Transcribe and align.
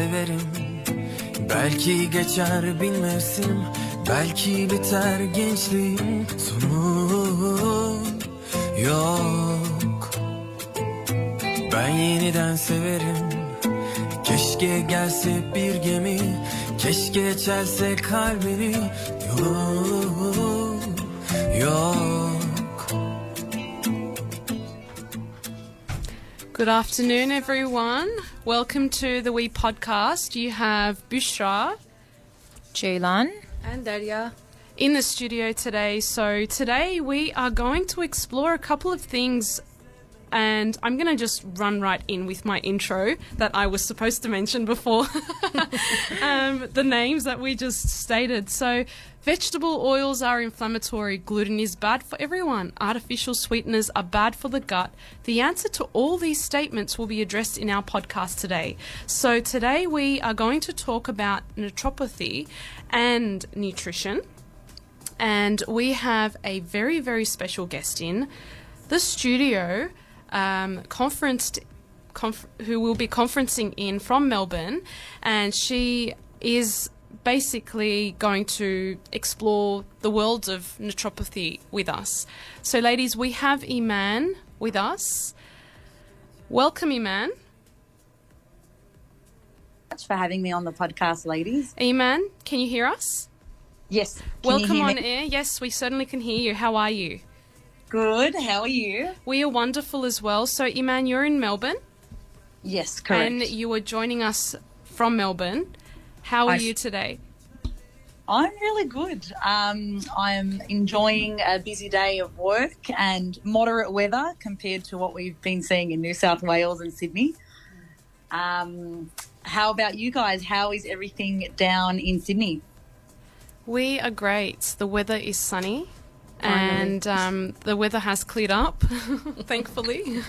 severim. 0.00 0.40
Belki 1.50 2.10
geçer 2.10 2.80
bin 2.80 3.00
mevsim 3.00 3.64
Belki 4.08 4.70
biter 4.70 5.20
gençliğim. 5.20 6.26
Sonu 6.38 7.98
yok. 8.84 10.10
Ben 11.72 11.88
yeniden 11.88 12.56
severim. 12.56 13.28
Keşke 14.24 14.80
gelse 14.80 15.54
bir 15.54 15.74
gemi 15.74 16.18
Keşke 16.78 17.38
çelse 17.38 17.96
kalbini 17.96 18.76
Yok 19.38 20.82
Yok. 21.60 22.40
Good 26.54 26.68
afternoon, 26.68 27.30
everyone. 27.30 28.29
Welcome 28.44 28.88
to 28.90 29.20
the 29.20 29.32
Wee 29.32 29.48
Podcast. 29.48 30.34
You 30.34 30.50
have 30.50 31.06
Bushra 31.10 31.76
Julan. 32.72 33.30
And 33.64 33.84
Daria. 33.84 34.32
in 34.78 34.94
the 34.94 35.02
studio 35.02 35.52
today. 35.52 36.00
So, 36.00 36.46
today 36.46 37.00
we 37.00 37.32
are 37.34 37.50
going 37.50 37.86
to 37.88 38.00
explore 38.00 38.54
a 38.54 38.58
couple 38.58 38.90
of 38.92 39.02
things, 39.02 39.60
and 40.32 40.76
I'm 40.82 40.96
going 40.96 41.08
to 41.08 41.16
just 41.16 41.44
run 41.56 41.82
right 41.82 42.00
in 42.08 42.24
with 42.24 42.46
my 42.46 42.58
intro 42.60 43.16
that 43.36 43.50
I 43.54 43.66
was 43.66 43.84
supposed 43.84 44.22
to 44.22 44.30
mention 44.30 44.64
before 44.64 45.06
um, 46.22 46.66
the 46.72 46.84
names 46.84 47.24
that 47.24 47.40
we 47.40 47.54
just 47.54 47.88
stated. 47.90 48.48
So, 48.48 48.86
vegetable 49.22 49.84
oils 49.84 50.22
are 50.22 50.40
inflammatory, 50.40 51.18
gluten 51.18 51.60
is 51.60 51.76
bad 51.76 52.02
for 52.02 52.20
everyone, 52.20 52.72
artificial 52.80 53.34
sweeteners 53.34 53.90
are 53.96 54.02
bad 54.02 54.34
for 54.34 54.48
the 54.48 54.60
gut. 54.60 54.92
The 55.24 55.40
answer 55.40 55.68
to 55.68 55.84
all 55.92 56.18
these 56.18 56.42
statements 56.42 56.98
will 56.98 57.06
be 57.06 57.22
addressed 57.22 57.58
in 57.58 57.70
our 57.70 57.82
podcast 57.82 58.40
today. 58.40 58.76
So, 59.06 59.40
today 59.40 59.86
we 59.86 60.20
are 60.20 60.34
going 60.34 60.60
to 60.60 60.72
talk 60.72 61.08
about 61.08 61.42
naturopathy 61.56 62.48
and 62.90 63.46
nutrition 63.54 64.22
and 65.20 65.62
we 65.68 65.92
have 65.92 66.36
a 66.42 66.60
very 66.60 66.98
very 66.98 67.24
special 67.24 67.66
guest 67.66 68.00
in 68.00 68.26
the 68.88 68.98
studio 68.98 69.90
um, 70.32 70.82
conferenced 70.88 71.60
conf- 72.14 72.46
who 72.62 72.80
will 72.80 72.94
be 72.94 73.06
conferencing 73.06 73.74
in 73.76 73.98
from 73.98 74.28
melbourne 74.28 74.80
and 75.22 75.54
she 75.54 76.14
is 76.40 76.88
basically 77.24 78.14
going 78.18 78.44
to 78.44 78.98
explore 79.12 79.84
the 80.00 80.10
worlds 80.10 80.48
of 80.48 80.76
naturopathy 80.80 81.60
with 81.70 81.88
us 81.88 82.26
so 82.62 82.78
ladies 82.78 83.16
we 83.16 83.32
have 83.32 83.60
Eman 83.62 84.32
with 84.58 84.74
us 84.74 85.34
welcome 86.48 86.90
Eman 86.90 87.28
much 89.90 90.06
for 90.06 90.14
having 90.14 90.40
me 90.40 90.52
on 90.52 90.64
the 90.64 90.72
podcast, 90.72 91.26
ladies. 91.26 91.74
Eman 91.74 92.20
can 92.44 92.60
you 92.60 92.68
hear 92.68 92.86
us 92.86 93.28
Yes. 93.88 94.18
Can 94.18 94.24
welcome 94.44 94.80
on 94.80 94.94
me? 94.96 95.04
air 95.04 95.24
yes 95.24 95.60
we 95.60 95.68
certainly 95.70 96.06
can 96.06 96.20
hear 96.20 96.38
you 96.38 96.54
how 96.54 96.76
are 96.76 96.90
you 96.90 97.20
Good. 97.88 98.36
How 98.36 98.60
are 98.60 98.68
you? 98.68 99.10
We 99.26 99.42
are 99.42 99.48
wonderful 99.48 100.04
as 100.04 100.22
well. 100.22 100.46
So, 100.46 100.64
Eman, 100.70 101.08
you're 101.08 101.24
in 101.24 101.40
Melbourne 101.40 101.74
Yes, 102.62 103.00
correct. 103.00 103.20
and 103.32 103.42
you 103.48 103.72
are 103.72 103.80
joining 103.80 104.22
us 104.22 104.54
from 104.84 105.16
Melbourne. 105.16 105.74
How 106.30 106.46
are 106.46 106.52
I- 106.52 106.56
you 106.58 106.74
today? 106.74 107.18
I'm 108.28 108.52
really 108.60 108.86
good. 108.86 109.26
Um, 109.44 110.00
I'm 110.16 110.62
enjoying 110.68 111.40
a 111.44 111.58
busy 111.58 111.88
day 111.88 112.20
of 112.20 112.38
work 112.38 112.88
and 112.96 113.36
moderate 113.42 113.92
weather 113.92 114.34
compared 114.38 114.84
to 114.84 114.96
what 114.96 115.12
we've 115.12 115.40
been 115.42 115.60
seeing 115.60 115.90
in 115.90 116.00
New 116.00 116.14
South 116.14 116.44
Wales 116.44 116.80
and 116.80 116.92
Sydney. 116.92 117.34
Um, 118.30 119.10
how 119.42 119.70
about 119.70 119.98
you 119.98 120.12
guys? 120.12 120.44
How 120.44 120.70
is 120.70 120.86
everything 120.86 121.48
down 121.56 121.98
in 121.98 122.20
Sydney? 122.20 122.60
We 123.66 123.98
are 123.98 124.12
great. 124.12 124.76
The 124.78 124.86
weather 124.86 125.16
is 125.16 125.36
sunny. 125.36 125.88
And 126.38 127.08
um, 127.08 127.54
the 127.64 127.76
weather 127.76 127.98
has 127.98 128.22
cleared 128.22 128.52
up, 128.52 128.80
thankfully. 129.46 130.22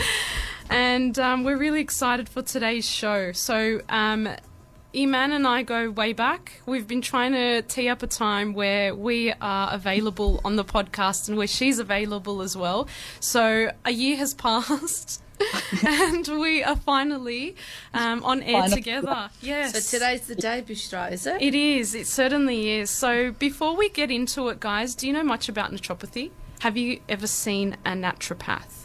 and 0.70 1.18
um, 1.18 1.44
we're 1.44 1.58
really 1.58 1.82
excited 1.82 2.30
for 2.30 2.40
today's 2.40 2.88
show. 2.88 3.32
So, 3.32 3.82
um, 3.90 4.30
Eman 4.94 5.32
and 5.32 5.46
I 5.46 5.62
go 5.62 5.90
way 5.90 6.12
back. 6.12 6.60
We've 6.66 6.86
been 6.86 7.00
trying 7.00 7.32
to 7.32 7.62
tee 7.62 7.88
up 7.88 8.02
a 8.02 8.06
time 8.06 8.52
where 8.52 8.94
we 8.94 9.32
are 9.40 9.72
available 9.72 10.40
on 10.44 10.56
the 10.56 10.64
podcast 10.64 11.28
and 11.28 11.38
where 11.38 11.46
she's 11.46 11.78
available 11.78 12.42
as 12.42 12.56
well. 12.56 12.86
So, 13.18 13.70
a 13.86 13.90
year 13.90 14.16
has 14.18 14.34
passed. 14.48 15.22
and 15.84 16.28
we 16.28 16.62
are 16.62 16.76
finally 16.76 17.56
um, 17.94 18.22
on 18.22 18.42
air 18.42 18.60
Finally. 18.60 18.76
together. 18.76 19.30
Yes. 19.40 19.72
So 19.72 19.98
today's 19.98 20.20
the 20.28 20.36
day, 20.36 20.62
Bushra, 20.64 21.10
is 21.10 21.26
it? 21.26 21.42
It 21.42 21.54
is. 21.54 21.96
It 21.96 22.06
certainly 22.06 22.70
is. 22.70 22.90
So 22.90 23.32
before 23.32 23.74
we 23.74 23.88
get 23.88 24.08
into 24.10 24.48
it, 24.50 24.60
guys, 24.60 24.94
do 24.94 25.06
you 25.08 25.12
know 25.12 25.24
much 25.24 25.48
about 25.48 25.72
naturopathy? 25.72 26.30
Have 26.60 26.76
you 26.76 27.00
ever 27.08 27.26
seen 27.26 27.76
a 27.84 27.90
naturopath? 27.90 28.84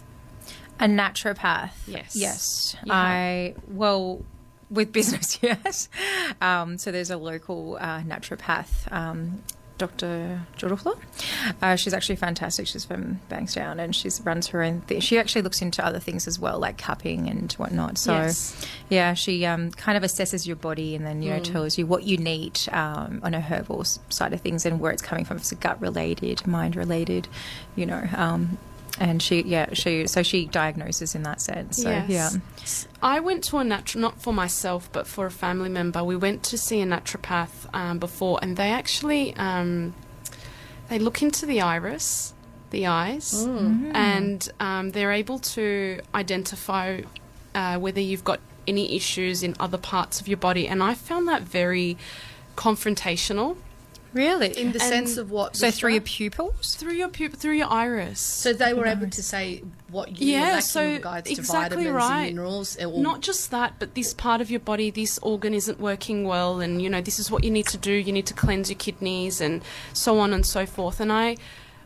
A 0.80 0.86
naturopath. 0.86 1.74
Yes. 1.86 2.16
Yes. 2.16 2.76
You 2.86 2.92
have. 2.92 3.06
I, 3.06 3.56
well, 3.68 4.26
with 4.70 4.92
business, 4.92 5.40
yes. 5.42 5.90
Um, 6.42 6.78
so 6.78 6.92
there's 6.92 7.10
a 7.12 7.18
local 7.18 7.78
uh, 7.80 8.02
naturopath, 8.02 8.92
um, 8.92 9.42
Dr. 9.78 10.42
Jorufla. 10.58 10.98
Uh, 11.62 11.76
she's 11.76 11.94
actually 11.94 12.16
fantastic. 12.16 12.66
She's 12.66 12.84
from 12.84 13.20
Bankstown 13.30 13.78
and 13.80 13.96
she 13.96 14.10
runs 14.24 14.48
her 14.48 14.64
own 14.64 14.82
thing. 14.82 15.02
She 15.02 15.20
actually 15.20 15.44
looks 15.44 15.62
into 15.62 15.86
other 15.86 16.00
things 16.00 16.28
as 16.28 16.40
well, 16.40 16.58
like 16.58 16.80
cupping 16.80 17.30
and 17.30 17.52
whatnot. 17.54 18.00
So, 18.00 18.14
Yes. 18.14 18.66
yeah, 18.90 19.14
she 19.14 19.46
um, 19.46 19.70
kind 19.70 19.96
of 19.96 20.02
assesses 20.04 20.48
your 20.48 20.56
body 20.56 20.96
and 20.96 21.06
then, 21.06 21.22
you 21.22 21.32
Mm. 21.32 21.38
know, 21.38 21.44
tells 21.44 21.78
you 21.78 21.86
what 21.86 22.04
you 22.04 22.18
need 22.18 22.60
um, 22.72 23.20
on 23.24 23.36
a 23.36 23.40
herbal 23.42 23.84
side 24.10 24.34
of 24.34 24.42
things 24.42 24.66
and 24.66 24.80
where 24.80 24.92
it's 24.92 25.04
coming 25.04 25.26
from. 25.26 25.38
If 25.38 25.44
it's 25.44 25.54
gut 25.54 25.80
related, 25.80 26.48
mind 26.48 26.76
related, 26.76 27.28
you 27.76 27.86
know. 27.86 28.04
Um, 28.16 28.58
and 29.00 29.22
she, 29.22 29.42
yeah, 29.44 29.74
she, 29.74 30.08
so 30.08 30.24
she 30.24 30.46
diagnoses 30.46 31.16
in 31.16 31.24
that 31.24 31.42
sense. 31.42 31.82
So, 31.82 31.90
yes. 31.90 32.10
yeah. 32.10 32.92
I 33.02 33.20
went 33.20 33.44
to 33.46 33.58
a 33.58 33.64
natural, 33.64 34.02
not 34.02 34.22
for 34.22 34.34
myself, 34.34 34.90
but 34.92 35.08
for 35.08 35.26
a 35.26 35.32
family 35.32 35.70
member. 35.70 36.04
We 36.04 36.16
went 36.16 36.44
to 36.44 36.58
see 36.58 36.82
a 36.82 36.86
naturopath 36.86 37.74
um, 37.74 38.00
before, 38.00 38.40
and 38.42 38.58
they 38.58 38.72
actually 38.72 39.36
um, 39.36 39.94
they 40.90 41.00
look 41.00 41.22
into 41.22 41.46
the 41.46 41.62
iris, 41.62 42.34
the 42.72 42.88
eyes, 42.88 43.34
and 43.94 44.50
um, 44.60 44.92
they're 44.92 45.12
able 45.12 45.40
to 45.40 46.02
identify 46.16 47.02
uh, 47.54 47.78
whether 47.78 48.02
you've 48.02 48.24
got 48.24 48.40
any 48.68 48.96
issues 48.96 49.44
in 49.44 49.56
other 49.60 49.78
parts 49.78 50.20
of 50.20 50.28
your 50.28 50.38
body. 50.38 50.68
And 50.68 50.84
I 50.84 50.94
found 50.94 51.28
that 51.28 51.44
very 51.44 51.98
confrontational. 52.56 53.58
Really? 54.14 54.48
In 54.58 54.72
the 54.72 54.82
And- 54.82 54.90
sense 54.90 55.18
of 55.18 55.30
what? 55.32 55.56
so 55.56 55.70
through 55.70 55.92
your 55.92 56.02
pupils? 56.02 56.76
through 56.76 56.94
your 56.94 57.10
pupil, 57.10 57.38
through 57.40 57.56
your 57.56 57.70
iris. 57.72 58.20
So 58.20 58.54
they 58.54 58.74
were 58.74 58.86
able 58.88 59.10
to 59.10 59.24
say 59.24 59.64
what 59.90 60.20
you 60.20 60.34
Yeah, 60.34 60.56
were 60.56 60.62
so 60.62 60.82
in 60.82 60.94
regards 60.96 61.30
exactly 61.30 61.86
to 61.86 61.92
vitamins 61.92 61.96
right. 61.96 62.26
and 62.28 62.36
minerals. 62.38 62.78
Or, 62.78 63.00
Not 63.00 63.22
just 63.22 63.52
that, 63.52 63.74
but 63.80 63.96
this 63.96 64.14
part 64.14 64.42
of 64.42 64.50
your 64.50 64.60
body, 64.60 64.90
this 64.90 65.18
organ 65.22 65.54
isn't 65.54 65.80
working 65.80 66.26
well, 66.26 66.60
and 66.62 66.82
you 66.82 66.90
know 66.90 67.02
this 67.02 67.20
is 67.20 67.30
what 67.30 67.44
you 67.44 67.52
need 67.52 67.68
to 67.68 67.78
do. 67.78 67.92
You 67.92 68.12
need 68.14 68.26
to 68.28 68.34
cleanse 68.34 68.70
your 68.70 68.78
kidneys, 68.80 69.42
and 69.42 69.62
so 69.94 70.20
on 70.20 70.34
and 70.34 70.46
so 70.46 70.66
forth. 70.66 71.00
And 71.00 71.12
I, 71.12 71.38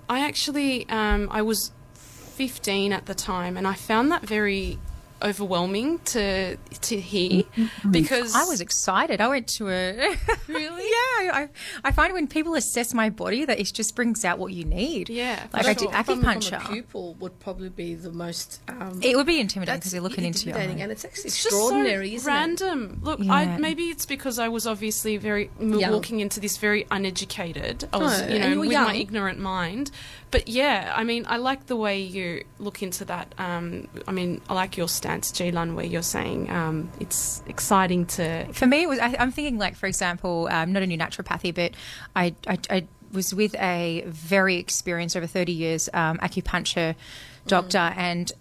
I 0.07 0.19
actually, 0.25 0.87
um, 0.89 1.27
I 1.31 1.41
was 1.41 1.71
15 1.95 2.93
at 2.93 3.05
the 3.07 3.15
time, 3.15 3.57
and 3.57 3.67
I 3.67 3.73
found 3.73 4.11
that 4.11 4.23
very 4.23 4.77
overwhelming 5.23 5.99
to 5.99 6.57
to 6.57 6.99
hear 6.99 7.43
mm, 7.43 7.45
mm, 7.55 7.69
mm. 7.81 7.91
because 7.91 8.35
I 8.35 8.43
was 8.45 8.61
excited. 8.61 9.21
I 9.21 9.27
went 9.27 9.47
to 9.57 9.69
a 9.69 10.15
Really? 10.47 10.83
yeah. 10.83 11.31
I, 11.33 11.49
I 11.83 11.91
find 11.91 12.13
when 12.13 12.27
people 12.27 12.55
assess 12.55 12.93
my 12.93 13.09
body 13.09 13.45
that 13.45 13.59
it 13.59 13.71
just 13.73 13.95
brings 13.95 14.25
out 14.25 14.39
what 14.39 14.53
you 14.53 14.65
need. 14.65 15.09
Yeah, 15.09 15.45
like 15.53 15.63
for 15.63 15.69
I 15.69 15.73
did 15.73 15.79
sure. 15.91 16.03
from, 16.03 16.21
from 16.21 16.29
a 16.29 16.33
acupuncture. 16.33 16.69
pupil 16.71 17.15
would 17.19 17.39
probably 17.39 17.69
be 17.69 17.93
the 17.95 18.11
most. 18.11 18.61
Um, 18.67 18.99
It 19.03 19.15
would 19.15 19.25
be 19.27 19.39
intimidating 19.39 19.79
because 19.79 19.93
you're 19.93 20.01
looking 20.03 20.25
into 20.25 20.45
your 20.47 20.55
intimidating, 20.55 20.81
eye. 20.81 20.83
and 20.83 20.91
it's 20.91 21.05
actually 21.05 21.25
It's 21.25 21.43
just 21.43 21.45
extraordinary, 21.47 22.09
so 22.11 22.15
isn't 22.15 22.27
it? 22.29 22.33
random. 22.35 22.99
Look, 23.03 23.19
I, 23.29 23.57
maybe 23.57 23.83
it's 23.83 24.05
because 24.05 24.39
I 24.39 24.47
was 24.49 24.65
obviously 24.67 25.17
very 25.17 25.49
m- 25.59 25.79
Young. 25.79 25.91
walking 25.93 26.19
into 26.19 26.39
this 26.39 26.57
very 26.57 26.85
uneducated. 26.91 27.87
I 27.93 27.97
was, 27.97 28.21
No, 28.21 28.27
you 28.27 28.33
and 28.35 28.41
know, 28.43 28.49
you 28.49 28.55
were 28.59 28.67
with 28.67 28.73
my 28.73 28.95
ignorant 28.95 29.39
mind. 29.39 29.91
But 30.31 30.47
yeah, 30.47 30.93
I 30.95 31.03
mean, 31.03 31.25
I 31.27 31.37
like 31.37 31.67
the 31.67 31.75
way 31.75 32.01
you 32.01 32.45
look 32.57 32.81
into 32.81 33.03
that. 33.05 33.35
Um, 33.37 33.89
I 34.07 34.13
mean, 34.13 34.41
I 34.49 34.53
like 34.53 34.77
your 34.77 34.87
stance, 34.87 35.31
Jilan, 35.31 35.75
where 35.75 35.85
you're 35.85 36.01
saying 36.01 36.49
um, 36.49 36.89
it's 37.01 37.43
exciting 37.47 38.05
to. 38.07 38.51
For 38.53 38.65
me, 38.65 38.83
it 38.83 38.89
was. 38.89 38.99
I, 38.99 39.15
I'm 39.19 39.31
thinking, 39.31 39.57
like 39.57 39.75
for 39.75 39.87
example, 39.87 40.47
um, 40.49 40.71
not 40.71 40.83
a 40.83 40.87
new 40.87 40.97
naturopathy, 40.97 41.53
but 41.53 41.73
I, 42.15 42.33
I, 42.47 42.57
I 42.69 42.87
was 43.11 43.35
with 43.35 43.55
a 43.55 44.03
very 44.07 44.55
experienced, 44.55 45.17
over 45.17 45.27
30 45.27 45.51
years, 45.51 45.89
um, 45.93 46.17
acupuncture 46.19 46.95
doctor, 47.45 47.93
and 47.97 48.31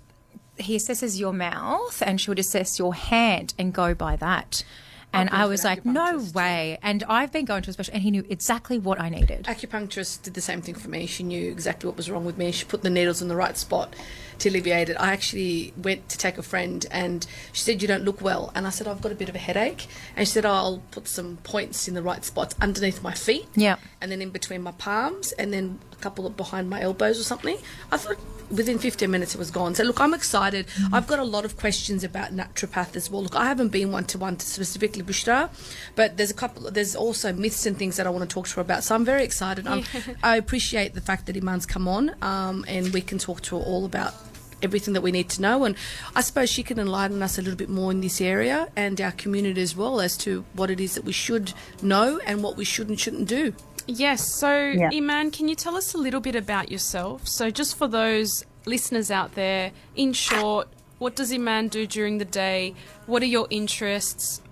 he 0.58 0.76
assesses 0.76 1.18
your 1.18 1.32
mouth, 1.32 2.02
and 2.06 2.20
she 2.20 2.30
would 2.30 2.38
assess 2.38 2.78
your 2.78 2.94
hand 2.94 3.52
and 3.58 3.72
go 3.72 3.94
by 3.94 4.14
that. 4.16 4.62
And 5.12 5.30
I 5.30 5.46
was 5.46 5.64
an 5.64 5.70
like, 5.70 5.84
no 5.84 6.24
way. 6.34 6.78
And 6.82 7.02
I've 7.04 7.32
been 7.32 7.44
going 7.44 7.62
to 7.62 7.70
a 7.70 7.72
special, 7.72 7.94
and 7.94 8.02
he 8.02 8.10
knew 8.10 8.24
exactly 8.28 8.78
what 8.78 9.00
I 9.00 9.08
needed. 9.08 9.44
acupuncturist 9.44 10.22
did 10.22 10.34
the 10.34 10.40
same 10.40 10.62
thing 10.62 10.74
for 10.74 10.88
me. 10.88 11.06
She 11.06 11.22
knew 11.22 11.50
exactly 11.50 11.88
what 11.88 11.96
was 11.96 12.10
wrong 12.10 12.24
with 12.24 12.38
me. 12.38 12.52
She 12.52 12.64
put 12.64 12.82
the 12.82 12.90
needles 12.90 13.20
in 13.20 13.28
the 13.28 13.36
right 13.36 13.56
spot 13.56 13.94
to 14.38 14.48
alleviate 14.48 14.88
it. 14.88 14.96
I 14.98 15.12
actually 15.12 15.72
went 15.76 16.08
to 16.10 16.18
take 16.18 16.38
a 16.38 16.42
friend 16.42 16.86
and 16.90 17.26
she 17.52 17.62
said, 17.62 17.82
You 17.82 17.88
don't 17.88 18.04
look 18.04 18.20
well. 18.20 18.52
And 18.54 18.66
I 18.66 18.70
said, 18.70 18.86
I've 18.86 19.00
got 19.00 19.12
a 19.12 19.14
bit 19.14 19.28
of 19.28 19.34
a 19.34 19.38
headache. 19.38 19.86
And 20.16 20.26
she 20.26 20.32
said, 20.32 20.44
oh, 20.44 20.50
I'll 20.50 20.82
put 20.90 21.08
some 21.08 21.38
points 21.38 21.88
in 21.88 21.94
the 21.94 22.02
right 22.02 22.24
spots 22.24 22.54
underneath 22.60 23.02
my 23.02 23.12
feet. 23.12 23.48
Yeah. 23.54 23.76
And 24.00 24.10
then 24.10 24.22
in 24.22 24.30
between 24.30 24.62
my 24.62 24.72
palms 24.72 25.32
and 25.32 25.52
then 25.52 25.78
a 25.92 25.96
couple 25.96 26.26
of 26.26 26.36
behind 26.36 26.70
my 26.70 26.80
elbows 26.80 27.20
or 27.20 27.24
something. 27.24 27.58
I 27.92 27.96
thought 27.96 28.18
within 28.50 28.78
15 28.78 29.10
minutes 29.10 29.34
it 29.34 29.38
was 29.38 29.50
gone. 29.50 29.74
So 29.74 29.84
look, 29.84 30.00
I'm 30.00 30.14
excited. 30.14 30.66
I've 30.92 31.06
got 31.06 31.18
a 31.18 31.24
lot 31.24 31.44
of 31.44 31.56
questions 31.56 32.04
about 32.04 32.34
naturopath 32.34 32.96
as 32.96 33.10
well. 33.10 33.22
Look, 33.22 33.36
I 33.36 33.46
haven't 33.46 33.68
been 33.68 33.92
one 33.92 34.04
to 34.06 34.18
one 34.18 34.38
specifically 34.38 35.02
Bushra, 35.02 35.50
but 35.96 36.16
there's 36.16 36.30
a 36.30 36.34
couple. 36.34 36.70
There's 36.70 36.96
also 36.96 37.32
myths 37.32 37.66
and 37.66 37.76
things 37.76 37.96
that 37.96 38.06
I 38.06 38.10
want 38.10 38.28
to 38.28 38.32
talk 38.32 38.48
to 38.48 38.56
her 38.56 38.62
about. 38.62 38.84
So 38.84 38.94
I'm 38.94 39.04
very 39.04 39.24
excited. 39.24 39.66
I'm, 39.66 39.84
I 40.22 40.36
appreciate 40.36 40.94
the 40.94 41.00
fact 41.00 41.26
that 41.26 41.36
Eman's 41.36 41.66
come 41.66 41.88
on, 41.88 42.14
um, 42.22 42.64
and 42.68 42.92
we 42.92 43.00
can 43.00 43.18
talk 43.18 43.40
to 43.42 43.58
her 43.58 43.64
all 43.64 43.84
about 43.84 44.14
everything 44.62 44.94
that 44.94 45.00
we 45.00 45.12
need 45.12 45.28
to 45.30 45.42
know. 45.42 45.64
And 45.64 45.76
I 46.14 46.20
suppose 46.20 46.50
she 46.50 46.62
can 46.62 46.78
enlighten 46.78 47.22
us 47.22 47.38
a 47.38 47.42
little 47.42 47.56
bit 47.56 47.68
more 47.68 47.90
in 47.90 48.00
this 48.00 48.20
area 48.20 48.68
and 48.76 49.00
our 49.00 49.12
community 49.12 49.60
as 49.62 49.74
well 49.76 50.00
as 50.00 50.16
to 50.18 50.44
what 50.54 50.70
it 50.70 50.80
is 50.80 50.94
that 50.94 51.04
we 51.04 51.12
should 51.12 51.52
know 51.82 52.20
and 52.26 52.42
what 52.42 52.56
we 52.56 52.64
should 52.64 52.88
and 52.88 52.98
shouldn't 52.98 53.28
do. 53.28 53.54
Yes. 53.86 54.34
So, 54.38 54.48
Eman, 54.48 55.32
can 55.32 55.48
you 55.48 55.54
tell 55.54 55.76
us 55.76 55.94
a 55.94 55.98
little 55.98 56.20
bit 56.20 56.36
about 56.36 56.70
yourself? 56.70 57.26
So, 57.26 57.50
just 57.50 57.76
for 57.76 57.88
those 57.88 58.44
listeners 58.66 59.10
out 59.10 59.34
there, 59.34 59.72
in 59.96 60.12
short, 60.12 60.68
what 60.98 61.16
does 61.16 61.32
Eman 61.32 61.70
do 61.70 61.86
during 61.86 62.18
the 62.18 62.24
day? 62.24 62.74
What 63.06 63.22
are 63.22 63.26
your 63.26 63.46
interests? 63.50 64.42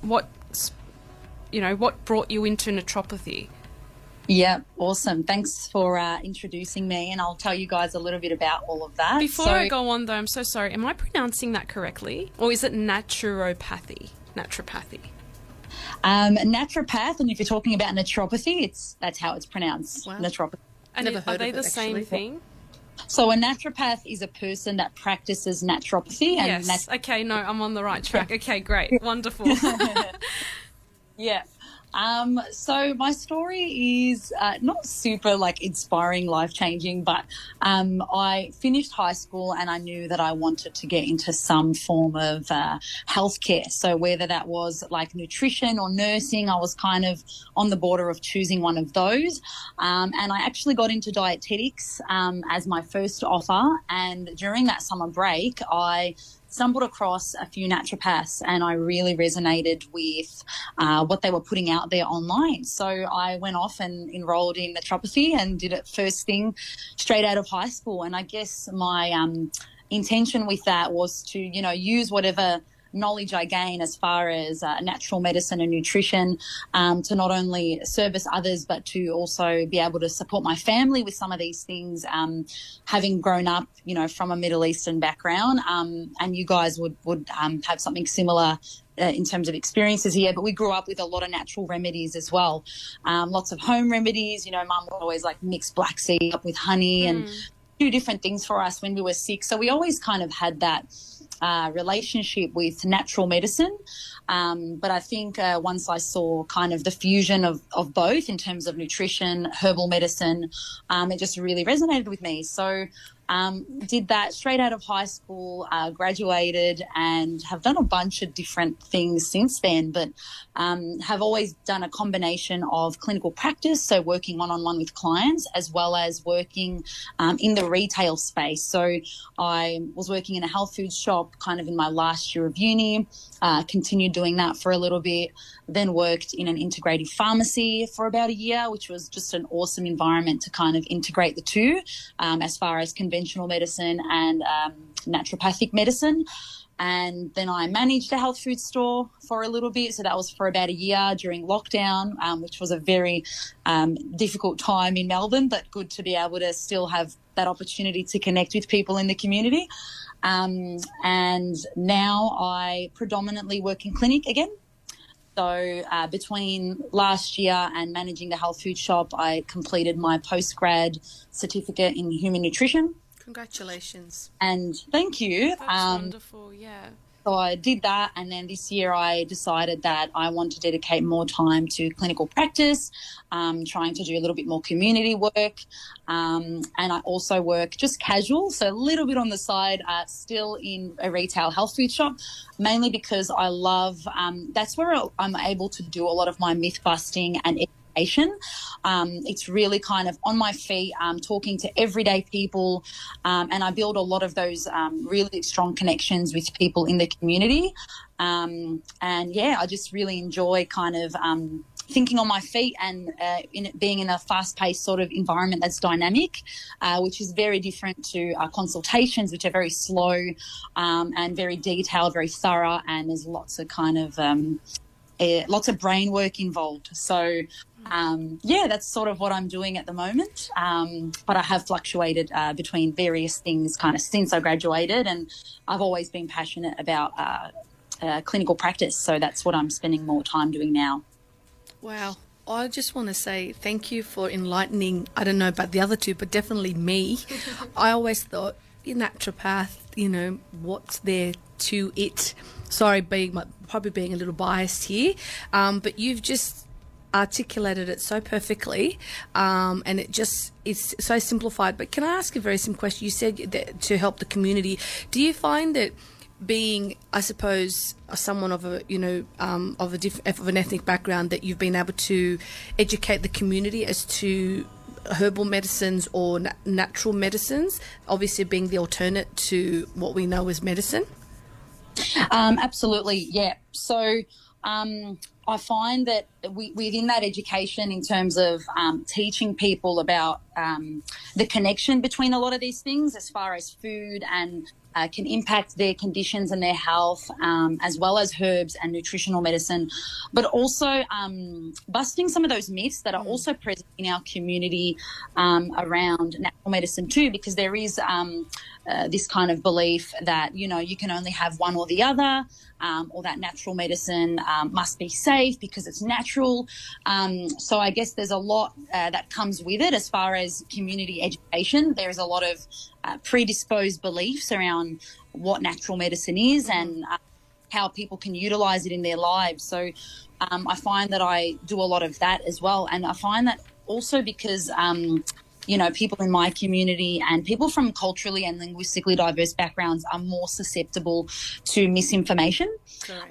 What, 0.00 0.28
you 1.52 1.60
know, 1.60 1.76
what 1.76 2.04
brought 2.04 2.30
you 2.30 2.44
into 2.44 2.70
naturopathy? 2.70 3.48
Yeah, 4.28 4.60
awesome. 4.76 5.22
Thanks 5.22 5.68
for 5.68 5.98
uh, 5.98 6.18
introducing 6.20 6.88
me, 6.88 7.12
and 7.12 7.20
I'll 7.20 7.36
tell 7.36 7.54
you 7.54 7.68
guys 7.68 7.94
a 7.94 7.98
little 8.00 8.18
bit 8.18 8.32
about 8.32 8.64
all 8.66 8.84
of 8.84 8.96
that. 8.96 9.20
Before 9.20 9.44
So- 9.46 9.52
I 9.52 9.68
go 9.68 9.88
on, 9.90 10.06
though, 10.06 10.14
I'm 10.14 10.26
so 10.26 10.42
sorry. 10.42 10.72
Am 10.72 10.84
I 10.84 10.94
pronouncing 10.94 11.52
that 11.52 11.68
correctly, 11.68 12.32
or 12.38 12.50
is 12.50 12.64
it 12.64 12.72
naturopathy? 12.72 14.10
Naturopathy. 14.36 15.00
Um, 16.06 16.36
naturopath, 16.36 17.18
and 17.20 17.28
if 17.30 17.38
you're 17.38 17.46
talking 17.46 17.74
about 17.74 17.94
naturopathy, 17.94 18.62
it's 18.62 18.96
that's 19.00 19.18
how 19.18 19.34
it's 19.34 19.44
pronounced. 19.46 20.06
Wow. 20.06 20.18
Naturopathy. 20.18 20.58
And 20.94 21.04
Never 21.06 21.18
it- 21.18 21.24
heard 21.24 21.34
are 21.34 21.38
they 21.38 21.48
of 21.50 21.54
the 21.56 21.60
it, 21.60 21.64
same 21.64 22.04
thing? 22.04 22.40
So 23.08 23.30
a 23.30 23.34
naturopath 23.36 24.00
is 24.06 24.22
a 24.22 24.28
person 24.28 24.76
that 24.78 24.94
practices 24.94 25.62
naturopathy, 25.62 26.36
and 26.38 26.46
Yes. 26.46 26.66
nat- 26.88 26.96
Okay. 26.96 27.24
No, 27.24 27.34
I'm 27.34 27.60
on 27.60 27.74
the 27.74 27.82
right 27.84 28.02
track. 28.02 28.30
Okay. 28.30 28.60
Great. 28.60 28.90
Wonderful. 29.02 29.46
yeah. 31.16 31.42
Um, 31.96 32.38
so 32.50 32.92
my 32.94 33.10
story 33.10 34.10
is 34.10 34.32
uh, 34.38 34.58
not 34.60 34.84
super 34.84 35.34
like 35.34 35.62
inspiring, 35.62 36.26
life 36.26 36.52
changing, 36.52 37.04
but 37.04 37.24
um, 37.62 38.02
I 38.12 38.52
finished 38.60 38.92
high 38.92 39.14
school 39.14 39.54
and 39.54 39.70
I 39.70 39.78
knew 39.78 40.06
that 40.08 40.20
I 40.20 40.32
wanted 40.32 40.74
to 40.74 40.86
get 40.86 41.08
into 41.08 41.32
some 41.32 41.72
form 41.72 42.14
of 42.16 42.50
uh, 42.50 42.78
healthcare. 43.08 43.70
So 43.70 43.96
whether 43.96 44.26
that 44.26 44.46
was 44.46 44.84
like 44.90 45.14
nutrition 45.14 45.78
or 45.78 45.88
nursing, 45.88 46.50
I 46.50 46.56
was 46.56 46.74
kind 46.74 47.06
of 47.06 47.24
on 47.56 47.70
the 47.70 47.76
border 47.76 48.10
of 48.10 48.20
choosing 48.20 48.60
one 48.60 48.76
of 48.76 48.92
those. 48.92 49.40
Um, 49.78 50.12
and 50.20 50.32
I 50.32 50.44
actually 50.44 50.74
got 50.74 50.90
into 50.90 51.10
dietetics 51.10 52.00
um, 52.10 52.42
as 52.50 52.66
my 52.66 52.82
first 52.82 53.24
offer. 53.24 53.78
And 53.88 54.30
during 54.36 54.66
that 54.66 54.82
summer 54.82 55.06
break, 55.06 55.60
I 55.72 56.14
stumbled 56.48 56.82
across 56.82 57.34
a 57.34 57.46
few 57.46 57.68
naturopaths 57.68 58.42
and 58.46 58.62
I 58.62 58.74
really 58.74 59.16
resonated 59.16 59.84
with 59.92 60.42
uh, 60.78 61.04
what 61.04 61.22
they 61.22 61.30
were 61.30 61.40
putting 61.40 61.70
out 61.70 61.90
there 61.90 62.04
online. 62.04 62.64
So 62.64 62.86
I 62.86 63.36
went 63.38 63.56
off 63.56 63.80
and 63.80 64.08
enrolled 64.14 64.56
in 64.56 64.74
naturopathy 64.74 65.34
and 65.34 65.58
did 65.58 65.72
it 65.72 65.88
first 65.88 66.26
thing 66.26 66.54
straight 66.96 67.24
out 67.24 67.38
of 67.38 67.48
high 67.48 67.68
school. 67.68 68.04
And 68.04 68.14
I 68.14 68.22
guess 68.22 68.68
my 68.72 69.10
um, 69.12 69.50
intention 69.90 70.46
with 70.46 70.64
that 70.64 70.92
was 70.92 71.22
to, 71.24 71.38
you 71.38 71.62
know, 71.62 71.72
use 71.72 72.10
whatever 72.10 72.60
knowledge 72.96 73.34
I 73.34 73.44
gain 73.44 73.80
as 73.80 73.94
far 73.94 74.28
as 74.28 74.62
uh, 74.62 74.80
natural 74.80 75.20
medicine 75.20 75.60
and 75.60 75.70
nutrition 75.70 76.38
um, 76.74 77.02
to 77.02 77.14
not 77.14 77.30
only 77.30 77.80
service 77.84 78.26
others, 78.32 78.64
but 78.64 78.84
to 78.86 79.10
also 79.10 79.66
be 79.66 79.78
able 79.78 80.00
to 80.00 80.08
support 80.08 80.42
my 80.42 80.56
family 80.56 81.02
with 81.02 81.14
some 81.14 81.32
of 81.32 81.38
these 81.38 81.62
things. 81.62 82.04
Um, 82.10 82.46
having 82.86 83.20
grown 83.20 83.46
up, 83.46 83.68
you 83.84 83.94
know, 83.94 84.08
from 84.08 84.30
a 84.30 84.36
Middle 84.36 84.64
Eastern 84.64 84.98
background, 85.00 85.60
um, 85.68 86.10
and 86.20 86.36
you 86.36 86.46
guys 86.46 86.78
would 86.78 86.96
would 87.04 87.28
um, 87.40 87.62
have 87.62 87.80
something 87.80 88.06
similar. 88.06 88.58
Uh, 88.98 89.12
in 89.14 89.24
terms 89.24 89.46
of 89.46 89.54
experiences 89.54 90.14
here, 90.14 90.32
but 90.32 90.40
we 90.40 90.52
grew 90.52 90.72
up 90.72 90.88
with 90.88 90.98
a 90.98 91.04
lot 91.04 91.22
of 91.22 91.28
natural 91.28 91.66
remedies 91.66 92.16
as 92.16 92.32
well. 92.32 92.64
Um, 93.04 93.30
lots 93.30 93.52
of 93.52 93.60
home 93.60 93.92
remedies. 93.92 94.46
You 94.46 94.52
know, 94.52 94.64
mum 94.64 94.88
would 94.90 94.96
always 94.96 95.22
like 95.22 95.36
mix 95.42 95.68
black 95.68 95.98
seed 95.98 96.32
up 96.32 96.46
with 96.46 96.56
honey 96.56 97.06
and 97.06 97.28
do 97.78 97.90
different 97.90 98.22
things 98.22 98.46
for 98.46 98.62
us 98.62 98.80
when 98.80 98.94
we 98.94 99.02
were 99.02 99.12
sick. 99.12 99.44
So 99.44 99.56
we 99.56 99.68
always 99.68 99.98
kind 99.98 100.22
of 100.22 100.32
had 100.32 100.60
that 100.60 100.86
uh, 101.40 101.70
relationship 101.74 102.52
with 102.54 102.84
natural 102.84 103.26
medicine. 103.26 103.76
Um, 104.28 104.76
but 104.76 104.90
I 104.90 105.00
think 105.00 105.38
uh, 105.38 105.60
once 105.62 105.88
I 105.88 105.98
saw 105.98 106.44
kind 106.44 106.72
of 106.72 106.84
the 106.84 106.90
fusion 106.90 107.44
of, 107.44 107.60
of 107.72 107.94
both 107.94 108.28
in 108.28 108.36
terms 108.36 108.66
of 108.66 108.76
nutrition, 108.76 109.48
herbal 109.60 109.88
medicine, 109.88 110.50
um, 110.90 111.12
it 111.12 111.18
just 111.18 111.36
really 111.36 111.64
resonated 111.64 112.08
with 112.08 112.22
me. 112.22 112.42
So 112.42 112.86
um, 113.28 113.66
did 113.86 114.08
that 114.08 114.32
straight 114.32 114.60
out 114.60 114.72
of 114.72 114.82
high 114.82 115.04
school, 115.04 115.66
uh, 115.72 115.90
graduated, 115.90 116.82
and 116.94 117.42
have 117.42 117.62
done 117.62 117.76
a 117.76 117.82
bunch 117.82 118.22
of 118.22 118.34
different 118.34 118.82
things 118.82 119.26
since 119.26 119.60
then. 119.60 119.90
But 119.90 120.10
um, 120.54 121.00
have 121.00 121.22
always 121.22 121.54
done 121.64 121.82
a 121.82 121.88
combination 121.88 122.64
of 122.70 122.98
clinical 123.00 123.30
practice, 123.30 123.82
so 123.82 124.00
working 124.00 124.38
one 124.38 124.50
on 124.50 124.62
one 124.62 124.78
with 124.78 124.94
clients, 124.94 125.46
as 125.54 125.70
well 125.70 125.96
as 125.96 126.24
working 126.24 126.84
um, 127.18 127.36
in 127.40 127.54
the 127.54 127.68
retail 127.68 128.16
space. 128.16 128.62
So 128.62 128.98
I 129.38 129.80
was 129.94 130.08
working 130.08 130.36
in 130.36 130.44
a 130.44 130.48
health 130.48 130.76
food 130.76 130.92
shop 130.92 131.38
kind 131.38 131.60
of 131.60 131.68
in 131.68 131.76
my 131.76 131.88
last 131.88 132.34
year 132.34 132.46
of 132.46 132.56
uni, 132.56 133.06
uh, 133.42 133.62
continued 133.64 134.12
doing 134.12 134.36
that 134.36 134.56
for 134.56 134.72
a 134.72 134.78
little 134.78 135.00
bit, 135.00 135.30
then 135.68 135.92
worked 135.92 136.34
in 136.34 136.48
an 136.48 136.56
integrative 136.56 137.08
pharmacy 137.08 137.86
for 137.94 138.06
about 138.06 138.30
a 138.30 138.34
year, 138.34 138.70
which 138.70 138.88
was 138.88 139.08
just 139.08 139.34
an 139.34 139.46
awesome 139.50 139.86
environment 139.86 140.42
to 140.42 140.50
kind 140.50 140.76
of 140.76 140.86
integrate 140.88 141.34
the 141.34 141.42
two 141.42 141.80
um, 142.18 142.40
as 142.42 142.56
far 142.56 142.78
as 142.78 142.92
conventional 143.16 143.48
medicine 143.48 143.98
and 144.10 144.42
um, 144.42 144.72
naturopathic 145.06 145.72
medicine. 145.72 146.24
And 146.78 147.32
then 147.34 147.48
I 147.48 147.66
managed 147.68 148.12
a 148.12 148.18
health 148.18 148.38
food 148.38 148.60
store 148.60 149.08
for 149.26 149.42
a 149.42 149.48
little 149.48 149.70
bit. 149.70 149.94
So 149.94 150.02
that 150.02 150.14
was 150.14 150.30
for 150.30 150.46
about 150.46 150.68
a 150.68 150.74
year 150.74 151.14
during 151.16 151.46
lockdown, 151.46 152.18
um, 152.20 152.42
which 152.42 152.60
was 152.60 152.70
a 152.70 152.78
very 152.78 153.24
um, 153.64 153.96
difficult 154.16 154.58
time 154.58 154.98
in 154.98 155.06
Melbourne, 155.06 155.48
but 155.48 155.70
good 155.70 155.90
to 155.92 156.02
be 156.02 156.14
able 156.14 156.38
to 156.40 156.52
still 156.52 156.86
have 156.88 157.14
that 157.36 157.46
opportunity 157.46 158.04
to 158.04 158.18
connect 158.18 158.54
with 158.54 158.68
people 158.68 158.98
in 158.98 159.06
the 159.06 159.14
community. 159.14 159.66
Um, 160.22 160.78
and 161.02 161.56
now 161.76 162.36
I 162.38 162.90
predominantly 162.94 163.62
work 163.62 163.86
in 163.86 163.94
clinic 163.94 164.26
again. 164.26 164.52
So 165.38 165.82
uh, 165.90 166.06
between 166.08 166.82
last 166.92 167.38
year 167.38 167.70
and 167.74 167.92
managing 167.92 168.28
the 168.30 168.36
health 168.36 168.62
food 168.62 168.78
shop, 168.78 169.12
I 169.14 169.44
completed 169.46 169.96
my 169.96 170.18
postgrad 170.18 170.98
certificate 171.30 171.94
in 171.96 172.10
human 172.10 172.42
nutrition. 172.42 172.94
Congratulations. 173.26 174.30
And 174.40 174.74
thank 174.92 175.20
you. 175.20 175.56
That's 175.56 175.82
Um, 175.84 176.02
wonderful. 176.02 176.54
Yeah. 176.54 176.90
so 177.26 177.34
I 177.34 177.56
did 177.56 177.82
that, 177.82 178.12
and 178.14 178.30
then 178.30 178.46
this 178.46 178.70
year 178.70 178.92
I 178.92 179.24
decided 179.24 179.82
that 179.82 180.10
I 180.14 180.30
want 180.30 180.52
to 180.52 180.60
dedicate 180.60 181.02
more 181.02 181.26
time 181.26 181.66
to 181.76 181.90
clinical 181.90 182.28
practice, 182.28 182.92
um, 183.32 183.64
trying 183.64 183.94
to 183.94 184.04
do 184.04 184.16
a 184.16 184.20
little 184.20 184.36
bit 184.36 184.46
more 184.46 184.60
community 184.60 185.16
work, 185.16 185.56
um, 186.06 186.62
and 186.78 186.92
I 186.92 187.00
also 187.00 187.42
work 187.42 187.72
just 187.76 187.98
casual, 187.98 188.52
so 188.52 188.68
a 188.70 188.76
little 188.90 189.06
bit 189.10 189.16
on 189.16 189.28
the 189.28 189.38
side, 189.38 189.82
uh, 189.88 190.06
still 190.06 190.54
in 190.62 190.96
a 191.00 191.10
retail 191.10 191.50
health 191.50 191.74
food 191.74 191.90
shop, 191.90 192.14
mainly 192.60 192.90
because 192.90 193.28
I 193.28 193.48
love. 193.48 194.06
Um, 194.16 194.52
that's 194.52 194.76
where 194.78 194.94
I'm 195.18 195.34
able 195.34 195.68
to 195.70 195.82
do 195.82 196.06
a 196.06 196.14
lot 196.20 196.28
of 196.28 196.38
my 196.38 196.54
myth 196.54 196.78
busting 196.84 197.40
and 197.44 197.58
education. 197.96 198.38
Um, 198.84 199.20
it's 199.24 199.48
really 199.48 199.78
kind 199.78 200.08
of 200.08 200.18
on 200.24 200.36
my 200.38 200.52
feet, 200.52 200.92
um, 201.00 201.18
talking 201.18 201.58
to 201.58 201.80
everyday 201.80 202.24
people, 202.30 202.84
um, 203.24 203.48
and 203.50 203.64
I 203.64 203.70
build 203.70 203.96
a 203.96 204.00
lot 204.00 204.22
of 204.22 204.34
those 204.34 204.66
um, 204.68 205.06
really 205.06 205.42
strong 205.42 205.74
connections 205.74 206.34
with 206.34 206.52
people 206.54 206.84
in 206.84 206.98
the 206.98 207.06
community. 207.06 207.72
Um, 208.18 208.82
and 209.02 209.34
yeah, 209.34 209.56
I 209.60 209.66
just 209.66 209.92
really 209.92 210.18
enjoy 210.18 210.66
kind 210.66 210.96
of 210.96 211.14
um, 211.16 211.64
thinking 211.88 212.18
on 212.18 212.26
my 212.26 212.40
feet 212.40 212.74
and 212.80 213.12
uh, 213.20 213.42
in 213.52 213.70
being 213.78 213.98
in 213.98 214.08
a 214.08 214.18
fast-paced 214.18 214.82
sort 214.82 215.00
of 215.00 215.10
environment 215.10 215.62
that's 215.62 215.78
dynamic, 215.78 216.42
uh, 216.80 216.98
which 217.00 217.20
is 217.20 217.32
very 217.32 217.60
different 217.60 218.02
to 218.04 218.32
uh, 218.34 218.48
consultations, 218.48 219.32
which 219.32 219.44
are 219.44 219.50
very 219.50 219.70
slow 219.70 220.18
um, 220.76 221.12
and 221.16 221.36
very 221.36 221.56
detailed, 221.56 222.14
very 222.14 222.28
thorough, 222.28 222.80
and 222.88 223.10
there's 223.10 223.26
lots 223.26 223.58
of 223.58 223.68
kind 223.68 223.98
of 223.98 224.18
um, 224.18 224.60
uh, 225.20 225.42
lots 225.48 225.68
of 225.68 225.78
brain 225.78 226.10
work 226.10 226.40
involved. 226.40 226.90
So, 226.92 227.42
um, 227.90 228.38
yeah, 228.42 228.66
that's 228.68 228.86
sort 228.86 229.08
of 229.08 229.20
what 229.20 229.32
I'm 229.32 229.48
doing 229.48 229.78
at 229.78 229.86
the 229.86 229.92
moment. 229.92 230.50
Um, 230.56 231.12
but 231.26 231.36
I 231.36 231.42
have 231.42 231.66
fluctuated 231.66 232.30
uh, 232.34 232.52
between 232.52 232.92
various 232.92 233.38
things 233.38 233.76
kind 233.76 233.94
of 233.94 234.00
since 234.00 234.32
I 234.32 234.40
graduated, 234.40 235.06
and 235.06 235.30
I've 235.66 235.80
always 235.80 236.08
been 236.08 236.28
passionate 236.28 236.78
about. 236.78 237.12
Uh, 237.18 237.50
uh, 238.02 238.20
clinical 238.20 238.54
practice. 238.54 238.96
So 238.96 239.18
that's 239.18 239.42
what 239.42 239.54
I'm 239.54 239.70
spending 239.70 240.04
more 240.04 240.22
time 240.22 240.50
doing 240.50 240.72
now. 240.72 241.02
Wow. 241.80 242.16
I 242.48 242.68
just 242.68 242.94
want 242.94 243.08
to 243.08 243.14
say 243.14 243.52
thank 243.52 243.90
you 243.90 244.02
for 244.02 244.30
enlightening, 244.30 245.08
I 245.16 245.24
don't 245.24 245.38
know 245.38 245.48
about 245.48 245.72
the 245.72 245.80
other 245.80 245.96
two, 245.96 246.14
but 246.14 246.30
definitely 246.30 246.74
me. 246.74 247.18
I 247.76 247.90
always 247.90 248.22
thought, 248.22 248.56
in 248.84 248.98
naturopath, 248.98 249.78
you 249.96 250.08
know, 250.08 250.38
what's 250.60 251.00
there 251.00 251.32
to 251.58 251.92
it? 251.96 252.34
Sorry, 252.68 253.00
being 253.00 253.36
probably 253.68 253.90
being 253.90 254.14
a 254.14 254.16
little 254.16 254.32
biased 254.32 254.84
here, 254.84 255.14
um, 255.52 255.80
but 255.80 255.98
you've 255.98 256.22
just 256.22 256.65
articulated 257.20 257.88
it 257.88 258.00
so 258.00 258.20
perfectly, 258.20 258.98
um, 259.34 259.82
and 259.86 260.00
it 260.00 260.10
just 260.10 260.52
it's 260.64 260.94
so 260.98 261.18
simplified. 261.18 261.76
But 261.76 261.90
can 261.90 262.04
I 262.04 262.14
ask 262.14 262.36
a 262.36 262.40
very 262.40 262.58
simple 262.58 262.78
question? 262.78 263.04
You 263.04 263.10
said 263.10 263.36
that 263.36 263.80
to 263.82 263.98
help 263.98 264.18
the 264.18 264.24
community. 264.24 264.78
Do 265.10 265.20
you 265.20 265.32
find 265.32 265.74
that 265.76 265.92
being, 266.44 266.96
I 267.12 267.20
suppose, 267.20 267.94
someone 268.14 268.52
of 268.52 268.64
a 268.64 268.82
you 268.88 268.98
know 268.98 269.24
um, 269.38 269.76
of 269.78 269.94
a 269.94 269.98
diff- 269.98 270.26
of 270.26 270.48
an 270.48 270.56
ethnic 270.56 270.84
background, 270.84 271.30
that 271.30 271.44
you've 271.44 271.58
been 271.58 271.76
able 271.76 271.94
to 271.94 272.38
educate 272.78 273.22
the 273.22 273.28
community 273.28 273.86
as 273.86 274.04
to 274.04 274.66
herbal 275.12 275.44
medicines 275.44 276.08
or 276.12 276.40
na- 276.40 276.52
natural 276.64 277.14
medicines, 277.14 277.80
obviously 278.08 278.44
being 278.44 278.68
the 278.68 278.78
alternate 278.78 279.34
to 279.36 279.88
what 279.94 280.14
we 280.14 280.26
know 280.26 280.48
as 280.48 280.62
medicine? 280.62 281.04
Um, 282.30 282.58
absolutely, 282.58 283.18
yeah. 283.30 283.54
So 283.72 284.22
um, 284.64 285.18
I 285.48 285.56
find 285.58 286.06
that 286.06 286.26
we, 286.50 286.72
within 286.72 287.06
that 287.06 287.22
education, 287.22 287.92
in 287.92 288.02
terms 288.02 288.36
of 288.36 288.62
um, 288.76 289.04
teaching 289.06 289.54
people 289.54 290.00
about 290.00 290.40
um, 290.56 291.02
the 291.36 291.46
connection 291.46 292.00
between 292.00 292.32
a 292.32 292.38
lot 292.38 292.52
of 292.52 292.60
these 292.60 292.80
things, 292.80 293.14
as 293.14 293.30
far 293.30 293.54
as 293.54 293.70
food 293.70 294.24
and 294.30 294.70
uh, 294.96 295.06
can 295.08 295.26
impact 295.26 295.76
their 295.76 295.94
conditions 295.94 296.50
and 296.50 296.62
their 296.62 296.74
health, 296.74 297.30
um, 297.42 297.78
as 297.82 297.98
well 297.98 298.18
as 298.18 298.32
herbs 298.40 298.76
and 298.82 298.92
nutritional 298.92 299.42
medicine, 299.42 299.90
but 300.32 300.46
also 300.46 301.04
um, 301.10 301.72
busting 301.86 302.28
some 302.28 302.44
of 302.44 302.50
those 302.50 302.70
myths 302.70 303.02
that 303.02 303.14
are 303.14 303.22
mm. 303.22 303.28
also 303.28 303.52
present 303.52 303.86
in 303.98 304.06
our 304.06 304.22
community 304.22 304.96
um, 305.36 305.70
around 305.78 306.40
natural 306.40 306.70
medicine 306.70 307.06
too, 307.06 307.30
because 307.30 307.54
there 307.54 307.76
is 307.76 308.00
um, 308.08 308.48
uh, 308.88 309.08
this 309.08 309.26
kind 309.26 309.50
of 309.50 309.62
belief 309.62 310.12
that 310.22 310.54
you 310.54 310.68
know 310.68 310.78
you 310.78 310.96
can 310.96 311.10
only 311.10 311.30
have 311.30 311.58
one 311.58 311.76
or 311.76 311.86
the 311.86 312.02
other, 312.02 312.44
um, 312.80 313.10
or 313.14 313.22
that 313.22 313.38
natural 313.38 313.74
medicine 313.74 314.38
um, 314.48 314.72
must 314.72 314.98
be 314.98 315.08
safe 315.08 315.58
because 315.60 315.86
it's 315.86 316.02
natural. 316.02 316.66
so 317.58 317.78
I 317.78 317.90
guess 317.90 318.12
there's 318.12 318.30
a 318.30 318.38
lot 318.38 318.74
uh, 318.92 319.10
that 319.10 319.30
comes 319.30 319.62
with 319.62 319.80
it 319.80 319.94
as 319.94 320.08
far 320.08 320.34
as 320.34 320.64
community 320.70 321.22
education. 321.22 321.94
There 321.94 322.10
is 322.10 322.18
a 322.18 322.24
lot 322.24 322.42
of 322.42 322.66
uh, 323.04 323.18
predisposed 323.18 324.02
beliefs 324.02 324.52
around 324.52 325.00
what 325.32 325.62
natural 325.62 325.96
medicine 325.96 326.38
is 326.38 326.68
and 326.68 327.04
uh, 327.10 327.18
how 327.70 327.88
people 327.88 328.16
can 328.16 328.34
utilize 328.34 328.86
it 328.86 328.92
in 328.92 329.02
their 329.02 329.16
lives. 329.16 329.62
So 329.62 329.90
um, 330.40 330.66
I 330.68 330.76
find 330.76 331.10
that 331.12 331.22
I 331.22 331.56
do 331.66 331.80
a 331.80 331.88
lot 331.94 332.02
of 332.02 332.18
that 332.18 332.40
as 332.46 332.60
well. 332.60 332.88
And 332.90 333.06
I 333.06 333.12
find 333.12 333.46
that 333.46 333.60
also 333.86 334.22
because, 334.22 334.70
um, 334.70 335.24
you 335.66 335.78
know, 335.78 335.90
people 335.90 336.18
in 336.22 336.30
my 336.30 336.50
community 336.50 337.22
and 337.28 337.44
people 337.44 337.68
from 337.68 337.92
culturally 337.92 338.44
and 338.44 338.58
linguistically 338.58 339.16
diverse 339.16 339.52
backgrounds 339.52 340.04
are 340.12 340.18
more 340.18 340.48
susceptible 340.48 341.28
to 341.64 341.88
misinformation. 341.88 342.74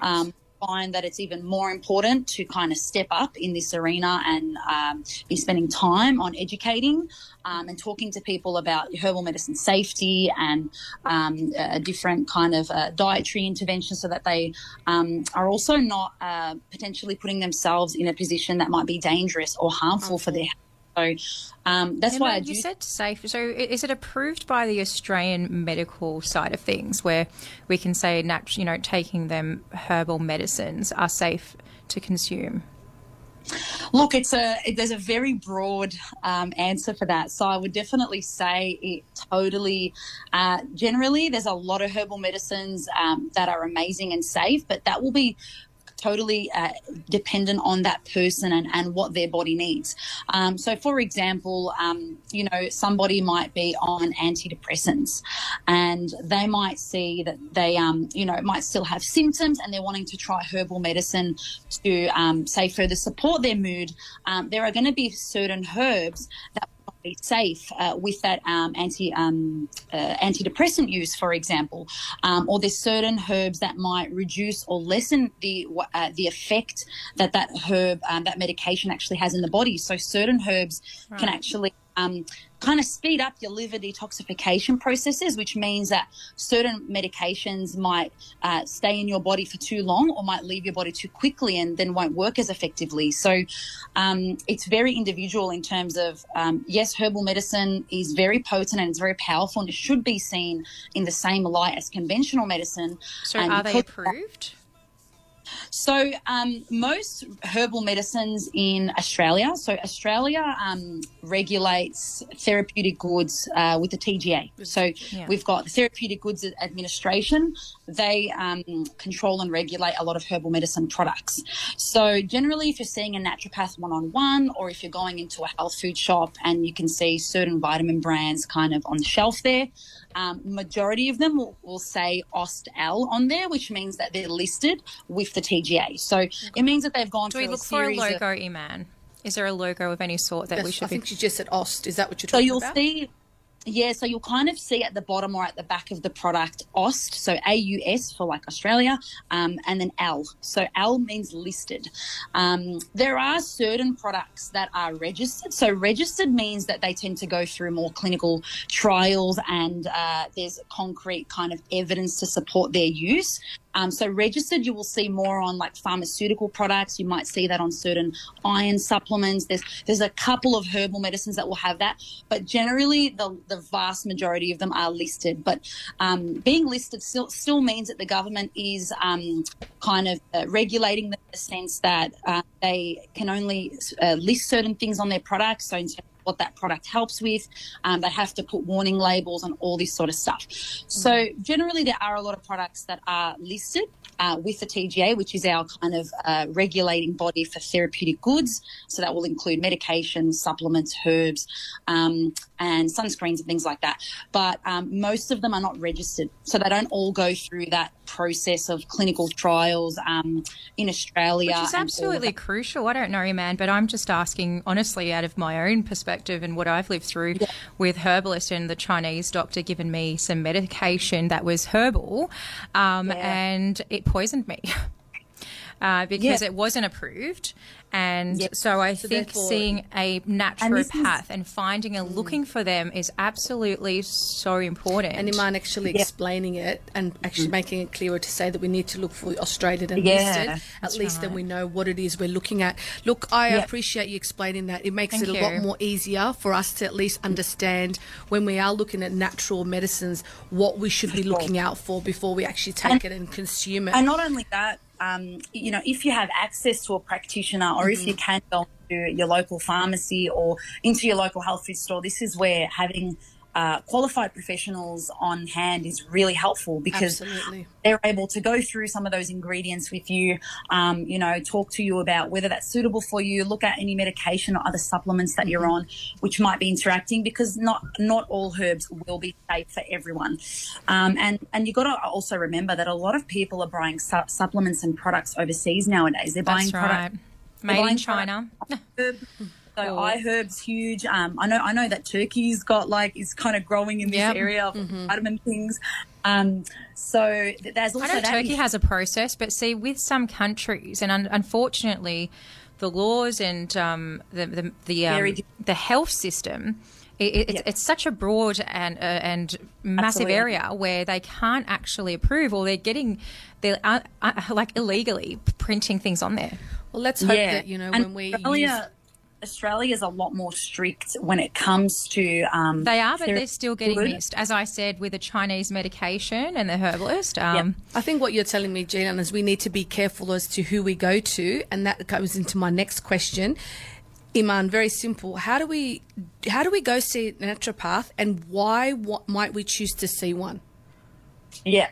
Um, 0.00 0.32
find 0.60 0.94
that 0.94 1.04
it's 1.04 1.20
even 1.20 1.44
more 1.44 1.70
important 1.70 2.26
to 2.26 2.44
kind 2.44 2.72
of 2.72 2.78
step 2.78 3.06
up 3.10 3.36
in 3.36 3.52
this 3.52 3.74
arena 3.74 4.22
and 4.26 4.56
um, 4.70 5.04
be 5.28 5.36
spending 5.36 5.68
time 5.68 6.20
on 6.20 6.34
educating 6.36 7.08
um, 7.44 7.68
and 7.68 7.78
talking 7.78 8.10
to 8.10 8.20
people 8.20 8.56
about 8.56 8.88
herbal 8.96 9.22
medicine 9.22 9.54
safety 9.54 10.32
and 10.38 10.70
um, 11.04 11.52
a 11.58 11.80
different 11.80 12.28
kind 12.28 12.54
of 12.54 12.70
uh, 12.70 12.90
dietary 12.90 13.46
interventions 13.46 14.00
so 14.00 14.08
that 14.08 14.24
they 14.24 14.52
um, 14.86 15.24
are 15.34 15.48
also 15.48 15.76
not 15.76 16.14
uh, 16.20 16.54
potentially 16.70 17.14
putting 17.14 17.40
themselves 17.40 17.94
in 17.94 18.08
a 18.08 18.14
position 18.14 18.58
that 18.58 18.70
might 18.70 18.86
be 18.86 18.98
dangerous 18.98 19.56
or 19.56 19.70
harmful 19.70 20.18
for 20.18 20.30
their 20.30 20.44
health. 20.44 20.65
So 20.96 21.14
um, 21.66 22.00
that's 22.00 22.18
why 22.18 22.36
I 22.36 22.36
you 22.38 22.54
said 22.54 22.82
safe. 22.82 23.28
So 23.28 23.38
is 23.38 23.84
it 23.84 23.90
approved 23.90 24.46
by 24.46 24.66
the 24.66 24.80
Australian 24.80 25.64
medical 25.64 26.22
side 26.22 26.54
of 26.54 26.60
things, 26.60 27.04
where 27.04 27.26
we 27.68 27.76
can 27.76 27.92
say, 27.92 28.22
nat- 28.22 28.56
you 28.56 28.64
know, 28.64 28.78
taking 28.78 29.28
them 29.28 29.64
herbal 29.72 30.20
medicines 30.20 30.92
are 30.92 31.08
safe 31.08 31.56
to 31.88 32.00
consume? 32.00 32.62
Look, 33.92 34.14
it's 34.14 34.32
a 34.32 34.56
there's 34.76 34.90
a 34.90 34.96
very 34.96 35.34
broad 35.34 35.94
um, 36.22 36.52
answer 36.56 36.94
for 36.94 37.06
that. 37.06 37.30
So 37.30 37.46
I 37.46 37.56
would 37.56 37.72
definitely 37.72 38.20
say 38.20 38.78
it 38.82 39.04
totally. 39.30 39.94
Uh, 40.32 40.58
generally, 40.74 41.28
there's 41.28 41.46
a 41.46 41.54
lot 41.54 41.82
of 41.82 41.90
herbal 41.90 42.18
medicines 42.18 42.88
um, 43.00 43.30
that 43.34 43.48
are 43.48 43.62
amazing 43.62 44.12
and 44.12 44.24
safe, 44.24 44.66
but 44.66 44.84
that 44.84 45.02
will 45.02 45.12
be 45.12 45.36
totally 45.96 46.50
uh, 46.52 46.70
dependent 47.08 47.60
on 47.64 47.82
that 47.82 48.04
person 48.12 48.52
and, 48.52 48.68
and 48.72 48.94
what 48.94 49.14
their 49.14 49.28
body 49.28 49.54
needs. 49.54 49.96
Um, 50.30 50.58
so, 50.58 50.76
for 50.76 51.00
example, 51.00 51.72
um, 51.80 52.18
you 52.32 52.44
know, 52.44 52.68
somebody 52.68 53.20
might 53.20 53.54
be 53.54 53.74
on 53.80 54.12
antidepressants 54.14 55.22
and 55.66 56.12
they 56.22 56.46
might 56.46 56.78
see 56.78 57.22
that 57.22 57.38
they, 57.52 57.76
um, 57.76 58.08
you 58.12 58.26
know, 58.26 58.40
might 58.42 58.64
still 58.64 58.84
have 58.84 59.02
symptoms 59.02 59.58
and 59.60 59.72
they're 59.72 59.82
wanting 59.82 60.04
to 60.06 60.16
try 60.16 60.42
herbal 60.52 60.80
medicine 60.80 61.36
to, 61.82 62.06
um, 62.08 62.46
say, 62.46 62.68
further 62.68 62.96
support 62.96 63.42
their 63.42 63.56
mood. 63.56 63.92
Um, 64.26 64.50
there 64.50 64.64
are 64.64 64.72
going 64.72 64.86
to 64.86 64.92
be 64.92 65.10
certain 65.10 65.66
herbs 65.76 66.28
that 66.54 66.68
be 67.06 67.16
safe 67.22 67.70
uh, 67.78 67.94
with 67.96 68.20
that 68.22 68.40
um, 68.46 68.72
anti 68.76 69.12
um, 69.14 69.68
uh, 69.92 70.14
antidepressant 70.16 70.88
use, 70.90 71.14
for 71.14 71.32
example, 71.32 71.86
um, 72.22 72.48
or 72.48 72.58
there's 72.58 72.78
certain 72.78 73.18
herbs 73.30 73.60
that 73.60 73.76
might 73.76 74.12
reduce 74.12 74.64
or 74.66 74.80
lessen 74.80 75.30
the 75.40 75.66
uh, 75.94 76.10
the 76.14 76.26
effect 76.26 76.84
that 77.16 77.32
that 77.32 77.48
herb 77.68 78.00
um, 78.08 78.24
that 78.24 78.38
medication 78.38 78.90
actually 78.90 79.16
has 79.16 79.34
in 79.34 79.40
the 79.40 79.50
body. 79.50 79.78
So 79.78 79.96
certain 79.96 80.40
herbs 80.48 80.82
right. 81.10 81.20
can 81.20 81.28
actually 81.28 81.72
um, 81.96 82.24
kind 82.60 82.80
of 82.80 82.86
speed 82.86 83.20
up 83.20 83.34
your 83.40 83.50
liver 83.50 83.78
detoxification 83.78 84.80
processes, 84.80 85.36
which 85.36 85.56
means 85.56 85.88
that 85.90 86.08
certain 86.36 86.86
medications 86.90 87.76
might 87.76 88.12
uh, 88.42 88.64
stay 88.64 89.00
in 89.00 89.08
your 89.08 89.20
body 89.20 89.44
for 89.44 89.58
too 89.58 89.82
long 89.82 90.10
or 90.10 90.22
might 90.22 90.44
leave 90.44 90.64
your 90.64 90.74
body 90.74 90.92
too 90.92 91.08
quickly 91.08 91.58
and 91.58 91.76
then 91.76 91.94
won't 91.94 92.14
work 92.14 92.38
as 92.38 92.50
effectively. 92.50 93.10
So 93.10 93.42
um, 93.94 94.38
it's 94.46 94.66
very 94.66 94.94
individual 94.94 95.50
in 95.50 95.62
terms 95.62 95.96
of, 95.96 96.24
um, 96.34 96.64
yes, 96.66 96.94
herbal 96.94 97.22
medicine 97.22 97.84
is 97.90 98.12
very 98.12 98.42
potent 98.42 98.80
and 98.80 98.88
it's 98.88 98.98
very 98.98 99.14
powerful 99.14 99.60
and 99.60 99.68
it 99.68 99.74
should 99.74 100.02
be 100.02 100.18
seen 100.18 100.64
in 100.94 101.04
the 101.04 101.10
same 101.10 101.42
light 101.44 101.76
as 101.76 101.90
conventional 101.90 102.46
medicine. 102.46 102.98
So 103.24 103.38
and 103.38 103.52
are 103.52 103.62
they 103.62 103.78
approved? 103.78 104.54
So, 105.70 106.10
um, 106.26 106.64
most 106.70 107.24
herbal 107.44 107.82
medicines 107.82 108.48
in 108.54 108.92
Australia, 108.98 109.56
so 109.56 109.74
Australia 109.84 110.56
um, 110.64 111.00
regulates 111.22 112.22
therapeutic 112.36 112.98
goods 112.98 113.48
uh, 113.54 113.78
with 113.80 113.90
the 113.90 113.98
TGA. 113.98 114.50
So, 114.62 114.92
yeah. 115.10 115.26
we've 115.28 115.44
got 115.44 115.64
the 115.64 115.70
Therapeutic 115.70 116.20
Goods 116.20 116.44
Administration. 116.60 117.54
They 117.86 118.32
um, 118.38 118.64
control 118.98 119.40
and 119.40 119.50
regulate 119.50 119.94
a 119.98 120.04
lot 120.04 120.16
of 120.16 120.24
herbal 120.24 120.50
medicine 120.50 120.88
products. 120.88 121.42
So, 121.76 122.20
generally, 122.22 122.70
if 122.70 122.78
you're 122.78 122.86
seeing 122.86 123.16
a 123.16 123.20
naturopath 123.20 123.78
one 123.78 123.92
on 123.92 124.12
one, 124.12 124.50
or 124.56 124.70
if 124.70 124.82
you're 124.82 124.90
going 124.90 125.18
into 125.18 125.42
a 125.42 125.48
health 125.58 125.74
food 125.78 125.96
shop 125.96 126.36
and 126.44 126.66
you 126.66 126.72
can 126.72 126.88
see 126.88 127.18
certain 127.18 127.60
vitamin 127.60 128.00
brands 128.00 128.46
kind 128.46 128.74
of 128.74 128.82
on 128.86 128.98
the 128.98 129.04
shelf 129.04 129.42
there, 129.42 129.68
um, 130.16 130.40
majority 130.44 131.08
of 131.10 131.18
them 131.18 131.36
will, 131.36 131.56
will 131.62 131.78
say 131.78 132.22
AUST 132.32 132.68
L 132.76 133.08
on 133.12 133.28
there, 133.28 133.48
which 133.48 133.70
means 133.70 133.98
that 133.98 134.12
they're 134.12 134.28
listed 134.28 134.82
with 135.08 135.34
the 135.34 135.42
TGA. 135.42 136.00
So 136.00 136.26
it 136.56 136.62
means 136.62 136.82
that 136.84 136.94
they've 136.94 137.10
gone 137.10 137.30
Do 137.30 137.38
we 137.38 137.46
look 137.46 137.62
for 137.62 137.84
a 137.84 137.94
logo, 137.94 138.14
of, 138.14 138.38
Eman? 138.38 138.86
Is 139.24 139.34
there 139.34 139.46
a 139.46 139.52
logo 139.52 139.92
of 139.92 140.00
any 140.00 140.16
sort 140.16 140.48
that 140.48 140.56
yes, 140.56 140.64
we 140.64 140.72
should 140.72 140.84
I 140.84 140.86
be... 140.86 140.90
think 140.90 141.10
you 141.10 141.16
just 141.18 141.36
said 141.36 141.48
Ost. 141.52 141.86
Is 141.86 141.96
that 141.96 142.08
what 142.08 142.22
you're 142.22 142.28
talking 142.28 142.48
about? 142.50 142.62
So 142.62 142.80
you'll 142.80 142.96
see 143.04 143.10
yeah, 143.66 143.92
so 143.92 144.06
you'll 144.06 144.20
kind 144.20 144.48
of 144.48 144.58
see 144.58 144.82
at 144.82 144.94
the 144.94 145.02
bottom 145.02 145.34
or 145.34 145.44
at 145.44 145.56
the 145.56 145.62
back 145.64 145.90
of 145.90 146.02
the 146.02 146.10
product 146.10 146.62
AUST, 146.74 147.14
so 147.14 147.36
A 147.46 147.54
U 147.54 147.82
S 147.84 148.12
for 148.12 148.26
like 148.26 148.46
Australia, 148.46 148.98
um, 149.30 149.58
and 149.66 149.80
then 149.80 149.90
L. 149.98 150.24
So 150.40 150.66
L 150.76 150.98
means 150.98 151.34
listed. 151.34 151.88
Um, 152.34 152.78
there 152.94 153.18
are 153.18 153.40
certain 153.40 153.96
products 153.96 154.48
that 154.50 154.70
are 154.72 154.94
registered. 154.94 155.52
So 155.52 155.70
registered 155.72 156.32
means 156.32 156.66
that 156.66 156.80
they 156.80 156.94
tend 156.94 157.18
to 157.18 157.26
go 157.26 157.44
through 157.44 157.72
more 157.72 157.90
clinical 157.90 158.42
trials 158.68 159.38
and 159.48 159.88
uh, 159.88 160.26
there's 160.36 160.60
concrete 160.70 161.28
kind 161.28 161.52
of 161.52 161.60
evidence 161.72 162.18
to 162.20 162.26
support 162.26 162.72
their 162.72 162.86
use. 162.86 163.40
Um, 163.76 163.90
so 163.90 164.08
registered, 164.08 164.64
you 164.64 164.72
will 164.72 164.84
see 164.84 165.08
more 165.08 165.40
on 165.40 165.58
like 165.58 165.76
pharmaceutical 165.76 166.48
products. 166.48 166.98
You 166.98 167.04
might 167.04 167.26
see 167.26 167.46
that 167.46 167.60
on 167.60 167.70
certain 167.70 168.12
iron 168.44 168.78
supplements. 168.78 169.44
There's 169.44 169.62
there's 169.84 170.00
a 170.00 170.10
couple 170.10 170.56
of 170.56 170.66
herbal 170.66 171.00
medicines 171.00 171.36
that 171.36 171.46
will 171.46 171.56
have 171.56 171.78
that, 171.78 172.02
but 172.30 172.46
generally 172.46 173.10
the 173.10 173.36
the 173.48 173.60
vast 173.60 174.06
majority 174.06 174.50
of 174.50 174.58
them 174.58 174.72
are 174.72 174.90
listed. 174.90 175.44
But 175.44 175.60
um, 176.00 176.34
being 176.34 176.66
listed 176.66 177.02
still 177.02 177.28
still 177.28 177.60
means 177.60 177.88
that 177.88 177.98
the 177.98 178.06
government 178.06 178.50
is 178.56 178.92
um, 179.02 179.44
kind 179.80 180.08
of 180.08 180.20
uh, 180.32 180.46
regulating 180.48 181.10
the 181.10 181.18
sense 181.36 181.80
that 181.80 182.14
uh, 182.26 182.42
they 182.62 183.06
can 183.14 183.28
only 183.28 183.78
uh, 184.02 184.14
list 184.14 184.48
certain 184.48 184.74
things 184.74 184.98
on 184.98 185.10
their 185.10 185.20
products. 185.20 185.66
So 185.66 185.76
in 185.76 185.88
terms 185.88 186.15
what 186.26 186.38
that 186.38 186.56
product 186.56 186.86
helps 186.86 187.22
with. 187.22 187.48
Um, 187.84 188.00
they 188.00 188.10
have 188.10 188.34
to 188.34 188.42
put 188.42 188.64
warning 188.64 188.98
labels 188.98 189.42
and 189.44 189.54
all 189.60 189.76
this 189.76 189.92
sort 189.92 190.08
of 190.08 190.14
stuff. 190.14 190.46
So 190.88 191.28
generally, 191.42 191.84
there 191.84 191.98
are 192.00 192.16
a 192.16 192.22
lot 192.22 192.36
of 192.36 192.42
products 192.44 192.82
that 192.84 193.00
are 193.06 193.36
listed. 193.38 193.84
uh, 194.18 194.36
with 194.42 194.60
the 194.60 194.66
TGA, 194.66 195.16
which 195.16 195.34
is 195.34 195.44
our 195.44 195.66
kind 195.80 195.94
of 195.94 196.10
uh, 196.24 196.46
regulating 196.50 197.12
body 197.12 197.44
for 197.44 197.60
therapeutic 197.60 198.20
goods. 198.20 198.62
So 198.88 199.02
that 199.02 199.14
will 199.14 199.24
include 199.24 199.62
medications, 199.62 200.34
supplements, 200.34 200.96
herbs, 201.04 201.46
um, 201.88 202.34
and 202.58 202.88
sunscreens 202.88 203.38
and 203.38 203.46
things 203.46 203.64
like 203.64 203.80
that. 203.80 204.00
But 204.32 204.60
um, 204.64 205.00
most 205.00 205.30
of 205.30 205.40
them 205.40 205.54
are 205.54 205.60
not 205.60 205.78
registered, 205.78 206.30
so 206.42 206.58
they 206.58 206.68
don't 206.68 206.86
all 206.90 207.12
go 207.12 207.34
through 207.34 207.66
that 207.66 207.92
process 208.06 208.68
of 208.68 208.86
clinical 208.88 209.28
trials 209.28 209.98
um, 210.06 210.44
in 210.76 210.88
Australia. 210.88 211.50
Which 211.50 211.56
is 211.56 211.74
and 211.74 211.74
all 211.74 211.80
of 211.80 211.86
absolutely 211.86 212.32
crucial. 212.32 212.86
I 212.88 212.92
don't 212.92 213.10
know, 213.10 213.32
man, 213.32 213.56
but 213.56 213.68
I'm 213.68 213.86
just 213.86 214.10
asking 214.10 214.62
honestly 214.66 215.12
out 215.12 215.24
of 215.24 215.36
my 215.36 215.70
own 215.70 215.82
perspective 215.82 216.42
and 216.42 216.56
what 216.56 216.68
I've 216.68 216.90
lived 216.90 217.04
through 217.04 217.36
with 217.78 217.98
herbalist 217.98 218.50
and 218.50 218.70
the 218.70 218.76
Chinese 218.76 219.30
doctor 219.30 219.62
giving 219.62 219.90
me 219.90 220.16
some 220.16 220.42
medication 220.42 221.28
that 221.28 221.44
was 221.44 221.66
herbal, 221.66 222.30
um, 222.74 223.10
and 223.10 223.82
it 223.90 224.04
poisoned 224.04 224.48
me. 224.48 224.60
Uh, 225.78 226.06
because 226.06 226.40
Yeah. 226.40 226.46
it 226.48 226.54
wasn't 226.54 226.86
approved, 226.86 227.52
and 227.92 228.40
Yep. 228.40 228.54
so 228.54 228.80
I 228.80 228.94
think 228.94 229.30
seeing 229.34 229.84
a 229.94 230.20
this 230.20 230.26
is- 230.26 230.32
naturopath 230.32 231.26
and 231.28 231.46
finding 231.46 231.96
and 231.96 232.14
looking 232.16 232.46
for 232.46 232.64
them 232.64 232.90
is 232.94 233.12
absolutely 233.18 234.00
so 234.02 234.56
important. 234.56 235.14
And 235.16 235.28
Eman 235.28 235.54
actually 235.54 235.90
explaining 235.94 236.54
it 236.54 236.80
and 236.94 237.12
actually 237.22 237.48
making 237.48 237.80
it 237.80 237.92
clearer 237.92 238.18
to 238.18 238.30
say 238.30 238.48
that 238.48 238.58
we 238.58 238.68
need 238.68 238.86
to 238.88 238.98
look 238.98 239.12
for 239.12 239.38
Australian 239.38 239.92
and 239.92 240.02
Yeah, 240.02 240.14
listed. 240.54 240.62
At 240.82 240.96
least 240.96 241.20
then 241.20 241.34
we 241.34 241.42
know 241.42 241.66
what 241.66 241.88
it 241.88 241.98
is 241.98 242.18
we're 242.18 242.26
looking 242.28 242.62
at. 242.62 242.78
Look, 243.04 243.28
I 243.30 243.50
Yeah. 243.50 243.56
appreciate 243.58 244.08
you 244.08 244.16
explaining 244.16 244.66
that. 244.68 244.84
It 244.86 244.94
makes 244.94 245.12
Thank 245.12 245.24
it 245.24 245.28
a 245.28 245.34
you. 245.34 245.40
lot 245.42 245.62
more 245.62 245.76
easier 245.78 246.32
for 246.38 246.54
us 246.54 246.72
to 246.74 246.86
at 246.86 246.94
least 246.94 247.20
understand 247.22 247.98
when 248.30 248.46
we 248.46 248.58
are 248.58 248.72
looking 248.72 249.02
at 249.02 249.12
natural 249.12 249.66
medicines 249.66 250.24
what 250.48 250.78
we 250.78 250.88
should 250.88 251.12
be 251.12 251.22
looking 251.22 251.58
out 251.58 251.76
for 251.76 252.00
before 252.00 252.34
we 252.34 252.46
actually 252.46 252.72
take 252.72 253.04
it 253.04 253.12
and 253.12 253.30
consume 253.30 253.88
it. 253.88 253.94
And 253.94 254.06
not 254.06 254.20
only 254.24 254.46
that, 254.50 254.80
um, 255.00 255.38
you 255.52 255.70
know, 255.70 255.80
if 255.84 256.04
you 256.04 256.12
have 256.12 256.30
access 256.34 256.84
to 256.86 256.94
a 256.94 257.00
practitioner 257.00 257.72
or 257.76 257.90
if 257.90 258.06
you 258.06 258.14
Mm-hmm. 258.14 258.16
can 258.16 258.40
go 258.50 258.66
to 258.90 258.94
your 259.12 259.26
local 259.26 259.58
pharmacy 259.58 260.28
or 260.28 260.56
into 260.82 261.06
your 261.06 261.16
local 261.16 261.42
health 261.42 261.66
food 261.66 261.76
store, 261.76 262.02
this 262.02 262.22
is 262.22 262.36
where 262.36 262.68
having 262.68 263.16
uh, 263.56 263.80
qualified 263.86 264.34
professionals 264.34 265.10
on 265.18 265.46
hand 265.46 265.86
is 265.86 266.04
really 266.10 266.34
helpful 266.34 266.78
because 266.78 267.22
Absolutely. 267.22 267.66
they're 267.82 267.98
able 268.04 268.26
to 268.26 268.38
go 268.38 268.60
through 268.60 268.86
some 268.86 269.06
of 269.06 269.12
those 269.12 269.30
ingredients 269.30 269.90
with 269.90 270.10
you, 270.10 270.38
um, 270.68 271.06
you 271.06 271.18
know, 271.18 271.40
talk 271.40 271.70
to 271.70 271.82
you 271.82 271.98
about 271.98 272.28
whether 272.28 272.50
that's 272.50 272.68
suitable 272.68 273.00
for 273.00 273.22
you, 273.22 273.44
look 273.44 273.64
at 273.64 273.78
any 273.78 273.94
medication 273.94 274.56
or 274.56 274.62
other 274.66 274.76
supplements 274.76 275.36
that 275.36 275.48
you're 275.48 275.66
on, 275.66 275.86
which 276.20 276.38
might 276.38 276.58
be 276.58 276.68
interacting 276.68 277.22
because 277.22 277.56
not 277.56 277.82
not 277.98 278.26
all 278.28 278.54
herbs 278.60 278.90
will 278.90 279.18
be 279.18 279.34
safe 279.50 279.68
for 279.70 279.82
everyone. 279.90 280.38
Um, 280.86 281.16
and 281.16 281.38
and 281.54 281.66
you 281.66 281.72
got 281.72 281.84
to 281.84 281.98
also 282.04 282.36
remember 282.36 282.76
that 282.76 282.86
a 282.86 282.94
lot 282.94 283.16
of 283.16 283.26
people 283.26 283.62
are 283.62 283.68
buying 283.68 283.98
su- 283.98 284.18
supplements 284.26 284.84
and 284.84 284.98
products 284.98 285.34
overseas 285.38 285.88
nowadays. 285.88 286.34
They're 286.34 286.42
buying 286.42 286.70
That's 286.70 286.74
right. 286.74 287.10
products. 287.10 287.18
Made 287.62 287.86
in 287.86 287.96
China. 287.96 288.50
herb. 289.76 289.86
So 289.88 289.96
iHerb's 289.96 290.58
huge. 290.60 291.04
Um, 291.06 291.38
I 291.38 291.46
know. 291.46 291.58
I 291.58 291.72
know 291.72 291.88
that 291.88 292.04
Turkey's 292.04 292.62
got 292.62 292.88
like 292.88 293.16
is 293.16 293.34
kind 293.34 293.56
of 293.56 293.64
growing 293.64 294.00
in 294.00 294.08
this 294.10 294.18
Yep. 294.18 294.36
area 294.36 294.66
of 294.66 294.74
vitamin 294.76 295.38
things. 295.38 295.78
Um, 296.24 296.64
so 296.94 297.52
th- 297.62 297.74
there's 297.74 297.94
also 297.94 298.04
I 298.06 298.08
know 298.14 298.20
that 298.20 298.30
Turkey 298.32 298.48
issue. 298.52 298.56
has 298.62 298.74
a 298.74 298.80
process, 298.80 299.36
but 299.36 299.52
see, 299.52 299.74
with 299.74 299.98
some 299.98 300.26
countries, 300.26 301.02
and 301.02 301.12
un- 301.12 301.28
unfortunately, 301.30 302.30
the 302.78 302.90
laws 302.90 303.40
and 303.40 303.74
um, 303.76 304.22
the 304.32 304.46
the 304.46 304.72
the, 304.86 305.06
um, 305.08 305.34
the 305.64 305.74
health 305.74 306.10
system. 306.10 306.80
It, 307.18 307.34
it, 307.48 307.54
Yeah. 307.54 307.62
It's 307.64 307.80
such 307.80 308.04
a 308.04 308.10
broad 308.10 308.60
and 308.66 308.98
uh, 308.98 309.00
and 309.00 309.56
massive 309.82 310.04
Absolutely. 310.28 310.34
area 310.34 310.68
where 310.74 311.02
they 311.06 311.20
can't 311.20 311.64
actually 311.66 312.12
approve, 312.12 312.52
or 312.52 312.66
they're 312.66 312.76
getting 312.76 313.20
they're 313.62 313.78
uh, 313.82 314.00
uh, 314.20 314.32
like 314.50 314.76
illegally 314.76 315.38
printing 315.56 315.98
things 315.98 316.20
on 316.22 316.34
there. 316.34 316.58
well, 316.92 317.00
let's 317.02 317.22
hope 317.22 317.34
yeah. 317.34 317.52
that, 317.54 317.66
you 317.66 317.78
know, 317.78 317.90
And 317.90 318.04
when 318.04 318.14
we 318.14 318.34
Australia, 318.34 318.90
use 319.46 319.92
is 319.92 320.02
a 320.02 320.08
lot 320.08 320.34
more 320.34 320.52
strict 320.52 321.16
when 321.20 321.38
it 321.38 321.54
comes 321.54 322.06
to. 322.08 322.42
Um, 322.52 322.84
They 322.84 323.00
are, 323.00 323.16
but 323.18 323.26
they're 323.26 323.46
still 323.46 323.74
getting 323.74 323.96
good. 323.96 324.10
missed. 324.10 324.34
As 324.34 324.50
I 324.50 324.64
said, 324.64 325.00
with 325.00 325.12
the 325.12 325.18
Chinese 325.18 325.70
medication 325.70 326.56
and 326.56 326.68
the 326.68 326.76
herbalist. 326.78 327.38
Um, 327.38 327.76
I 327.94 328.00
think 328.00 328.20
what 328.20 328.32
you're 328.32 328.44
telling 328.44 328.72
me, 328.72 328.84
Gina, 328.84 329.14
is 329.20 329.32
we 329.32 329.42
need 329.42 329.60
to 329.60 329.70
be 329.70 329.84
careful 329.84 330.32
as 330.32 330.46
to 330.48 330.62
who 330.62 330.82
we 330.82 330.94
go 330.94 331.20
to, 331.20 331.62
and 331.70 331.86
that 331.86 332.06
goes 332.06 332.36
into 332.36 332.58
my 332.58 332.70
next 332.70 333.00
question. 333.00 333.56
Eman, 334.34 334.68
very 334.68 334.90
simple. 334.90 335.36
How 335.36 335.58
do 335.58 335.66
we 335.66 336.02
how 336.48 336.62
do 336.62 336.70
we 336.70 336.82
go 336.82 337.00
see 337.00 337.28
a 337.28 337.32
naturopath, 337.32 338.10
and 338.18 338.44
why 338.44 338.92
what 338.92 339.28
might 339.28 339.54
we 339.54 339.64
choose 339.64 339.92
to 339.92 340.06
see 340.06 340.34
one? 340.34 340.60
Yeah. 341.64 341.88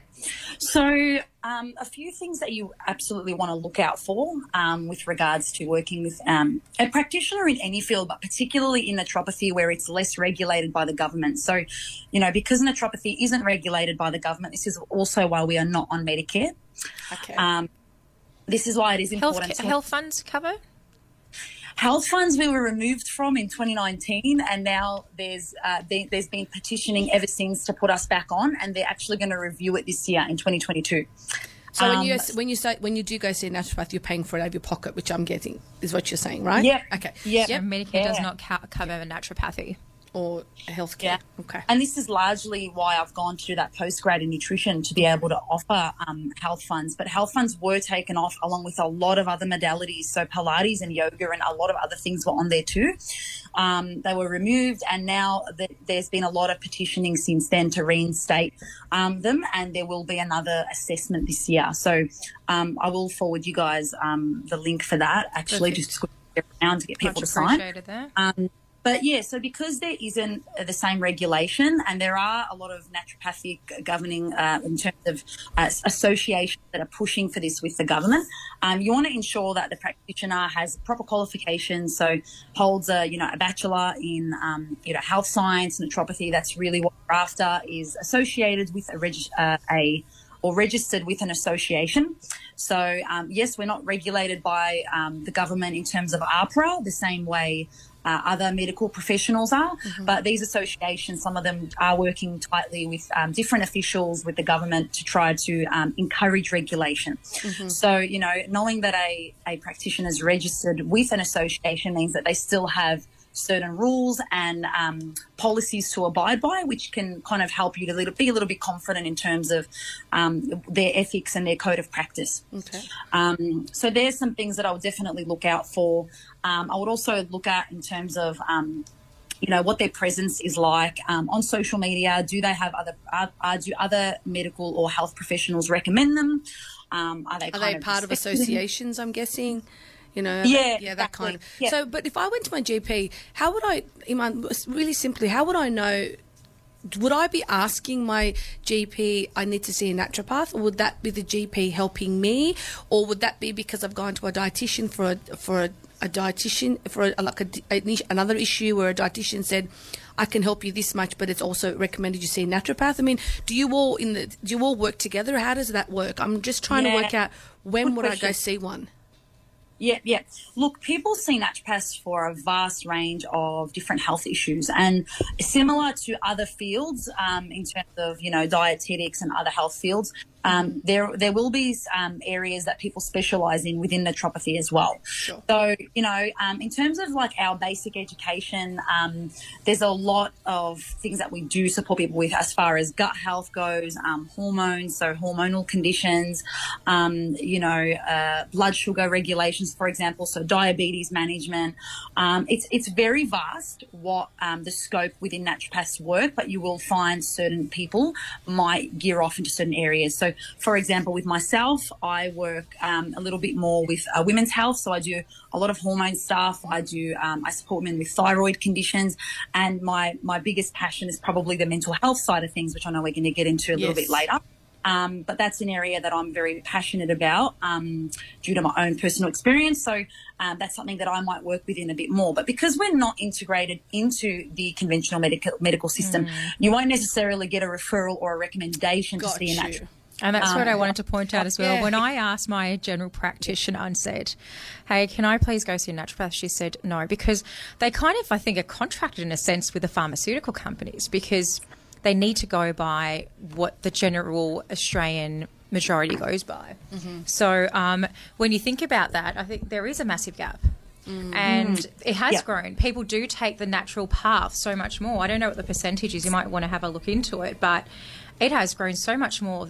So, 0.59 1.19
um, 1.43 1.75
a 1.79 1.85
few 1.85 2.13
things 2.13 2.41
that 2.41 2.53
you 2.53 2.73
absolutely 2.87 3.35
want 3.35 3.51
to 3.51 3.55
look 3.55 3.79
out 3.79 3.99
for 3.99 4.35
um, 4.55 4.89
with 4.89 5.07
regards 5.07 5.53
to 5.53 5.67
working 5.67 6.03
with 6.03 6.21
um, 6.27 6.63
a 6.79 6.89
practitioner 6.89 7.49
in 7.49 7.59
any 7.61 7.81
field, 7.81 8.09
but 8.09 8.23
particularly 8.23 8.89
in 8.89 8.97
naturopathy 8.97 9.53
where 9.53 9.71
it's 9.71 9.89
less 9.89 10.17
regulated 10.17 10.73
by 10.73 10.85
the 10.85 10.93
government. 10.93 11.39
So, 11.39 11.65
you 12.11 12.21
know, 12.21 12.33
because 12.33 12.63
naturopathy 12.63 13.17
isn't 13.21 13.45
regulated 13.45 13.99
by 13.99 14.11
the 14.11 14.19
government, 14.19 14.53
this 14.53 14.67
is 14.67 14.79
also 14.89 15.27
why 15.27 15.45
we 15.45 15.59
are 15.59 15.65
not 15.65 15.89
on 15.91 16.07
Medicare. 16.07 16.53
Okay. 17.13 17.35
Um, 17.35 17.69
this 18.47 18.67
is 18.67 18.77
why 18.77 18.95
it 18.95 19.01
is 19.01 19.11
health 19.11 19.37
important. 19.37 19.55
to- 19.57 19.67
health 19.67 19.87
funds 19.87 20.23
cover. 20.23 20.55
Health 21.77 22.07
funds 22.07 22.39
we 22.39 22.49
were 22.49 22.63
removed 22.63 23.09
from 23.09 23.37
in 23.37 23.49
2019 23.49 24.41
and 24.51 24.65
now 24.65 25.05
there's 25.19 25.55
uh, 25.65 25.83
there, 25.89 26.05
there's 26.11 26.29
been 26.29 26.47
petitioning 26.47 27.11
ever 27.13 27.27
since 27.27 27.65
to 27.65 27.73
put 27.73 27.91
us 27.91 28.07
back 28.07 28.27
on 28.31 28.57
and 28.61 28.75
they're 28.75 28.87
actually 28.87 29.17
going 29.17 29.31
to 29.31 29.37
review 29.37 29.77
it 29.77 29.87
this 29.87 30.09
year 30.09 30.25
in 30.29 30.37
2022 30.37 31.05
so 31.73 31.89
when 31.89 32.03
you 32.03 32.15
um, 32.15 32.21
when 32.35 32.49
you 32.49 32.55
say 32.55 32.77
when 32.79 32.95
you 32.95 33.03
do 33.03 33.19
go 33.19 33.33
see 33.33 33.49
a 33.49 33.51
naturopath, 33.51 33.93
you're 33.93 33.99
paying 33.99 34.23
for 34.23 34.39
it 34.39 34.43
out 34.43 34.47
of 34.47 34.55
your 34.55 34.61
pocket, 34.61 34.95
which 34.95 35.11
I'm 35.11 35.25
getting 35.25 35.61
is 35.81 35.93
what 35.93 36.09
you're 36.09 36.19
saying, 36.19 36.45
right? 36.45 36.65
Yeah. 36.65 36.83
Okay. 36.95 37.13
Yeah. 37.25 37.47
So 37.47 37.55
Medicare 37.55 38.05
does 38.05 38.21
not 38.21 38.39
co- 38.39 38.65
cover 38.71 38.93
naturopathy. 39.05 39.77
Or 40.17 40.45
healthcare. 40.69 41.03
Yeah. 41.03 41.19
Okay. 41.41 41.63
And 41.69 41.81
this 41.81 41.99
is 41.99 42.09
largely 42.09 42.71
why 42.73 42.99
I've 43.01 43.13
gone 43.15 43.37
to 43.37 43.45
do 43.45 43.57
that 43.57 43.75
postgrad 43.75 44.23
in 44.23 44.31
nutrition 44.31 44.81
to 44.85 44.95
be 44.95 45.05
able 45.05 45.29
to 45.29 45.41
offer 45.51 45.93
um, 46.07 46.31
health 46.41 46.63
funds. 46.63 46.95
But 46.95 47.09
health 47.09 47.33
funds 47.33 47.59
were 47.61 47.81
taken 47.81 48.17
off 48.17 48.37
along 48.41 48.63
with 48.63 48.79
a 48.79 48.87
lot 48.87 49.19
of 49.19 49.27
other 49.27 49.45
modalities. 49.45 50.05
So 50.05 50.25
Pilates 50.25 50.81
and 50.81 50.93
yoga 50.93 51.29
and 51.31 51.43
a 51.43 51.53
lot 51.55 51.69
of 51.69 51.77
other 51.83 51.97
things 51.97 52.25
were 52.25 52.33
on 52.33 52.49
there 52.49 52.63
too. 52.63 52.95
Um, 53.57 54.03
they 54.03 54.15
were 54.15 54.29
removed, 54.29 54.83
and 54.89 55.05
now 55.05 55.43
th- 55.59 55.77
there's 55.87 56.09
been 56.09 56.23
a 56.25 56.31
lot 56.31 56.49
of 56.49 56.61
petitioning 56.61 57.17
since 57.17 57.49
then 57.49 57.71
to 57.71 57.85
reinstate 57.85 58.55
um, 58.93 59.23
them. 59.23 59.43
And 59.53 59.75
there 59.75 59.85
will 59.85 60.05
be 60.05 60.21
another 60.21 60.65
assessment 60.71 61.27
this 61.27 61.49
year. 61.49 61.73
So 61.73 62.07
um, 62.47 62.79
I 62.81 62.89
will 62.89 63.09
forward 63.09 63.47
you 63.47 63.55
guys 63.55 63.93
um, 64.01 64.45
the 64.47 64.59
link 64.59 64.85
for 64.85 64.97
that. 64.97 65.33
Actually, 65.35 65.71
Perfect. 65.71 65.89
just 65.89 66.01
to 66.03 66.09
get 66.37 66.45
around 66.63 66.81
to 66.83 66.87
get 66.87 66.99
people 66.99 67.21
to 67.21 67.27
sign. 67.27 67.83
Um, 68.17 68.49
but 68.85 69.03
yeah, 69.03 69.23
so 69.23 69.41
because 69.41 69.81
there 69.81 69.97
isn't 69.99 70.45
the 70.67 70.73
same 70.75 71.01
regulation, 71.01 71.81
and 71.89 71.99
there 71.99 72.19
are 72.19 72.47
a 72.51 72.55
lot 72.55 72.71
of 72.71 72.87
naturopathic 72.93 73.83
governing 73.83 74.35
uh, 74.35 74.61
in 74.63 74.77
terms 74.77 74.95
of 75.07 75.25
uh, 75.57 75.71
associations 75.87 76.63
that 76.73 76.83
are 76.83 76.87
pushing 76.87 77.31
for 77.31 77.41
this 77.41 77.63
with 77.63 77.79
the 77.79 77.85
government, 77.85 78.27
um, 78.61 78.83
you 78.83 78.93
want 78.93 79.07
to 79.07 79.13
ensure 79.15 79.55
that 79.55 79.71
the 79.71 79.77
practitioner 79.77 80.49
has 80.49 80.77
proper 80.85 81.03
qualifications, 81.03 81.97
so 81.97 82.21
holds 82.57 82.91
a 82.91 83.07
you 83.07 83.17
know 83.17 83.31
a 83.33 83.39
bachelor 83.39 83.95
in 84.03 84.35
um, 84.43 84.77
you 84.85 84.93
know 84.93 85.01
health 85.03 85.27
science, 85.27 85.81
naturopathy. 85.81 86.31
That's 86.31 86.59
really 86.59 86.83
what 86.83 86.93
we're 87.09 87.15
after. 87.15 87.63
Is 87.67 87.97
associated 87.97 88.75
with 88.75 88.93
a, 88.93 88.99
reg- 88.99 89.31
uh, 89.39 89.57
a 89.71 90.05
or 90.43 90.55
registered 90.55 91.05
with 91.05 91.23
an 91.23 91.31
association. 91.31 92.17
So, 92.55 93.01
um, 93.09 93.31
yes, 93.31 93.57
we're 93.57 93.65
not 93.65 93.83
regulated 93.87 94.43
by 94.43 94.83
um, 94.93 95.25
the 95.25 95.31
government 95.31 95.75
in 95.75 95.85
terms 95.85 96.13
of 96.13 96.21
AHPRA 96.21 96.85
the 96.85 96.91
same 96.91 97.25
way 97.25 97.67
uh, 98.05 98.21
other 98.25 98.53
medical 98.53 98.89
professionals 98.89 99.53
are. 99.53 99.73
But 100.05 100.25
these 100.25 100.43
associations, 100.43 101.23
some 101.23 101.37
of 101.37 101.45
them 101.45 101.69
are 101.79 101.97
working 101.97 102.39
tightly 102.41 102.87
with 102.87 103.11
um, 103.17 103.33
different 103.33 103.65
officials 103.65 104.25
with 104.25 104.37
the 104.37 104.43
government 104.43 104.93
to 104.95 105.05
try 105.05 105.35
to 105.35 105.65
um, 105.67 105.95
encourage 105.97 106.53
regulation. 106.53 107.19
So, 107.69 107.99
you 107.99 108.19
know, 108.19 108.33
knowing 108.49 108.81
that 108.83 108.95
a, 108.95 109.35
a 109.47 109.57
practitioner 109.59 110.09
is 110.09 110.23
registered 110.23 110.83
with 110.83 111.13
an 111.13 111.21
association 111.21 111.95
means 111.95 112.13
that 112.13 112.25
they 112.25 112.35
still 112.35 112.67
have 112.69 113.07
certain 113.35 113.77
rules 113.77 114.21
and 114.31 114.65
um, 114.79 115.15
policies 115.37 115.93
to 115.93 116.07
abide 116.07 116.41
by, 116.41 116.63
which 116.65 116.93
can 116.93 117.21
kind 117.23 117.43
of 117.43 117.51
help 117.51 117.79
you 117.79 117.87
to 117.87 117.93
little, 117.93 118.15
be 118.15 118.29
a 118.29 118.33
little 118.33 118.49
bit 118.49 118.61
confident 118.61 119.07
in 119.07 119.15
terms 119.15 119.51
of 119.51 119.69
um, 120.13 120.63
their 120.69 120.93
ethics 120.95 121.37
and 121.37 121.47
their 121.47 121.57
code 121.57 121.79
of 121.79 121.91
practice. 121.91 122.45
Okay. 122.57 122.81
Um, 123.13 123.67
so 123.73 123.91
there's 123.91 124.19
some 124.19 124.35
things 124.35 124.57
that 124.57 124.65
I 124.65 124.73
would 124.73 124.83
definitely 124.83 125.25
look 125.25 125.45
out 125.45 125.67
for. 125.69 126.07
Um, 126.45 126.71
I 126.71 126.77
would 126.77 126.89
also 126.89 127.27
look 127.31 127.47
at 127.47 127.71
in 127.71 127.83
terms 127.83 128.17
of 128.17 128.39
um, 128.49 128.85
you 129.41 129.51
know 129.51 129.63
what 129.63 129.79
their 129.79 129.91
presence 129.91 130.41
is 130.41 130.57
like 130.57 130.99
um, 131.09 131.29
on 131.29 131.43
social 131.43 131.79
media. 131.79 132.25
Do 132.27 132.41
they 132.41 132.55
have 132.55 132.73
other 132.75 132.97
uh, 133.13 133.27
uh, 133.41 133.57
do 133.59 133.73
other 133.79 134.17
medical 134.25 134.75
or 134.79 134.91
health 134.91 135.15
professionals 135.15 135.69
recommend 135.69 136.17
them? 136.17 136.45
Um, 136.93 137.27
are 137.29 137.41
they 137.41 137.51
Are 137.51 137.59
they 137.59 137.75
of 137.75 137.83
part 137.83 138.05
of 138.05 138.13
associations? 138.13 138.99
I'm 138.99 139.13
guessing. 139.13 139.63
You 140.15 140.23
know, 140.23 140.43
Yeah, 140.45 140.79
yeah, 140.81 140.95
that 140.95 141.13
kind 141.13 141.37
of. 141.37 141.43
Yeah. 141.59 141.71
So, 141.71 141.87
but 141.87 142.07
if 142.07 142.17
I 142.17 142.29
went 142.29 142.45
to 142.45 142.51
my 142.53 142.63
GP, 142.63 143.11
how 143.35 143.53
would 143.53 143.65
I, 143.65 143.83
Eman, 144.09 144.67
really 144.73 144.93
simply, 144.93 145.29
how 145.29 145.45
would 145.45 145.57
I 145.57 145.69
know 145.69 146.09
would 146.99 147.13
I 147.13 147.27
be 147.29 147.43
asking 147.49 148.05
my 148.05 148.35
GP 148.65 149.31
I 149.35 149.45
need 149.45 149.63
to 149.65 149.73
see 149.73 149.91
a 149.91 149.95
naturopath, 149.95 150.55
or 150.55 150.61
would 150.61 150.79
that 150.79 151.03
be 151.03 151.11
the 151.11 151.23
GP 151.23 151.73
helping 151.73 152.21
me, 152.21 152.57
or 152.91 153.07
would 153.07 153.21
that 153.21 153.41
be 153.41 153.53
because 153.53 153.83
I've 153.83 153.95
gone 153.95 154.15
to 154.15 154.27
a 154.27 154.33
dietitian 154.33 154.91
for 154.91 155.13
a 155.13 155.17
for 155.37 155.63
a, 155.63 155.71
a 156.03 156.09
dietitian 156.09 156.79
for 156.89 157.15
a, 157.17 157.23
like 157.23 157.41
a, 157.41 158.03
another 158.11 158.37
issue 158.37 158.77
where 158.77 158.91
a 158.91 158.95
dietitian 158.95 159.45
said. 159.45 159.69
I 160.17 160.27
can 160.27 160.43
help 160.45 160.63
you 160.63 160.71
this 160.71 160.95
much, 160.95 161.19
but 161.19 161.29
it's 161.29 161.43
also 161.43 161.77
recommended 161.77 162.23
you 162.23 162.29
see 162.29 162.45
a 162.45 162.47
naturopath. 162.47 163.01
I 163.01 163.03
mean, 163.03 163.19
do 163.47 163.55
you 163.57 163.73
all 163.73 163.97
in 163.97 164.13
the 164.13 164.27
do 164.45 164.55
you 164.55 164.65
all 164.65 164.77
work 164.77 164.97
together? 164.97 165.37
How 165.41 165.55
does 165.55 165.71
that 165.71 165.91
work? 165.91 166.21
I'm 166.21 166.41
just 166.41 166.63
trying 166.63 166.85
to 166.85 166.95
work 166.95 167.15
out 167.15 167.31
when 167.65 167.87
Good 167.87 167.97
would 167.97 168.07
I 168.07 168.15
go 168.15 168.31
see 168.31 168.57
one. 168.57 168.89
Yeah, 169.79 169.99
yeah. 170.05 170.21
Look, 170.57 170.81
people 170.81 171.15
see 171.15 171.41
naturopaths 171.41 172.01
for 172.01 172.27
a 172.27 172.35
vast 172.35 172.87
range 172.87 173.25
of 173.33 173.73
different 173.73 174.03
health 174.03 174.27
issues, 174.27 174.71
and 174.77 175.07
similar 175.41 175.93
to 176.05 176.17
other 176.23 176.47
fields 176.47 177.11
um, 177.29 177.51
in 177.51 177.65
terms 177.65 177.89
of 177.99 178.21
you 178.23 178.31
know 178.31 178.47
dietetics 178.47 179.21
and 179.21 179.33
other 179.37 179.51
health 179.51 179.75
fields, 179.75 180.13
um, 180.45 180.81
there 180.85 181.11
there 181.17 181.33
will 181.33 181.51
be 181.51 181.77
um, 181.97 182.21
areas 182.25 182.65
that 182.67 182.79
people 182.79 183.01
specialize 183.01 183.65
in 183.65 183.79
within 183.79 184.05
naturopathy 184.05 184.59
as 184.59 184.71
well. 184.71 184.99
Sure. 185.05 185.43
So 185.49 185.75
you 185.95 186.03
know, 186.03 186.29
um, 186.41 186.61
in 186.61 186.71
terms 186.71 186.99
of 186.99 187.11
like 187.11 187.33
our 187.39 187.57
basic 187.57 187.97
education, 187.97 188.81
um, 189.01 189.31
there's 189.65 189.83
a 189.83 189.89
lot 189.89 190.33
of 190.47 190.81
things 190.81 191.19
that 191.19 191.33
we 191.33 191.41
do 191.41 191.69
support 191.69 191.99
people 191.99 192.17
with 192.17 192.35
as 192.35 192.53
far 192.53 192.77
as 192.77 192.93
gut 192.93 193.17
health 193.17 193.53
goes, 193.53 193.97
um, 193.97 194.29
hormones, 194.35 194.97
so 194.97 195.15
hormonal 195.15 195.67
conditions, 195.67 196.45
um, 196.87 197.35
you 197.41 197.59
know, 197.59 197.93
uh, 198.09 198.45
blood 198.53 198.77
sugar 198.77 199.09
regulations, 199.09 199.75
for 199.75 199.89
example, 199.89 200.27
so 200.27 200.43
diabetes 200.43 201.11
management. 201.11 201.75
Um, 202.17 202.47
it's 202.49 202.67
it's 202.71 202.89
very 202.89 203.25
vast 203.25 203.85
what 203.91 204.29
um, 204.41 204.65
the 204.65 204.71
scope 204.71 205.13
within 205.21 205.45
naturopaths 205.45 206.01
work, 206.01 206.35
but 206.35 206.51
you 206.51 206.61
will 206.61 206.79
find 206.79 207.25
certain 207.25 207.69
people 207.69 208.15
might 208.47 208.99
gear 208.99 209.23
off 209.23 209.39
into 209.39 209.51
certain 209.51 209.75
areas. 209.75 210.17
So, 210.17 210.34
for 210.59 210.77
example, 210.77 211.13
with 211.13 211.27
myself, 211.27 211.91
I 212.03 212.31
work 212.31 212.75
um, 212.83 213.15
a 213.17 213.21
little 213.21 213.39
bit 213.39 213.57
more 213.57 213.87
with 213.87 214.05
uh, 214.15 214.23
women's 214.25 214.51
health, 214.51 214.79
so 214.79 214.93
I 214.93 215.01
do 215.01 215.23
a 215.53 215.59
lot 215.59 215.71
of 215.71 215.79
hormone 215.79 216.17
stuff. 216.17 216.65
I 216.69 216.81
do 216.81 217.15
um, 217.23 217.45
I 217.45 217.51
support 217.51 217.85
women 217.85 217.99
with 217.99 218.11
thyroid 218.11 218.61
conditions, 218.61 219.17
and 219.53 219.81
my 219.83 220.19
my 220.23 220.39
biggest 220.39 220.75
passion 220.75 221.09
is 221.09 221.19
probably 221.19 221.57
the 221.57 221.67
mental 221.67 221.95
health 221.95 222.19
side 222.19 222.45
of 222.45 222.53
things, 222.53 222.75
which 222.75 222.87
I 222.87 222.91
know 222.91 223.03
we're 223.03 223.13
going 223.13 223.25
to 223.25 223.31
get 223.31 223.47
into 223.47 223.75
a 223.75 223.77
little 223.77 223.95
bit 223.95 224.11
later. 224.11 224.41
Um, 224.85 225.23
but 225.23 225.39
that's 225.39 225.61
an 225.61 225.71
area 225.71 226.01
that 226.01 226.13
I'm 226.13 226.33
very 226.33 226.61
passionate 226.61 227.11
about 227.11 227.55
um, 227.63 228.11
due 228.43 228.55
to 228.55 228.61
my 228.61 228.73
own 228.77 228.99
personal 228.99 229.29
experience. 229.31 229.83
So 229.83 230.05
um, 230.41 230.59
that's 230.59 230.77
something 230.77 230.99
that 230.99 231.09
I 231.09 231.21
might 231.23 231.43
work 231.43 231.63
within 231.67 231.89
a 231.91 231.95
bit 231.95 232.11
more. 232.11 232.35
But 232.35 232.47
because 232.47 232.77
we're 232.77 232.95
not 232.95 233.15
integrated 233.19 233.81
into 233.93 234.51
the 234.53 234.73
conventional 234.73 235.21
medical 235.21 235.53
medical 235.61 235.89
system, 235.89 236.27
you 236.59 236.71
won't 236.71 236.89
necessarily 236.89 237.47
get 237.47 237.63
a 237.63 237.67
referral 237.67 238.17
or 238.21 238.35
a 238.35 238.37
recommendation 238.37 239.19
Got 239.19 239.33
to 239.33 239.39
see 239.39 239.53
a 239.53 239.63
natural. 239.63 239.89
And 240.23 240.35
that's 240.35 240.51
Um, 240.53 240.59
what 240.59 240.69
I 240.69 240.75
wanted 240.77 240.97
to 240.97 241.05
point 241.05 241.35
out 241.35 241.45
as 241.47 241.59
well. 241.59 241.75
yeah. 241.77 241.83
When 241.83 241.95
I 241.95 242.15
asked 242.15 242.49
my 242.49 242.77
general 242.77 243.11
practitioner 243.11 243.81
and 243.81 243.97
said, 243.99 244.35
Hey, 244.89 245.07
can 245.07 245.25
I 245.25 245.39
please 245.39 245.65
go 245.65 245.77
see 245.77 245.91
a 245.93 245.95
naturopath? 245.95 246.33
She 246.33 246.49
said 246.49 246.77
no, 246.83 247.07
because 247.07 247.43
they 247.81 247.91
kind 247.91 248.17
of, 248.21 248.31
I 248.31 248.39
think, 248.39 248.57
are 248.59 248.63
contracted 248.63 249.25
in 249.25 249.33
a 249.33 249.37
sense 249.37 249.75
with 249.75 249.83
the 249.83 249.89
pharmaceutical 249.89 250.53
companies 250.53 251.09
because 251.09 251.61
they 252.03 252.15
need 252.15 252.37
to 252.39 252.47
go 252.47 252.73
by 252.73 253.27
what 253.55 253.83
the 253.83 253.91
general 253.91 254.63
Australian 254.71 255.49
majority 255.71 256.15
goes 256.15 256.43
by. 256.45 256.77
So 257.27 257.69
um, 257.73 258.07
when 258.37 258.53
you 258.53 258.59
think 258.61 258.83
about 258.83 259.13
that, 259.13 259.37
I 259.37 259.43
think 259.43 259.69
there 259.71 259.87
is 259.87 259.99
a 260.01 260.05
massive 260.05 260.37
gap. 260.37 260.61
And 261.07 261.85
it 262.07 262.17
has 262.17 262.33
Yeah. 262.35 262.43
grown. 262.43 262.77
People 262.77 263.03
do 263.03 263.27
take 263.27 263.59
the 263.59 263.67
natural 263.67 264.07
path 264.07 264.55
so 264.55 264.75
much 264.77 265.01
more. 265.01 265.23
I 265.23 265.27
don't 265.27 265.41
know 265.41 265.49
what 265.49 265.57
the 265.57 265.63
percentage 265.65 266.15
is. 266.15 266.25
You 266.25 266.31
might 266.31 266.49
want 266.49 266.63
to 266.63 266.69
have 266.69 266.83
a 266.85 266.89
look 266.89 267.09
into 267.09 267.43
it, 267.43 267.59
but 267.61 267.87
it 268.41 268.53
has 268.53 268.73
grown 268.75 268.95
so 268.95 269.17
much 269.17 269.43
more 269.43 269.69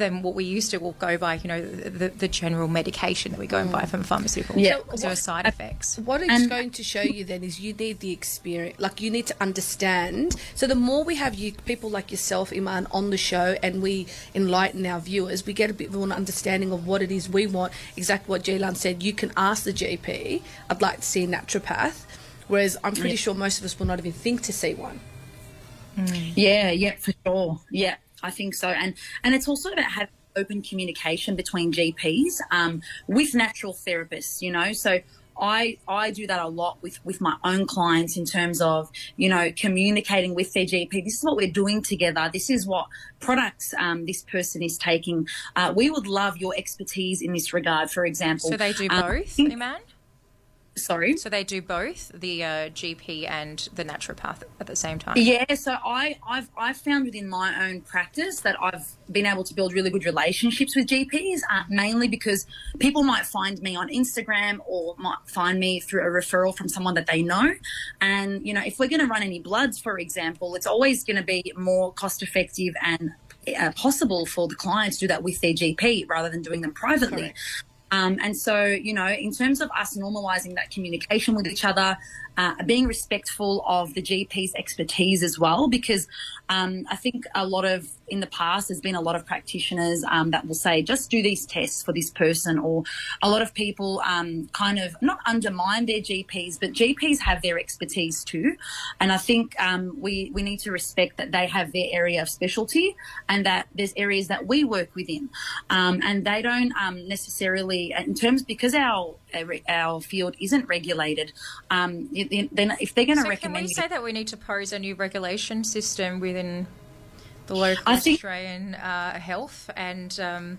than 0.00 0.22
what 0.22 0.34
we 0.34 0.44
used 0.44 0.72
to 0.72 0.78
will 0.78 0.96
go 0.98 1.16
by. 1.16 1.34
You 1.34 1.48
know, 1.48 1.60
the, 1.64 1.90
the, 1.90 2.08
the 2.08 2.28
general 2.28 2.66
medication 2.66 3.30
that 3.32 3.38
we 3.38 3.46
go 3.46 3.58
and 3.58 3.70
buy 3.70 3.82
mm. 3.82 3.88
from 3.88 4.02
pharmaceutical. 4.02 4.58
Yeah. 4.58 4.78
because 4.78 5.02
there 5.02 5.12
are 5.12 5.16
side 5.16 5.46
effects. 5.46 5.98
What 5.98 6.22
it's 6.22 6.30
And- 6.32 6.50
going 6.50 6.70
to 6.70 6.82
show 6.82 7.02
you 7.02 7.24
then 7.24 7.44
is 7.44 7.60
you 7.60 7.72
need 7.72 8.00
the 8.00 8.10
experience, 8.10 8.80
like 8.80 9.00
you 9.00 9.10
need 9.10 9.26
to 9.28 9.36
understand. 9.40 10.34
So 10.54 10.66
the 10.66 10.74
more 10.74 11.04
we 11.04 11.14
have 11.16 11.34
you 11.34 11.52
people 11.52 11.90
like 11.90 12.10
yourself, 12.10 12.50
Eman, 12.50 12.86
on 12.90 13.10
the 13.10 13.16
show, 13.16 13.56
and 13.62 13.80
we 13.80 14.06
enlighten 14.34 14.84
our 14.86 15.00
viewers, 15.00 15.46
we 15.46 15.52
get 15.52 15.70
a 15.70 15.74
bit 15.74 15.88
of 15.88 16.02
an 16.02 16.12
understanding 16.12 16.72
of 16.72 16.86
what 16.86 17.02
it 17.02 17.12
is 17.12 17.28
we 17.28 17.46
want. 17.46 17.72
Exactly 17.96 18.30
what 18.30 18.42
Jilan 18.42 18.76
said. 18.76 19.02
You 19.02 19.12
can 19.12 19.30
ask 19.36 19.64
the 19.64 19.72
GP, 19.72 20.42
"I'd 20.68 20.82
like 20.82 20.98
to 21.00 21.06
see 21.06 21.24
a 21.24 21.28
naturopath," 21.28 22.04
whereas 22.48 22.76
I'm 22.82 22.94
pretty 22.94 23.16
sure 23.16 23.34
most 23.34 23.58
of 23.58 23.64
us 23.64 23.78
will 23.78 23.86
not 23.86 23.98
even 23.98 24.12
think 24.12 24.42
to 24.42 24.52
see 24.52 24.74
one. 24.74 25.00
Yeah, 26.34 26.70
yeah, 26.70 26.94
for 26.98 27.12
sure. 27.24 27.60
Yeah, 27.70 27.96
I 28.22 28.30
think 28.30 28.54
so. 28.54 28.68
And 28.68 28.94
and 29.24 29.34
it's 29.34 29.48
also 29.48 29.70
about 29.70 29.90
having 29.92 30.14
open 30.36 30.62
communication 30.62 31.34
between 31.36 31.72
GPs 31.72 32.40
um, 32.50 32.82
with 33.08 33.34
natural 33.34 33.72
therapists. 33.74 34.42
You 34.42 34.52
know, 34.52 34.72
so. 34.72 35.00
I, 35.42 35.78
I 35.88 36.10
do 36.10 36.26
that 36.26 36.38
a 36.38 36.48
lot 36.48 36.82
with, 36.82 37.02
with 37.02 37.18
my 37.18 37.34
own 37.44 37.66
clients 37.66 38.18
in 38.18 38.26
terms 38.26 38.60
of, 38.60 38.90
you 39.16 39.30
know, 39.30 39.50
communicating 39.56 40.34
with 40.34 40.52
their 40.52 40.66
GP. 40.66 41.02
This 41.02 41.16
is 41.16 41.24
what 41.24 41.36
we're 41.36 41.50
doing 41.50 41.80
together. 41.80 42.28
This 42.30 42.50
is 42.50 42.66
what 42.66 42.88
products 43.20 43.72
um, 43.78 44.04
this 44.04 44.22
person 44.22 44.62
is 44.62 44.76
taking. 44.76 45.26
Uh, 45.56 45.72
we 45.74 45.88
would 45.88 46.06
love 46.06 46.36
your 46.36 46.52
expertise 46.58 47.22
in 47.22 47.32
this 47.32 47.54
regard, 47.54 47.90
for 47.90 48.04
example. 48.04 48.50
So 48.50 48.58
they 48.58 48.74
do 48.74 48.88
Um, 48.90 49.00
both, 49.00 49.36
Eman? 49.36 49.78
Sorry? 50.76 51.16
So 51.16 51.28
they 51.28 51.44
do 51.44 51.60
both 51.62 52.10
the 52.14 52.44
uh, 52.44 52.48
GP 52.70 53.28
and 53.28 53.68
the 53.74 53.84
naturopath 53.84 54.42
at 54.58 54.66
the 54.66 54.76
same 54.76 54.98
time. 54.98 55.14
Yeah, 55.16 55.54
so 55.54 55.76
I, 55.84 56.18
I've 56.28 56.48
I've 56.56 56.76
found 56.76 57.04
within 57.04 57.28
my 57.28 57.68
own 57.68 57.82
practice 57.82 58.40
that 58.40 58.56
I've 58.60 58.92
been 59.10 59.26
able 59.26 59.44
to 59.44 59.54
build 59.54 59.72
really 59.72 59.90
good 59.90 60.04
relationships 60.04 60.76
with 60.76 60.86
GPs, 60.86 61.40
uh, 61.50 61.64
mainly 61.68 62.08
because 62.08 62.46
people 62.78 63.02
might 63.02 63.26
find 63.26 63.60
me 63.60 63.76
on 63.76 63.88
Instagram 63.88 64.58
or 64.66 64.94
might 64.98 65.18
find 65.26 65.58
me 65.58 65.80
through 65.80 66.02
a 66.02 66.10
referral 66.10 66.56
from 66.56 66.68
someone 66.68 66.94
that 66.94 67.06
they 67.06 67.22
know. 67.22 67.54
And 68.00 68.46
you 68.46 68.54
know, 68.54 68.62
if 68.64 68.78
we're 68.78 68.88
going 68.88 69.00
to 69.00 69.06
run 69.06 69.22
any 69.22 69.40
bloods, 69.40 69.78
for 69.78 69.98
example, 69.98 70.54
it's 70.54 70.66
always 70.66 71.04
going 71.04 71.16
to 71.16 71.22
be 71.22 71.52
more 71.56 71.92
cost 71.92 72.22
effective 72.22 72.74
and 72.82 73.12
uh, 73.58 73.72
possible 73.72 74.26
for 74.26 74.48
the 74.48 74.54
client 74.54 74.94
to 74.94 75.00
do 75.00 75.08
that 75.08 75.22
with 75.22 75.40
their 75.40 75.52
GP 75.52 76.08
rather 76.08 76.28
than 76.28 76.42
doing 76.42 76.60
them 76.60 76.72
privately. 76.72 77.34
Um, 77.92 78.18
and 78.22 78.36
so, 78.36 78.64
you 78.64 78.94
know, 78.94 79.08
in 79.08 79.32
terms 79.32 79.60
of 79.60 79.70
us 79.78 79.96
normalizing 79.96 80.54
that 80.54 80.70
communication 80.70 81.34
with 81.34 81.46
each 81.46 81.64
other, 81.64 81.96
uh, 82.40 82.54
being 82.64 82.86
respectful 82.86 83.62
of 83.66 83.92
the 83.92 84.00
GP's 84.00 84.54
expertise 84.54 85.22
as 85.22 85.38
well, 85.38 85.68
because 85.68 86.08
um, 86.48 86.86
I 86.90 86.96
think 86.96 87.26
a 87.34 87.46
lot 87.46 87.66
of, 87.66 87.86
in 88.08 88.20
the 88.20 88.26
past, 88.28 88.68
there's 88.68 88.80
been 88.80 88.94
a 88.94 89.00
lot 89.02 89.14
of 89.14 89.26
practitioners 89.26 90.02
um, 90.10 90.30
that 90.30 90.46
will 90.46 90.54
say, 90.54 90.80
just 90.80 91.10
do 91.10 91.22
these 91.22 91.44
tests 91.44 91.82
for 91.82 91.92
this 91.92 92.08
person, 92.08 92.58
or 92.58 92.84
a 93.20 93.28
lot 93.28 93.42
of 93.42 93.52
people 93.52 94.00
um, 94.06 94.48
kind 94.54 94.78
of 94.78 94.96
not 95.02 95.18
undermine 95.26 95.84
their 95.84 96.00
GPs, 96.00 96.58
but 96.58 96.72
GPs 96.72 97.18
have 97.18 97.42
their 97.42 97.58
expertise 97.58 98.24
too. 98.24 98.56
And 99.00 99.12
I 99.12 99.18
think 99.18 99.54
um, 99.60 100.00
we, 100.00 100.30
we 100.32 100.42
need 100.42 100.60
to 100.60 100.72
respect 100.72 101.18
that 101.18 101.32
they 101.32 101.46
have 101.46 101.72
their 101.72 101.88
area 101.92 102.22
of 102.22 102.30
specialty 102.30 102.96
and 103.28 103.44
that 103.44 103.66
there's 103.74 103.92
areas 103.98 104.28
that 104.28 104.46
we 104.46 104.64
work 104.64 104.94
within. 104.94 105.28
Um, 105.68 106.00
and 106.02 106.24
they 106.24 106.40
don't 106.40 106.72
um, 106.80 107.06
necessarily, 107.06 107.94
in 107.98 108.14
terms, 108.14 108.42
because 108.42 108.74
our, 108.74 109.16
our 109.68 110.00
field 110.00 110.34
isn't 110.40 110.68
regulated, 110.68 111.32
um, 111.70 112.08
then 112.12 112.76
if 112.80 112.94
they're 112.94 113.06
going 113.06 113.18
to 113.18 113.24
So 113.24 113.36
can 113.36 113.52
we 113.52 113.68
say 113.68 113.88
that 113.88 114.02
we 114.02 114.12
need 114.12 114.28
to 114.28 114.36
pose 114.36 114.72
a 114.72 114.78
new 114.78 114.94
regulation 114.94 115.64
system 115.64 116.20
within 116.20 116.66
the 117.46 117.54
local 117.56 117.82
I 117.86 117.96
think- 117.98 118.16
Australian 118.16 118.74
uh, 118.74 119.18
health 119.18 119.70
and 119.76 120.18
um, 120.20 120.58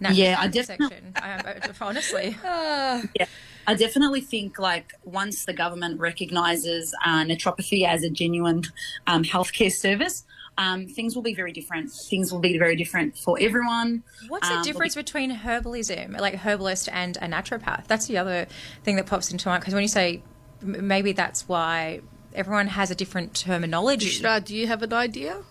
natural 0.00 0.18
Yeah, 0.18 0.36
I 0.38 0.48
definitely- 0.48 0.88
section? 0.88 1.12
I, 1.16 1.30
I- 1.30 1.72
honestly, 1.80 2.36
Yeah, 2.44 3.26
I 3.66 3.74
definitely 3.74 4.20
think 4.20 4.58
like 4.58 4.94
once 5.04 5.44
the 5.44 5.52
government 5.52 6.00
recognises 6.00 6.94
uh, 7.04 7.24
naturopathy 7.24 7.86
as 7.86 8.02
a 8.02 8.10
genuine 8.10 8.62
um, 9.06 9.22
healthcare 9.24 9.72
service, 9.72 10.24
um, 10.58 10.86
things 10.86 11.14
will 11.14 11.22
be 11.22 11.34
very 11.34 11.52
different. 11.52 11.90
Things 11.90 12.30
will 12.32 12.38
be 12.40 12.58
very 12.58 12.76
different 12.76 13.16
for 13.18 13.38
everyone. 13.40 14.02
what's 14.28 14.46
Um, 14.48 14.52
the 14.54 14.56
will 14.58 14.64
difference 14.64 14.94
between 14.94 15.34
herbalism, 15.38 16.18
like 16.20 16.34
herbalist, 16.36 16.88
and 16.92 17.16
a 17.18 17.26
naturopath? 17.26 17.86
That's 17.86 18.06
the 18.06 18.18
other 18.18 18.46
thing 18.84 18.96
that 18.96 19.06
pops 19.06 19.30
into 19.32 19.48
my 19.48 19.52
mind 19.54 19.62
because 19.62 19.74
when 19.74 19.82
you 19.82 19.88
say 19.88 20.22
maybe 20.60 21.12
that's 21.12 21.48
why 21.48 22.00
everyone 22.34 22.68
has 22.68 22.90
a 22.90 22.94
different 22.94 23.34
terminology. 23.34 24.06
Bushra, 24.22 24.42
do 24.44 24.54
you 24.56 24.66
have 24.68 24.82
an 24.82 24.92
idea? 24.92 25.42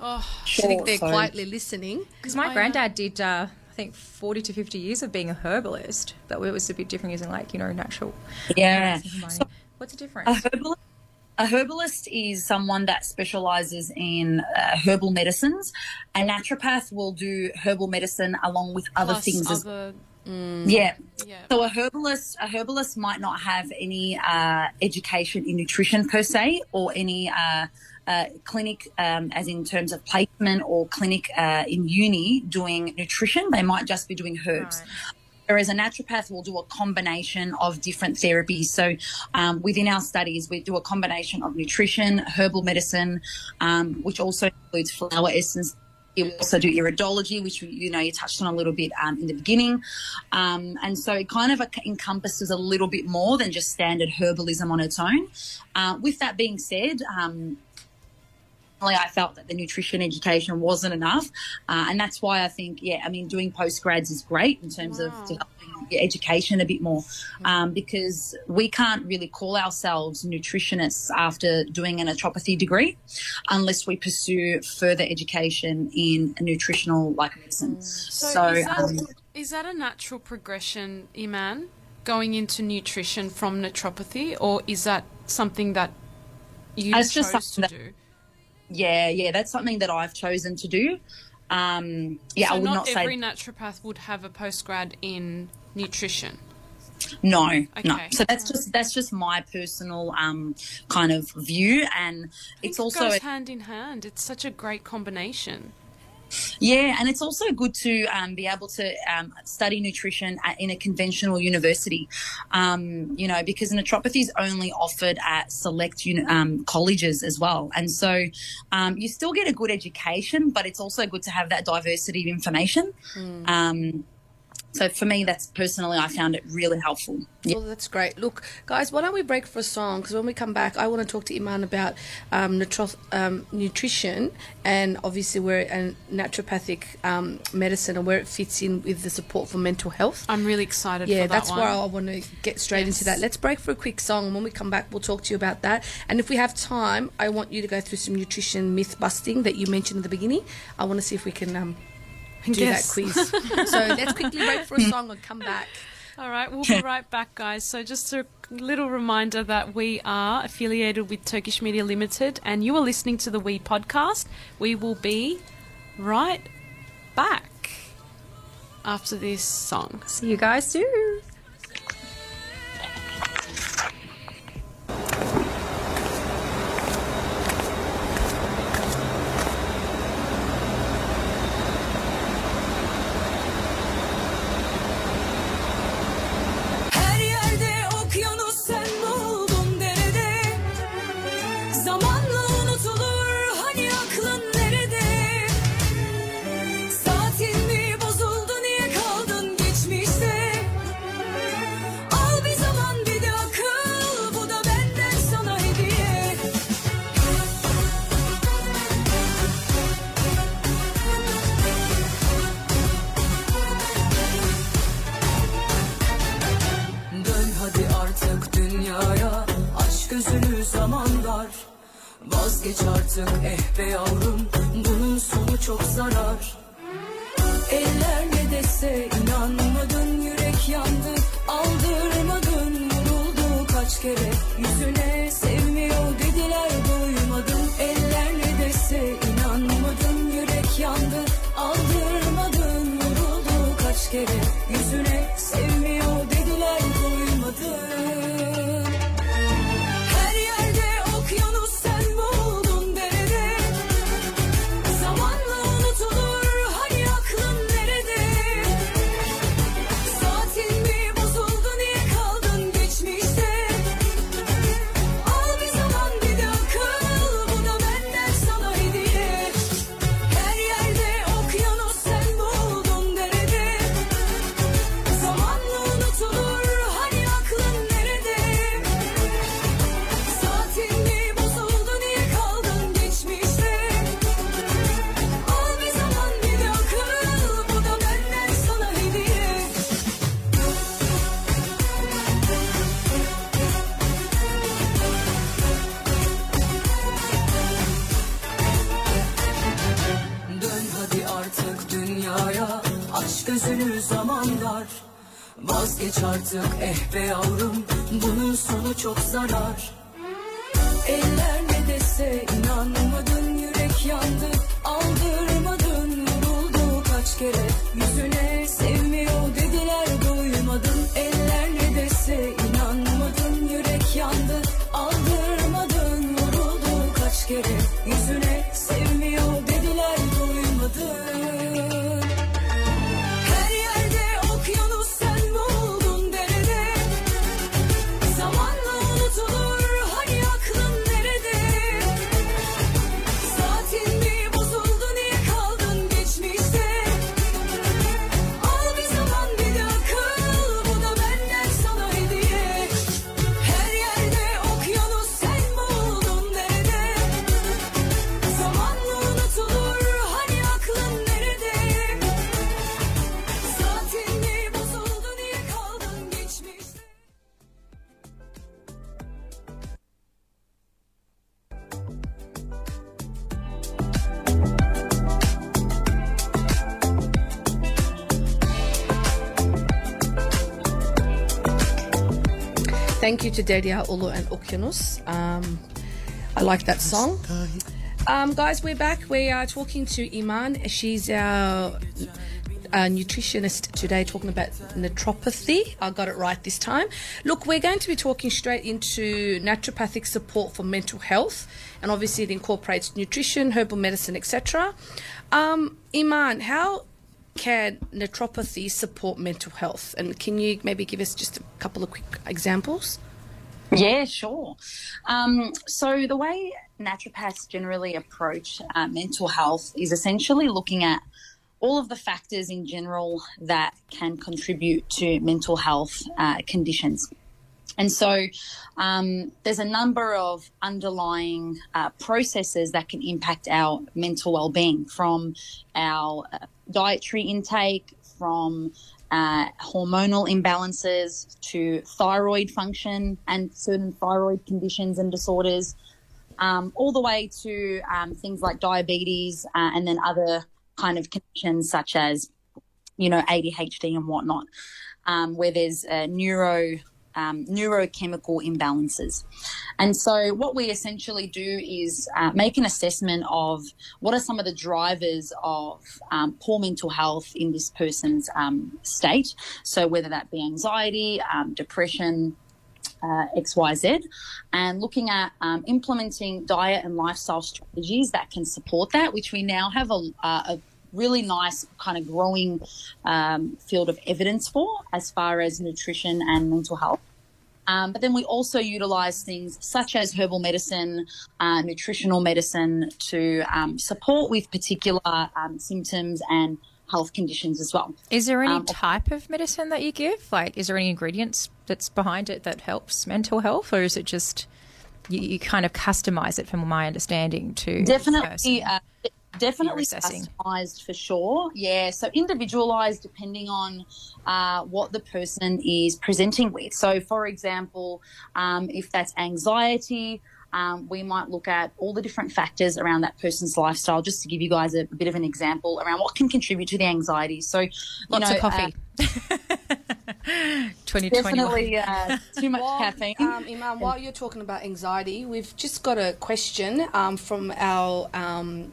Oh, 0.00 0.26
Sitting 0.46 0.84
there 0.84 0.98
so- 0.98 1.08
quietly 1.08 1.44
listening. 1.44 2.04
Because 2.20 2.34
my 2.36 2.46
I, 2.46 2.50
uh, 2.50 2.52
granddad 2.54 2.94
did, 2.94 3.20
uh, 3.20 3.46
I 3.70 3.74
think, 3.74 3.94
40 3.94 4.42
to 4.42 4.52
50 4.52 4.78
years 4.78 5.02
of 5.02 5.12
being 5.12 5.30
a 5.30 5.34
herbalist, 5.34 6.14
but 6.28 6.40
it 6.42 6.50
was 6.52 6.68
a 6.70 6.74
bit 6.74 6.88
different 6.88 7.12
using, 7.12 7.30
like, 7.30 7.52
you 7.52 7.58
know, 7.58 7.72
natural. 7.72 8.14
Yeah. 8.56 9.00
Money. 9.20 9.38
What's 9.78 9.92
the 9.94 10.04
A 10.04 10.06
difference? 10.06 10.44
herbalist, 10.44 10.80
a 11.38 11.46
herbalist 11.46 12.08
is 12.10 12.44
someone 12.44 12.86
that 12.86 13.04
specializes 13.04 13.92
in 13.96 14.40
uh, 14.40 14.76
herbal 14.76 15.10
medicines. 15.10 15.72
A 16.14 16.20
naturopath 16.20 16.92
will 16.92 17.12
do 17.12 17.50
herbal 17.62 17.88
medicine 17.88 18.36
along 18.44 18.74
with 18.74 18.86
other 18.94 19.14
plus 19.14 19.24
things 19.24 19.50
as 19.50 19.66
other 19.66 19.94
Yeah. 20.68 20.94
Yeah. 21.26 21.38
So 21.50 21.62
a 21.64 21.68
herbalist, 21.68 22.36
a 22.40 22.48
herbalist 22.48 22.96
might 22.96 23.20
not 23.20 23.40
have 23.40 23.70
any 23.78 24.18
uh, 24.18 24.68
education 24.80 25.44
in 25.44 25.56
nutrition 25.56 26.08
per 26.08 26.22
se, 26.22 26.62
or 26.72 26.92
any 26.94 27.28
uh, 27.28 27.66
uh, 28.06 28.24
clinic, 28.44 28.88
um, 28.98 29.32
as 29.32 29.48
in 29.48 29.64
terms 29.64 29.92
of 29.92 30.04
placement 30.04 30.62
or 30.64 30.86
clinic 30.88 31.28
uh, 31.36 31.64
in 31.66 31.88
uni 31.88 32.40
doing 32.40 32.94
nutrition. 32.96 33.48
They 33.50 33.62
might 33.62 33.86
just 33.86 34.08
be 34.08 34.14
doing 34.14 34.38
herbs. 34.46 34.82
Whereas 35.46 35.68
a 35.68 35.74
naturopath 35.74 36.30
will 36.30 36.42
do 36.42 36.58
a 36.58 36.64
combination 36.64 37.54
of 37.60 37.80
different 37.80 38.16
therapies. 38.16 38.66
So 38.66 38.96
um, 39.34 39.60
within 39.62 39.88
our 39.88 40.00
studies, 40.00 40.48
we 40.48 40.60
do 40.60 40.76
a 40.76 40.80
combination 40.80 41.42
of 41.42 41.54
nutrition, 41.54 42.18
herbal 42.18 42.62
medicine, 42.62 43.20
um, 43.60 43.94
which 44.02 44.20
also 44.20 44.46
includes 44.46 44.90
flower 44.90 45.30
essence. 45.30 45.76
we 46.16 46.32
also 46.32 46.58
do 46.58 46.70
iridology, 46.70 47.42
which 47.42 47.60
you 47.62 47.90
know 47.90 47.98
you 47.98 48.12
touched 48.12 48.40
on 48.40 48.52
a 48.52 48.56
little 48.56 48.72
bit 48.72 48.92
um, 49.02 49.18
in 49.20 49.26
the 49.26 49.34
beginning, 49.34 49.82
um, 50.32 50.78
and 50.82 50.98
so 50.98 51.12
it 51.12 51.28
kind 51.28 51.52
of 51.52 51.60
encompasses 51.84 52.50
a 52.50 52.56
little 52.56 52.86
bit 52.86 53.06
more 53.06 53.36
than 53.36 53.50
just 53.50 53.70
standard 53.70 54.08
herbalism 54.08 54.70
on 54.70 54.80
its 54.80 54.98
own. 54.98 55.28
Uh, 55.74 55.98
with 56.00 56.18
that 56.20 56.36
being 56.36 56.58
said, 56.58 56.98
um, 57.18 57.58
I 58.92 59.08
felt 59.08 59.34
that 59.36 59.48
the 59.48 59.54
nutrition 59.54 60.02
education 60.02 60.60
wasn't 60.60 60.94
enough, 60.94 61.30
uh, 61.68 61.86
and 61.88 61.98
that's 61.98 62.20
why 62.20 62.44
I 62.44 62.48
think, 62.48 62.80
yeah, 62.82 63.00
I 63.04 63.08
mean, 63.08 63.28
doing 63.28 63.50
post 63.52 63.82
grads 63.82 64.10
is 64.10 64.22
great 64.22 64.62
in 64.62 64.68
terms 64.68 65.00
of 65.00 65.12
developing 65.26 65.86
your 65.90 66.02
education 66.02 66.60
a 66.60 66.64
bit 66.64 66.80
more, 66.82 67.04
um, 67.44 67.72
because 67.72 68.36
we 68.46 68.68
can't 68.68 69.04
really 69.06 69.28
call 69.28 69.56
ourselves 69.56 70.24
nutritionists 70.24 71.10
after 71.16 71.64
doing 71.64 72.00
a 72.00 72.04
naturopathy 72.04 72.58
degree, 72.58 72.96
unless 73.50 73.86
we 73.86 73.96
pursue 73.96 74.60
further 74.62 75.04
education 75.08 75.90
in 75.94 76.34
a 76.38 76.42
nutritional 76.42 77.12
like 77.14 77.36
medicine. 77.38 77.80
So, 77.80 78.28
So, 78.32 78.48
is, 78.52 78.64
that, 78.66 78.78
um, 78.78 78.98
is 79.34 79.50
that 79.50 79.66
a 79.66 79.72
natural 79.72 80.20
progression, 80.20 81.08
Eman, 81.14 81.68
going 82.04 82.34
into 82.34 82.62
nutrition 82.62 83.30
from 83.30 83.62
naturopathy, 83.62 84.36
or 84.40 84.62
is 84.66 84.84
that 84.84 85.04
something 85.26 85.72
that 85.72 85.90
you 86.76 86.94
It's 86.96 87.12
just 87.12 87.32
chose 87.32 87.50
to 87.52 87.62
do? 87.62 87.92
Yeah, 88.70 89.08
yeah, 89.08 89.30
that's 89.32 89.50
something 89.50 89.78
that 89.80 89.90
I've 89.90 90.14
chosen 90.14 90.56
to 90.56 90.68
do. 90.68 90.98
Um, 91.50 92.18
yeah, 92.34 92.48
so 92.48 92.54
I 92.54 92.58
would 92.58 92.64
not, 92.64 92.74
not 92.74 92.86
say 92.88 93.00
every 93.00 93.16
naturopath 93.16 93.84
would 93.84 93.98
have 93.98 94.24
a 94.24 94.30
postgrad 94.30 94.94
in 95.02 95.50
nutrition. 95.74 96.38
No, 97.22 97.66
no. 97.84 97.98
So 98.12 98.24
that's 98.26 98.50
just 98.50 98.72
that's 98.72 98.92
just 98.92 99.12
my 99.12 99.44
personal 99.52 100.14
um, 100.18 100.54
kind 100.88 101.12
of 101.12 101.30
view, 101.32 101.86
and 101.96 102.30
it's 102.62 102.78
it 102.78 102.82
also 102.82 103.00
goes 103.00 103.18
hand 103.18 103.50
in 103.50 103.60
hand. 103.60 104.04
It's 104.04 104.22
such 104.22 104.44
a 104.44 104.50
great 104.50 104.84
combination. 104.84 105.72
Yeah, 106.58 106.96
and 106.98 107.08
it's 107.08 107.22
also 107.22 107.50
good 107.52 107.74
to 107.74 108.04
um, 108.06 108.34
be 108.34 108.46
able 108.46 108.68
to 108.68 108.94
um, 109.12 109.32
study 109.44 109.80
nutrition 109.80 110.38
at, 110.44 110.60
in 110.60 110.70
a 110.70 110.76
conventional 110.76 111.40
university, 111.40 112.08
um, 112.52 113.14
you 113.16 113.28
know, 113.28 113.42
because 113.42 113.72
naturopathy 113.72 114.20
is 114.20 114.32
only 114.38 114.72
offered 114.72 115.18
at 115.26 115.52
select 115.52 116.06
um, 116.28 116.64
colleges 116.64 117.22
as 117.22 117.38
well, 117.38 117.70
and 117.76 117.90
so 117.90 118.24
um, 118.72 118.96
you 118.96 119.08
still 119.08 119.32
get 119.32 119.48
a 119.48 119.52
good 119.52 119.70
education, 119.70 120.50
but 120.50 120.66
it's 120.66 120.80
also 120.80 121.06
good 121.06 121.22
to 121.22 121.30
have 121.30 121.48
that 121.50 121.64
diversity 121.64 122.22
of 122.22 122.34
information. 122.34 122.92
Um, 123.46 124.04
so 124.74 124.88
for 124.88 125.04
me, 125.06 125.24
that's 125.24 125.46
personally, 125.46 125.96
I 125.98 126.08
found 126.08 126.34
it 126.34 126.44
really 126.50 126.78
helpful. 126.80 127.20
Yeah. 127.44 127.56
Well, 127.56 127.66
that's 127.66 127.88
great. 127.88 128.18
Look, 128.18 128.42
guys, 128.66 128.90
why 128.90 129.02
don't 129.02 129.14
we 129.14 129.22
break 129.22 129.46
for 129.46 129.58
a 129.60 129.62
song? 129.62 130.00
Because 130.00 130.14
when 130.14 130.26
we 130.26 130.34
come 130.34 130.52
back, 130.52 130.76
I 130.76 130.86
want 130.88 131.00
to 131.02 131.06
talk 131.08 131.24
to 131.26 131.38
Eman 131.38 131.62
about 131.62 131.94
um, 132.32 132.58
nutro- 132.58 132.88
um, 133.12 133.46
nutrition 133.52 134.32
and 134.64 134.98
obviously 135.04 135.40
where 135.40 135.70
and 135.70 135.94
naturopathic 136.12 136.84
um, 137.04 137.38
medicine 137.52 137.96
and 137.96 138.06
where 138.06 138.18
it 138.18 138.26
fits 138.26 138.62
in 138.62 138.82
with 138.82 139.02
the 139.02 139.10
support 139.10 139.48
for 139.48 139.58
mental 139.58 139.90
health. 139.90 140.24
I'm 140.28 140.44
really 140.44 140.62
excited 140.62 141.08
Yeah, 141.08 141.22
for 141.22 141.28
that 141.28 141.34
that's 141.34 141.50
one. 141.50 141.60
why 141.60 141.68
I 141.72 141.84
want 141.84 142.06
to 142.08 142.22
get 142.42 142.58
straight 142.60 142.86
into 142.86 143.04
that. 143.04 143.18
Let's 143.20 143.36
break 143.36 143.58
for 143.60 143.70
a 143.70 143.76
quick 143.76 144.00
song. 144.00 144.26
and 144.26 144.34
When 144.34 144.42
we 144.44 144.50
come 144.50 144.70
back, 144.70 144.86
we'll 144.90 145.00
talk 145.00 145.22
to 145.24 145.30
you 145.30 145.36
about 145.36 145.62
that. 145.62 145.84
And 146.08 146.18
if 146.18 146.28
we 146.28 146.36
have 146.36 146.54
time, 146.54 147.10
I 147.18 147.28
want 147.28 147.52
you 147.52 147.62
to 147.62 147.68
go 147.68 147.80
through 147.80 147.98
some 147.98 148.14
nutrition 148.14 148.74
myth 148.74 148.98
busting 148.98 149.42
that 149.44 149.56
you 149.56 149.66
mentioned 149.66 149.98
at 149.98 150.02
the 150.02 150.08
beginning. 150.08 150.44
I 150.78 150.84
want 150.84 150.98
to 150.98 151.02
see 151.02 151.14
if 151.14 151.24
we 151.24 151.32
can 151.32 151.54
um, 151.56 151.76
do 152.52 152.60
Yes. 152.60 152.94
that 152.94 153.02
quiz. 153.02 153.28
so 153.70 153.78
let's 153.78 154.12
quickly 154.12 154.38
break 154.44 154.64
for 154.64 154.76
a 154.76 154.80
song 154.82 155.10
and 155.10 155.22
come 155.22 155.38
back. 155.38 155.68
All 156.16 156.30
right, 156.30 156.50
we'll 156.50 156.62
be 156.62 156.80
right 156.80 157.08
back, 157.10 157.34
guys. 157.34 157.64
So, 157.64 157.82
just 157.82 158.12
a 158.12 158.24
little 158.48 158.88
reminder 158.88 159.42
that 159.42 159.74
we 159.74 160.00
are 160.04 160.44
affiliated 160.44 161.10
with 161.10 161.24
Turkish 161.24 161.60
Media 161.60 161.84
Limited 161.84 162.38
and 162.44 162.62
you 162.64 162.76
are 162.76 162.80
listening 162.82 163.18
to 163.18 163.30
the 163.30 163.40
We 163.40 163.58
podcast. 163.58 164.26
We 164.60 164.76
will 164.76 164.94
be 164.94 165.40
right 165.98 166.40
back 167.16 167.50
after 168.84 169.16
this 169.16 169.42
song. 169.42 170.02
See 170.06 170.30
you 170.30 170.36
guys 170.36 170.70
soon. 170.70 171.20
Dar 221.44 221.54
Vazgeç 222.26 222.76
artık 222.96 223.28
eh 223.44 223.78
be 223.78 223.82
yavrum 223.82 224.48
Bunun 224.74 225.18
sonu 225.18 225.60
çok 225.66 225.82
zarar. 225.82 226.58
Eller 227.70 228.24
ne 228.32 228.56
dese 228.56 229.08
inanmadın 229.22 230.22
Yürek 230.22 230.68
yandı. 230.68 231.14
Aldırmadın 231.48 232.74
Vuruldu 232.90 233.66
kaç 233.72 234.00
kere. 234.00 234.30
Yüzüne 234.58 235.30
sevmiyor 235.30 236.18
dediler 236.18 236.70
Duymadım 236.88 237.70
eller 237.80 238.28
ne 238.38 238.64
dese 238.66 239.00
inanmadın 239.10 240.30
Yürek 240.32 240.78
yandı. 240.78 241.24
Aldırmadın 241.56 242.86
Vuruldu 243.00 243.76
kaç 243.82 244.10
kere 244.10 244.43
Vazgeç 306.04 306.24
artık 306.24 306.64
eh 306.82 307.14
be 307.14 307.20
yavrum 307.20 307.84
Bunun 308.12 308.54
sonu 308.54 308.96
çok 309.02 309.18
zarar. 309.18 309.92
Eller 311.08 311.62
ne 311.70 311.94
dese 311.94 312.44
inanmadın 312.56 313.58
Yürek 313.58 314.06
yandı 314.06 314.50
aldırmadın 314.84 316.10
Vuruldu 316.10 317.02
kaç 317.12 317.38
kere. 317.38 317.66
Yüzüne 317.94 318.66
sevmiyor 318.68 319.54
dediler 319.56 320.04
Aldırmadın 320.30 321.06
eller 321.16 321.68
ne 321.74 321.96
dese 321.96 322.50
inanmadın 322.68 323.68
Yürek 323.68 324.16
yandı 324.16 324.62
aldırmadın 324.92 326.36
Vuruldu 326.36 327.12
kaç 327.20 327.46
kere 327.46 327.93
To 383.54 383.62
Dedia, 383.62 384.04
Ulu, 384.08 384.30
and 384.30 384.44
Okyanus. 384.48 385.22
Um, 385.28 385.78
I 386.56 386.62
like 386.62 386.86
that 386.86 387.00
song. 387.00 387.38
Um, 388.26 388.52
guys, 388.52 388.82
we're 388.82 388.96
back. 388.96 389.30
We 389.30 389.48
are 389.48 389.64
talking 389.64 390.06
to 390.06 390.28
Eman. 390.30 390.90
She's 390.90 391.30
our 391.30 392.00
uh, 392.92 393.06
nutritionist 393.06 393.92
today, 393.92 394.24
talking 394.24 394.50
about 394.50 394.70
naturopathy. 394.96 395.94
I 396.00 396.10
got 396.10 396.26
it 396.26 396.36
right 396.36 396.60
this 396.64 396.80
time. 396.80 397.06
Look, 397.44 397.64
we're 397.64 397.78
going 397.78 398.00
to 398.00 398.08
be 398.08 398.16
talking 398.16 398.50
straight 398.50 398.82
into 398.82 399.60
naturopathic 399.60 400.26
support 400.26 400.74
for 400.74 400.82
mental 400.82 401.20
health, 401.20 401.68
and 402.02 402.10
obviously 402.10 402.42
it 402.42 402.50
incorporates 402.50 403.14
nutrition, 403.14 403.70
herbal 403.70 403.98
medicine, 403.98 404.34
etc. 404.34 404.96
Um, 405.52 405.96
Eman, 406.12 406.62
how 406.62 407.04
can 407.54 407.98
naturopathy 408.12 408.90
support 408.90 409.38
mental 409.38 409.70
health? 409.70 410.12
And 410.18 410.36
can 410.40 410.58
you 410.58 410.80
maybe 410.82 411.04
give 411.04 411.20
us 411.20 411.36
just 411.36 411.58
a 411.58 411.62
couple 411.78 412.02
of 412.02 412.10
quick 412.10 412.40
examples? 412.46 413.20
Yeah, 413.96 414.24
sure. 414.24 414.76
Um, 415.26 415.72
so 415.86 416.26
the 416.26 416.36
way 416.36 416.72
naturopaths 417.00 417.68
generally 417.68 418.14
approach 418.14 418.80
uh, 418.94 419.08
mental 419.08 419.48
health 419.48 419.92
is 419.96 420.12
essentially 420.12 420.68
looking 420.68 421.04
at 421.04 421.22
all 421.80 421.98
of 421.98 422.08
the 422.08 422.16
factors 422.16 422.70
in 422.70 422.86
general 422.86 423.42
that 423.60 423.94
can 424.10 424.36
contribute 424.36 425.08
to 425.10 425.40
mental 425.40 425.76
health 425.76 426.22
uh, 426.38 426.58
conditions. 426.66 427.30
And 427.98 428.10
so 428.10 428.46
um, 428.96 429.52
there's 429.62 429.78
a 429.78 429.84
number 429.84 430.34
of 430.34 430.70
underlying 430.82 431.78
uh, 431.94 432.10
processes 432.10 432.92
that 432.92 433.08
can 433.08 433.22
impact 433.22 433.68
our 433.68 434.00
mental 434.14 434.52
well-being 434.52 435.04
from 435.04 435.54
our 435.94 436.44
uh, 436.52 436.66
dietary 436.90 437.42
intake, 437.42 438.14
from 438.38 438.92
uh, 439.34 439.68
hormonal 439.80 440.48
imbalances 440.48 441.58
to 441.60 442.00
thyroid 442.02 442.70
function 442.70 443.36
and 443.48 443.74
certain 443.74 444.12
thyroid 444.12 444.64
conditions 444.64 445.18
and 445.18 445.32
disorders, 445.32 445.96
um, 446.60 446.92
all 446.94 447.10
the 447.10 447.20
way 447.20 447.50
to 447.62 448.00
um, 448.14 448.32
things 448.32 448.60
like 448.60 448.78
diabetes 448.78 449.66
uh, 449.74 449.90
and 449.94 450.06
then 450.06 450.20
other 450.24 450.64
kind 450.94 451.18
of 451.18 451.30
conditions 451.30 451.90
such 451.90 452.14
as, 452.14 452.48
you 453.16 453.28
know, 453.28 453.42
ADHD 453.48 454.14
and 454.14 454.28
whatnot, 454.28 454.66
um, 455.26 455.56
where 455.56 455.72
there's 455.72 456.04
uh, 456.04 456.26
neuro 456.26 456.96
um, 457.36 457.64
neurochemical 457.66 458.64
imbalances. 458.64 459.44
And 459.98 460.16
so, 460.16 460.54
what 460.54 460.74
we 460.74 460.90
essentially 460.90 461.46
do 461.46 461.80
is 461.82 462.28
uh, 462.36 462.50
make 462.52 462.76
an 462.78 462.84
assessment 462.84 463.44
of 463.48 463.82
what 464.20 464.34
are 464.34 464.40
some 464.40 464.58
of 464.58 464.64
the 464.64 464.74
drivers 464.74 465.52
of 465.62 466.02
um, 466.30 466.56
poor 466.60 466.78
mental 466.78 467.10
health 467.10 467.52
in 467.54 467.72
this 467.72 467.90
person's 467.90 468.48
um, 468.54 468.98
state. 469.02 469.54
So, 469.82 470.06
whether 470.06 470.28
that 470.28 470.50
be 470.50 470.64
anxiety, 470.64 471.40
um, 471.52 471.74
depression, 471.74 472.56
uh, 473.22 473.46
XYZ, 473.56 474.24
and 474.72 475.00
looking 475.00 475.30
at 475.30 475.52
um, 475.60 475.84
implementing 475.86 476.64
diet 476.66 477.04
and 477.04 477.16
lifestyle 477.16 477.62
strategies 477.62 478.30
that 478.32 478.50
can 478.50 478.64
support 478.64 479.10
that, 479.12 479.32
which 479.32 479.52
we 479.52 479.62
now 479.62 479.90
have 479.90 480.10
a, 480.10 480.30
uh, 480.42 480.62
a 480.68 480.80
really 481.14 481.42
nice 481.42 481.86
kind 481.98 482.18
of 482.18 482.26
growing 482.26 482.80
um, 483.24 483.76
field 483.76 484.08
of 484.08 484.18
evidence 484.26 484.68
for 484.68 484.88
as 485.12 485.30
far 485.30 485.60
as 485.60 485.80
nutrition 485.80 486.40
and 486.42 486.70
mental 486.70 486.96
health. 486.96 487.20
Um, 487.86 488.12
but 488.12 488.22
then 488.22 488.32
we 488.32 488.44
also 488.44 488.78
utilize 488.78 489.42
things 489.42 489.76
such 489.80 490.16
as 490.16 490.32
herbal 490.32 490.58
medicine, 490.58 491.26
uh, 491.60 491.82
nutritional 491.82 492.40
medicine 492.40 493.10
to 493.30 493.62
um, 493.72 493.98
support 493.98 494.50
with 494.50 494.70
particular 494.70 495.20
um, 495.54 495.78
symptoms 495.78 496.40
and 496.48 496.78
health 497.10 497.34
conditions 497.34 497.82
as 497.82 497.92
well. 497.92 498.14
Is 498.30 498.46
there 498.46 498.62
any 498.62 498.76
Um, 498.76 498.86
type 498.86 499.30
of 499.30 499.50
medicine 499.50 499.90
that 499.90 500.02
you 500.02 500.12
give? 500.12 500.50
Like, 500.50 500.78
is 500.78 500.86
there 500.86 500.96
any 500.96 501.10
ingredients 501.10 501.68
that's 501.86 502.08
behind 502.08 502.48
it 502.48 502.62
that 502.62 502.80
helps 502.80 503.26
mental 503.26 503.60
health, 503.60 503.92
or 503.92 504.02
is 504.02 504.16
it 504.16 504.24
just 504.24 504.66
you, 505.28 505.40
you 505.40 505.58
kind 505.58 505.84
of 505.84 505.92
customize 505.92 506.58
it, 506.58 506.66
from 506.66 506.88
my 506.88 507.06
understanding, 507.06 507.74
to 507.74 508.02
definitely 508.04 508.82
uh, 508.82 508.98
definitely 509.58 510.02
assessing. 510.02 510.46
customized 510.58 511.04
for 511.04 511.12
sure 511.12 511.70
yeah 511.74 512.10
so 512.10 512.28
individualized 512.34 513.22
depending 513.22 513.68
on 513.68 514.04
uh, 514.46 514.82
what 514.84 515.12
the 515.12 515.20
person 515.20 515.80
is 515.84 516.16
presenting 516.16 516.72
with 516.72 516.92
so 516.92 517.20
for 517.20 517.46
example 517.46 518.22
um, 518.56 518.88
if 518.90 519.10
that's 519.10 519.32
anxiety 519.36 520.40
um, 520.72 521.08
we 521.08 521.22
might 521.22 521.48
look 521.50 521.68
at 521.68 521.92
all 521.98 522.12
the 522.12 522.20
different 522.20 522.50
factors 522.50 522.98
around 522.98 523.20
that 523.20 523.38
person's 523.38 523.76
lifestyle 523.76 524.20
just 524.22 524.42
to 524.42 524.48
give 524.48 524.60
you 524.60 524.68
guys 524.68 524.94
a, 524.94 525.04
bit 525.04 525.28
of 525.28 525.36
an 525.36 525.44
example 525.44 526.00
around 526.04 526.18
what 526.18 526.34
can 526.34 526.48
contribute 526.48 526.88
to 526.88 526.98
the 526.98 527.04
anxiety 527.04 527.60
so 527.60 527.80
you 527.80 527.90
Lots 528.28 528.50
know, 528.50 528.54
of 528.56 528.60
coffee. 528.60 528.94
uh, 529.20 529.24
2021. 531.06 531.30
definitely 531.32 531.96
uh, 531.96 532.38
too 532.58 532.70
much 532.70 532.80
While, 532.80 532.98
caffeine 532.98 533.36
Um, 533.38 533.64
Eman, 533.64 533.98
while 534.00 534.18
you're 534.18 534.32
talking 534.32 534.60
about 534.62 534.82
anxiety, 534.82 535.44
we've 535.44 535.74
just 535.76 536.02
got 536.02 536.18
a 536.18 536.34
question 536.40 537.06
um, 537.12 537.36
from 537.36 537.72
our 537.76 538.28
um, 538.34 538.92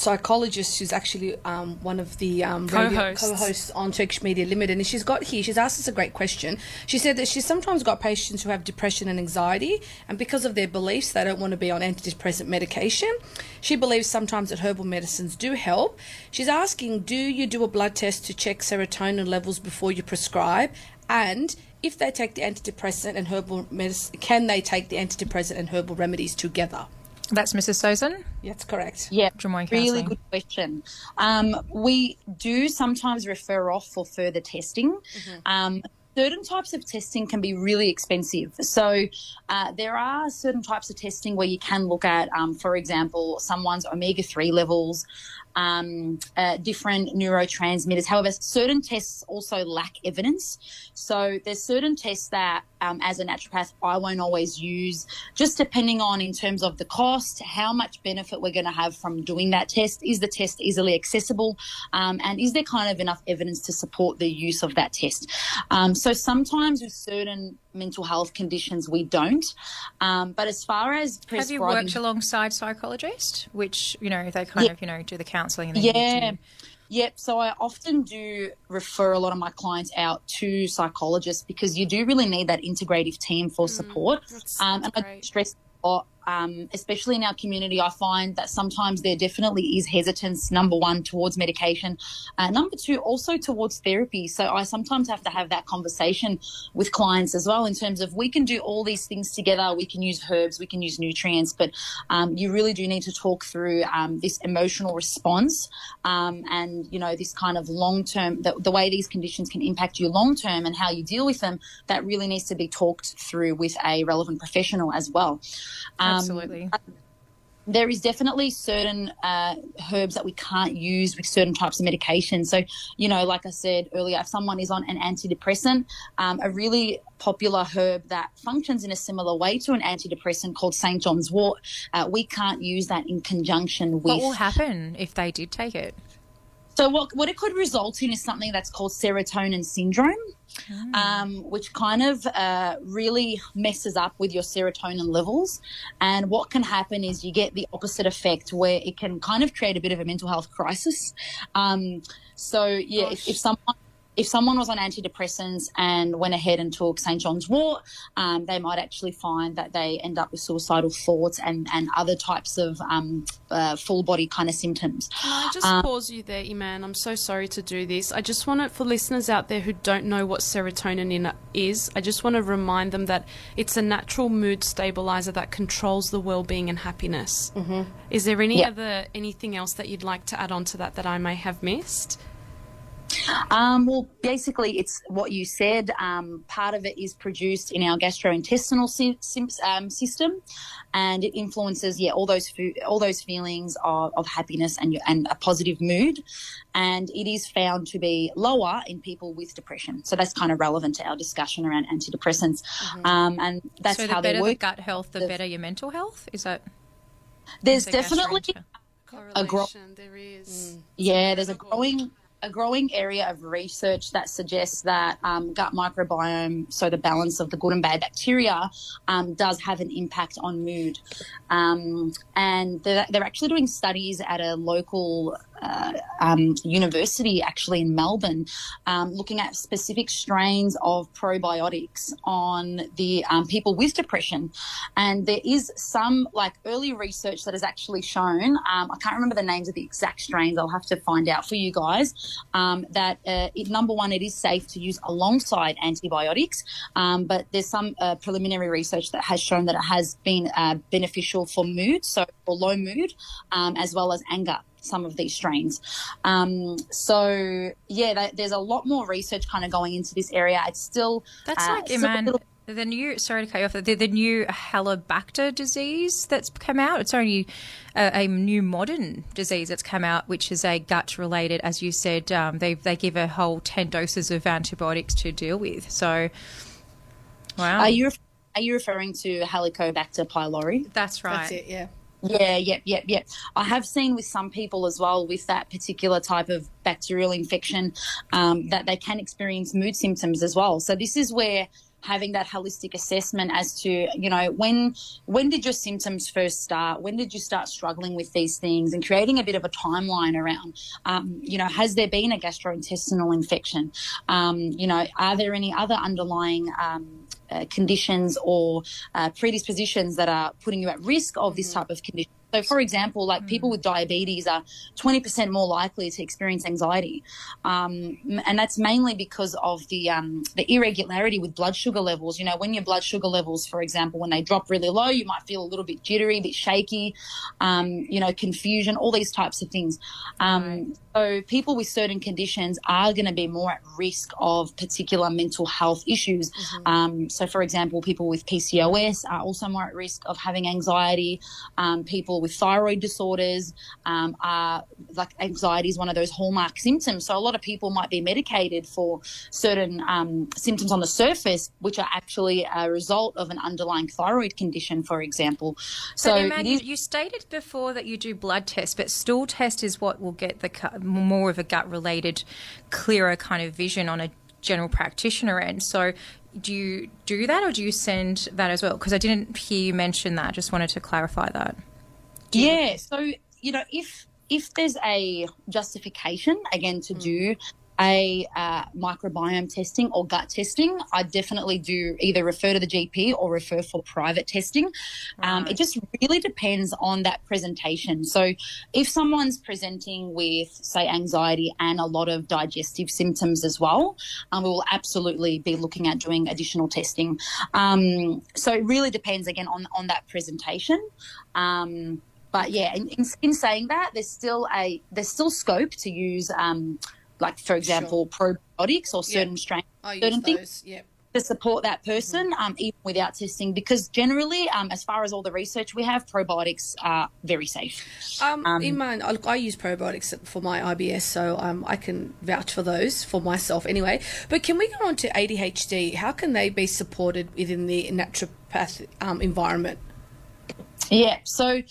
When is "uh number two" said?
92.38-92.98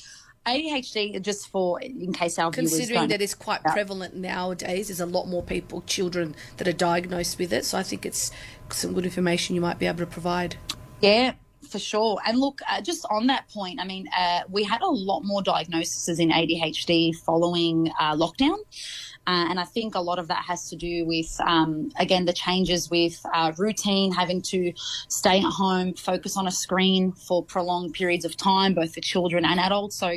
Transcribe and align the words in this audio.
ADHD, 0.50 1.22
just 1.22 1.50
for 1.50 1.80
in 1.82 2.14
case 2.14 2.40
our 2.40 2.52
viewers 2.52 2.72
Considering 2.72 3.10
that 3.10 3.22
it's 3.22 3.36
quite 3.36 3.64
prevalent 3.64 4.16
nowadays, 4.16 4.88
there's 4.88 5.00
a 5.00 5.06
lot 5.06 5.28
more 5.28 5.44
people, 5.44 5.82
children, 5.82 6.36
that 6.58 6.68
are 6.68 6.74
diagnosed 6.74 7.38
with 7.40 7.54
it. 7.54 7.66
So 7.66 7.78
I 7.78 7.84
think 7.84 8.06
it's 8.06 8.32
some 8.70 8.94
good 8.94 9.06
information 9.06 9.56
you 9.56 9.62
might 9.62 9.80
be 9.80 9.86
able 9.86 10.00
to 10.00 10.06
provide. 10.06 10.58
Yeah, 11.02 11.34
for 11.70 11.80
sure. 11.80 12.20
And 12.26 12.40
look, 12.40 12.60
uh, 12.70 12.82
just 12.82 13.06
on 13.10 13.28
that 13.28 13.48
point, 13.50 13.80
I 13.80 13.86
mean, 13.86 14.08
uh, 14.18 14.42
we 14.50 14.64
had 14.64 14.82
a 14.82 14.90
lot 14.90 15.22
more 15.22 15.42
diagnoses 15.42 16.20
in 16.20 16.30
ADHD 16.30 17.16
following 17.16 17.92
uh, 18.00 18.16
lockdown. 18.16 18.58
Uh, 19.28 19.46
and 19.50 19.60
I 19.60 19.64
think 19.64 19.94
a 19.94 20.00
lot 20.00 20.18
of 20.18 20.28
that 20.30 20.44
has 20.46 20.70
to 20.70 20.76
do 20.76 21.06
with, 21.06 21.40
um, 21.46 21.92
again, 22.00 22.26
the 22.26 22.34
changes 22.34 22.90
with 22.90 23.20
uh, 23.32 23.52
routine, 23.58 24.12
having 24.12 24.42
to 24.44 24.74
stay 25.08 25.38
at 25.40 25.52
home, 25.52 25.94
focus 25.94 26.36
on 26.36 26.48
a 26.48 26.52
screen 26.52 27.12
for 27.12 27.44
prolonged 27.44 27.94
periods 27.94 28.26
of 28.26 28.36
time, 28.36 28.74
both 28.74 28.94
for 28.94 29.02
children 29.02 29.46
and 29.46 29.60
adults. 29.60 29.96
So 29.96 30.16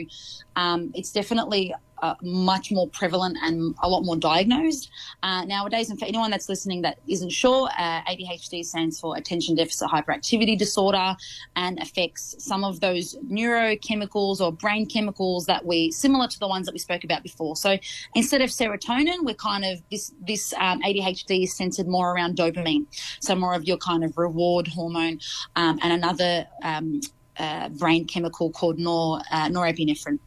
um, 0.57 0.92
it's 0.94 1.12
definitely 1.12 1.74
uh, 2.03 2.14
much 2.22 2.70
more 2.70 2.88
prevalent 2.88 3.38
and 3.42 3.74
a 3.82 3.88
lot 3.88 4.03
more 4.03 4.16
diagnosed 4.16 4.90
uh, 5.22 5.44
nowadays. 5.44 5.88
And 5.88 5.98
for 5.98 6.05
anyone 6.05 6.30
that's 6.30 6.48
listening 6.48 6.82
that 6.82 6.98
isn't 7.09 7.30
sure, 7.30 7.68
uh, 7.78 8.03
ADHD 8.03 8.64
stands 8.64 9.00
for 9.00 9.16
Attention 9.16 9.55
Deficit 9.55 9.88
Hyperactivity 9.88 10.59
Disorder 10.59 11.16
and 11.57 11.80
affects 11.80 12.34
some 12.38 12.64
of 12.64 12.80
those 12.80 13.16
neurochemicals 13.26 14.40
or 14.40 14.53
brain 14.53 14.86
chemicals 14.86 15.46
that 15.46 15.64
we 15.64 15.90
similar 15.92 16.26
to 16.26 16.38
the 16.38 16.48
ones 16.48 16.66
that 16.66 16.72
we 16.72 16.78
spoke 16.78 17.05
about 17.05 17.22
before. 17.22 17.57
So 17.57 17.78
instead 18.14 18.40
of 18.40 18.50
serotonin, 18.50 19.18
we're 19.22 19.34
kind 19.34 19.64
of 19.64 19.80
this 19.90 20.12
this 20.20 20.53
um, 20.59 20.82
ADHD 20.82 21.44
is 21.44 21.57
centered 21.57 21.86
more 21.86 22.12
around 22.12 22.36
dopamine, 22.36 22.86
so 23.20 23.34
more 23.34 23.55
of 23.55 23.64
your 23.64 23.76
kind 23.76 24.05
of 24.05 24.18
reward 24.18 24.66
hormone, 24.66 25.20
um, 25.57 25.78
and 25.82 25.92
another 25.92 26.46
um, 26.62 27.00
uh, 27.38 27.68
brain 27.68 28.05
chemical 28.07 28.50
called 28.50 28.78
nor 28.78 29.20
uh, 29.30 29.48
norepinephrine. 29.48 30.18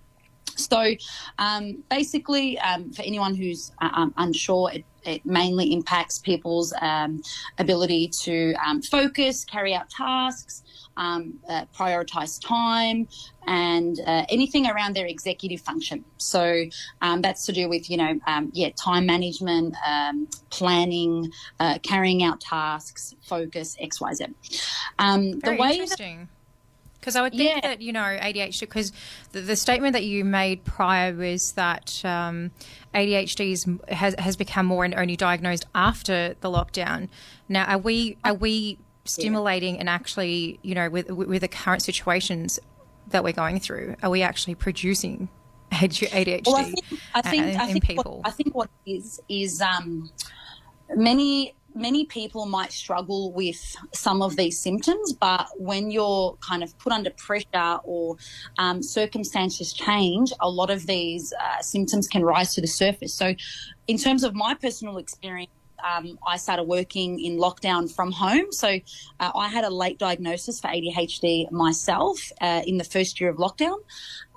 So, 0.55 0.95
um, 1.37 1.83
basically, 1.89 2.57
um, 2.59 2.91
for 2.91 3.01
anyone 3.01 3.35
who's 3.35 3.71
uh, 3.81 3.89
um, 3.93 4.13
unsure, 4.17 4.71
it, 4.73 4.85
it 5.03 5.25
mainly 5.25 5.71
impacts 5.73 6.19
people's 6.19 6.73
um, 6.81 7.21
ability 7.59 8.09
to 8.23 8.53
um, 8.65 8.81
focus, 8.81 9.45
carry 9.45 9.73
out 9.73 9.89
tasks, 9.89 10.63
um, 10.97 11.33
uh, 11.49 11.65
prioritize 11.77 12.41
time, 12.41 13.07
and 13.47 13.99
uh, 14.07 14.25
anything 14.29 14.67
around 14.67 14.95
their 14.95 15.05
executive 15.05 15.61
function. 15.61 16.03
So 16.17 16.65
um, 17.01 17.21
that's 17.21 17.45
to 17.45 17.51
do 17.51 17.69
with, 17.69 17.89
you 17.89 17.97
know, 17.97 18.19
um, 18.25 18.51
yeah, 18.53 18.69
time 18.71 19.05
management, 19.05 19.75
um, 19.85 20.27
planning, 20.49 21.31
uh, 21.59 21.79
carrying 21.83 22.23
out 22.23 22.41
tasks, 22.41 23.13
focus, 23.21 23.75
X, 23.79 24.01
Y, 24.01 24.13
Z. 24.13 24.25
Um, 24.99 25.39
the 25.39 25.51
way 25.51 25.57
that 25.57 25.73
interesting. 25.73 26.29
Because 27.05 27.15
I 27.15 27.21
would 27.21 27.33
think 27.33 27.51
Yeah. 27.51 27.61
that 27.61 27.81
you 27.81 27.93
know 27.93 28.01
ADHD. 28.01 28.61
Because 28.61 28.91
the, 29.31 29.41
the 29.41 29.55
statement 29.55 29.93
that 29.93 30.05
you 30.05 30.25
made 30.25 30.63
prior 30.63 31.13
was 31.13 31.51
that 31.51 32.03
um, 32.03 32.49
ADHD 32.95 33.51
is, 33.51 33.67
has 33.89 34.15
has 34.17 34.35
become 34.35 34.65
more 34.65 34.83
and 34.83 34.95
only 34.95 35.15
diagnosed 35.15 35.67
after 35.75 36.35
the 36.41 36.49
lockdown. 36.49 37.09
Now, 37.47 37.65
are 37.65 37.77
we 37.77 38.17
are 38.23 38.33
we 38.33 38.79
stimulating 39.03 39.77
and 39.77 39.87
actually 39.87 40.59
you 40.63 40.73
know 40.73 40.89
with 40.89 41.11
with 41.11 41.41
the 41.41 41.47
current 41.47 41.83
situations 41.83 42.59
that 43.09 43.23
we're 43.23 43.33
going 43.33 43.59
through, 43.59 43.95
are 44.01 44.09
we 44.09 44.23
actually 44.23 44.55
producing 44.55 45.29
ADHD 45.71 46.47
Well, 46.47 46.55
I 46.55 46.63
think 46.63 46.85
I 47.13 47.21
think 47.21 47.43
in, 47.45 47.55
I 47.59 47.65
in 47.65 47.71
think 47.73 47.85
people? 47.85 48.17
What, 48.17 48.27
I 48.27 48.31
think 48.31 48.55
what 48.55 48.69
is 48.87 49.21
is 49.29 49.61
um, 49.61 50.09
many 50.95 51.53
many 51.75 52.05
people 52.05 52.45
might 52.45 52.71
struggle 52.71 53.31
with 53.31 53.75
some 53.93 54.21
of 54.21 54.37
these 54.37 54.57
symptoms, 54.59 55.13
but 55.13 55.47
when 55.57 55.91
you're 55.91 56.37
kind 56.39 56.63
of 56.63 56.75
put 56.79 56.93
under 56.93 57.11
pressure 57.11 57.79
or 57.83 58.15
um, 58.57 58.81
circumstances 58.81 59.73
change, 59.73 60.31
a 60.39 60.49
lot 60.49 60.69
of 60.69 60.87
these 60.87 61.33
uh, 61.33 61.61
symptoms 61.61 62.07
can 62.07 62.23
rise 62.23 62.55
to 62.55 62.61
the 62.61 62.67
surface. 62.67 63.13
So, 63.13 63.35
in 63.87 63.97
terms 63.97 64.23
of 64.23 64.33
my 64.33 64.55
personal 64.55 64.97
experience. 64.97 65.51
Um, 65.83 66.17
I 66.25 66.37
started 66.37 66.63
working 66.63 67.19
in 67.19 67.37
lockdown 67.37 67.93
from 67.93 68.11
home. 68.11 68.51
So 68.51 68.79
uh, 69.19 69.31
I 69.35 69.49
had 69.49 69.65
a 69.65 69.69
late 69.69 69.99
diagnosis 69.99 70.59
for 70.59 70.67
ADHD 70.69 71.51
myself 71.51 72.31
uh, 72.41 72.63
in 72.65 72.77
the 72.77 72.83
first 72.83 73.21
year 73.21 73.29
of 73.29 73.37
lockdown. 73.37 73.77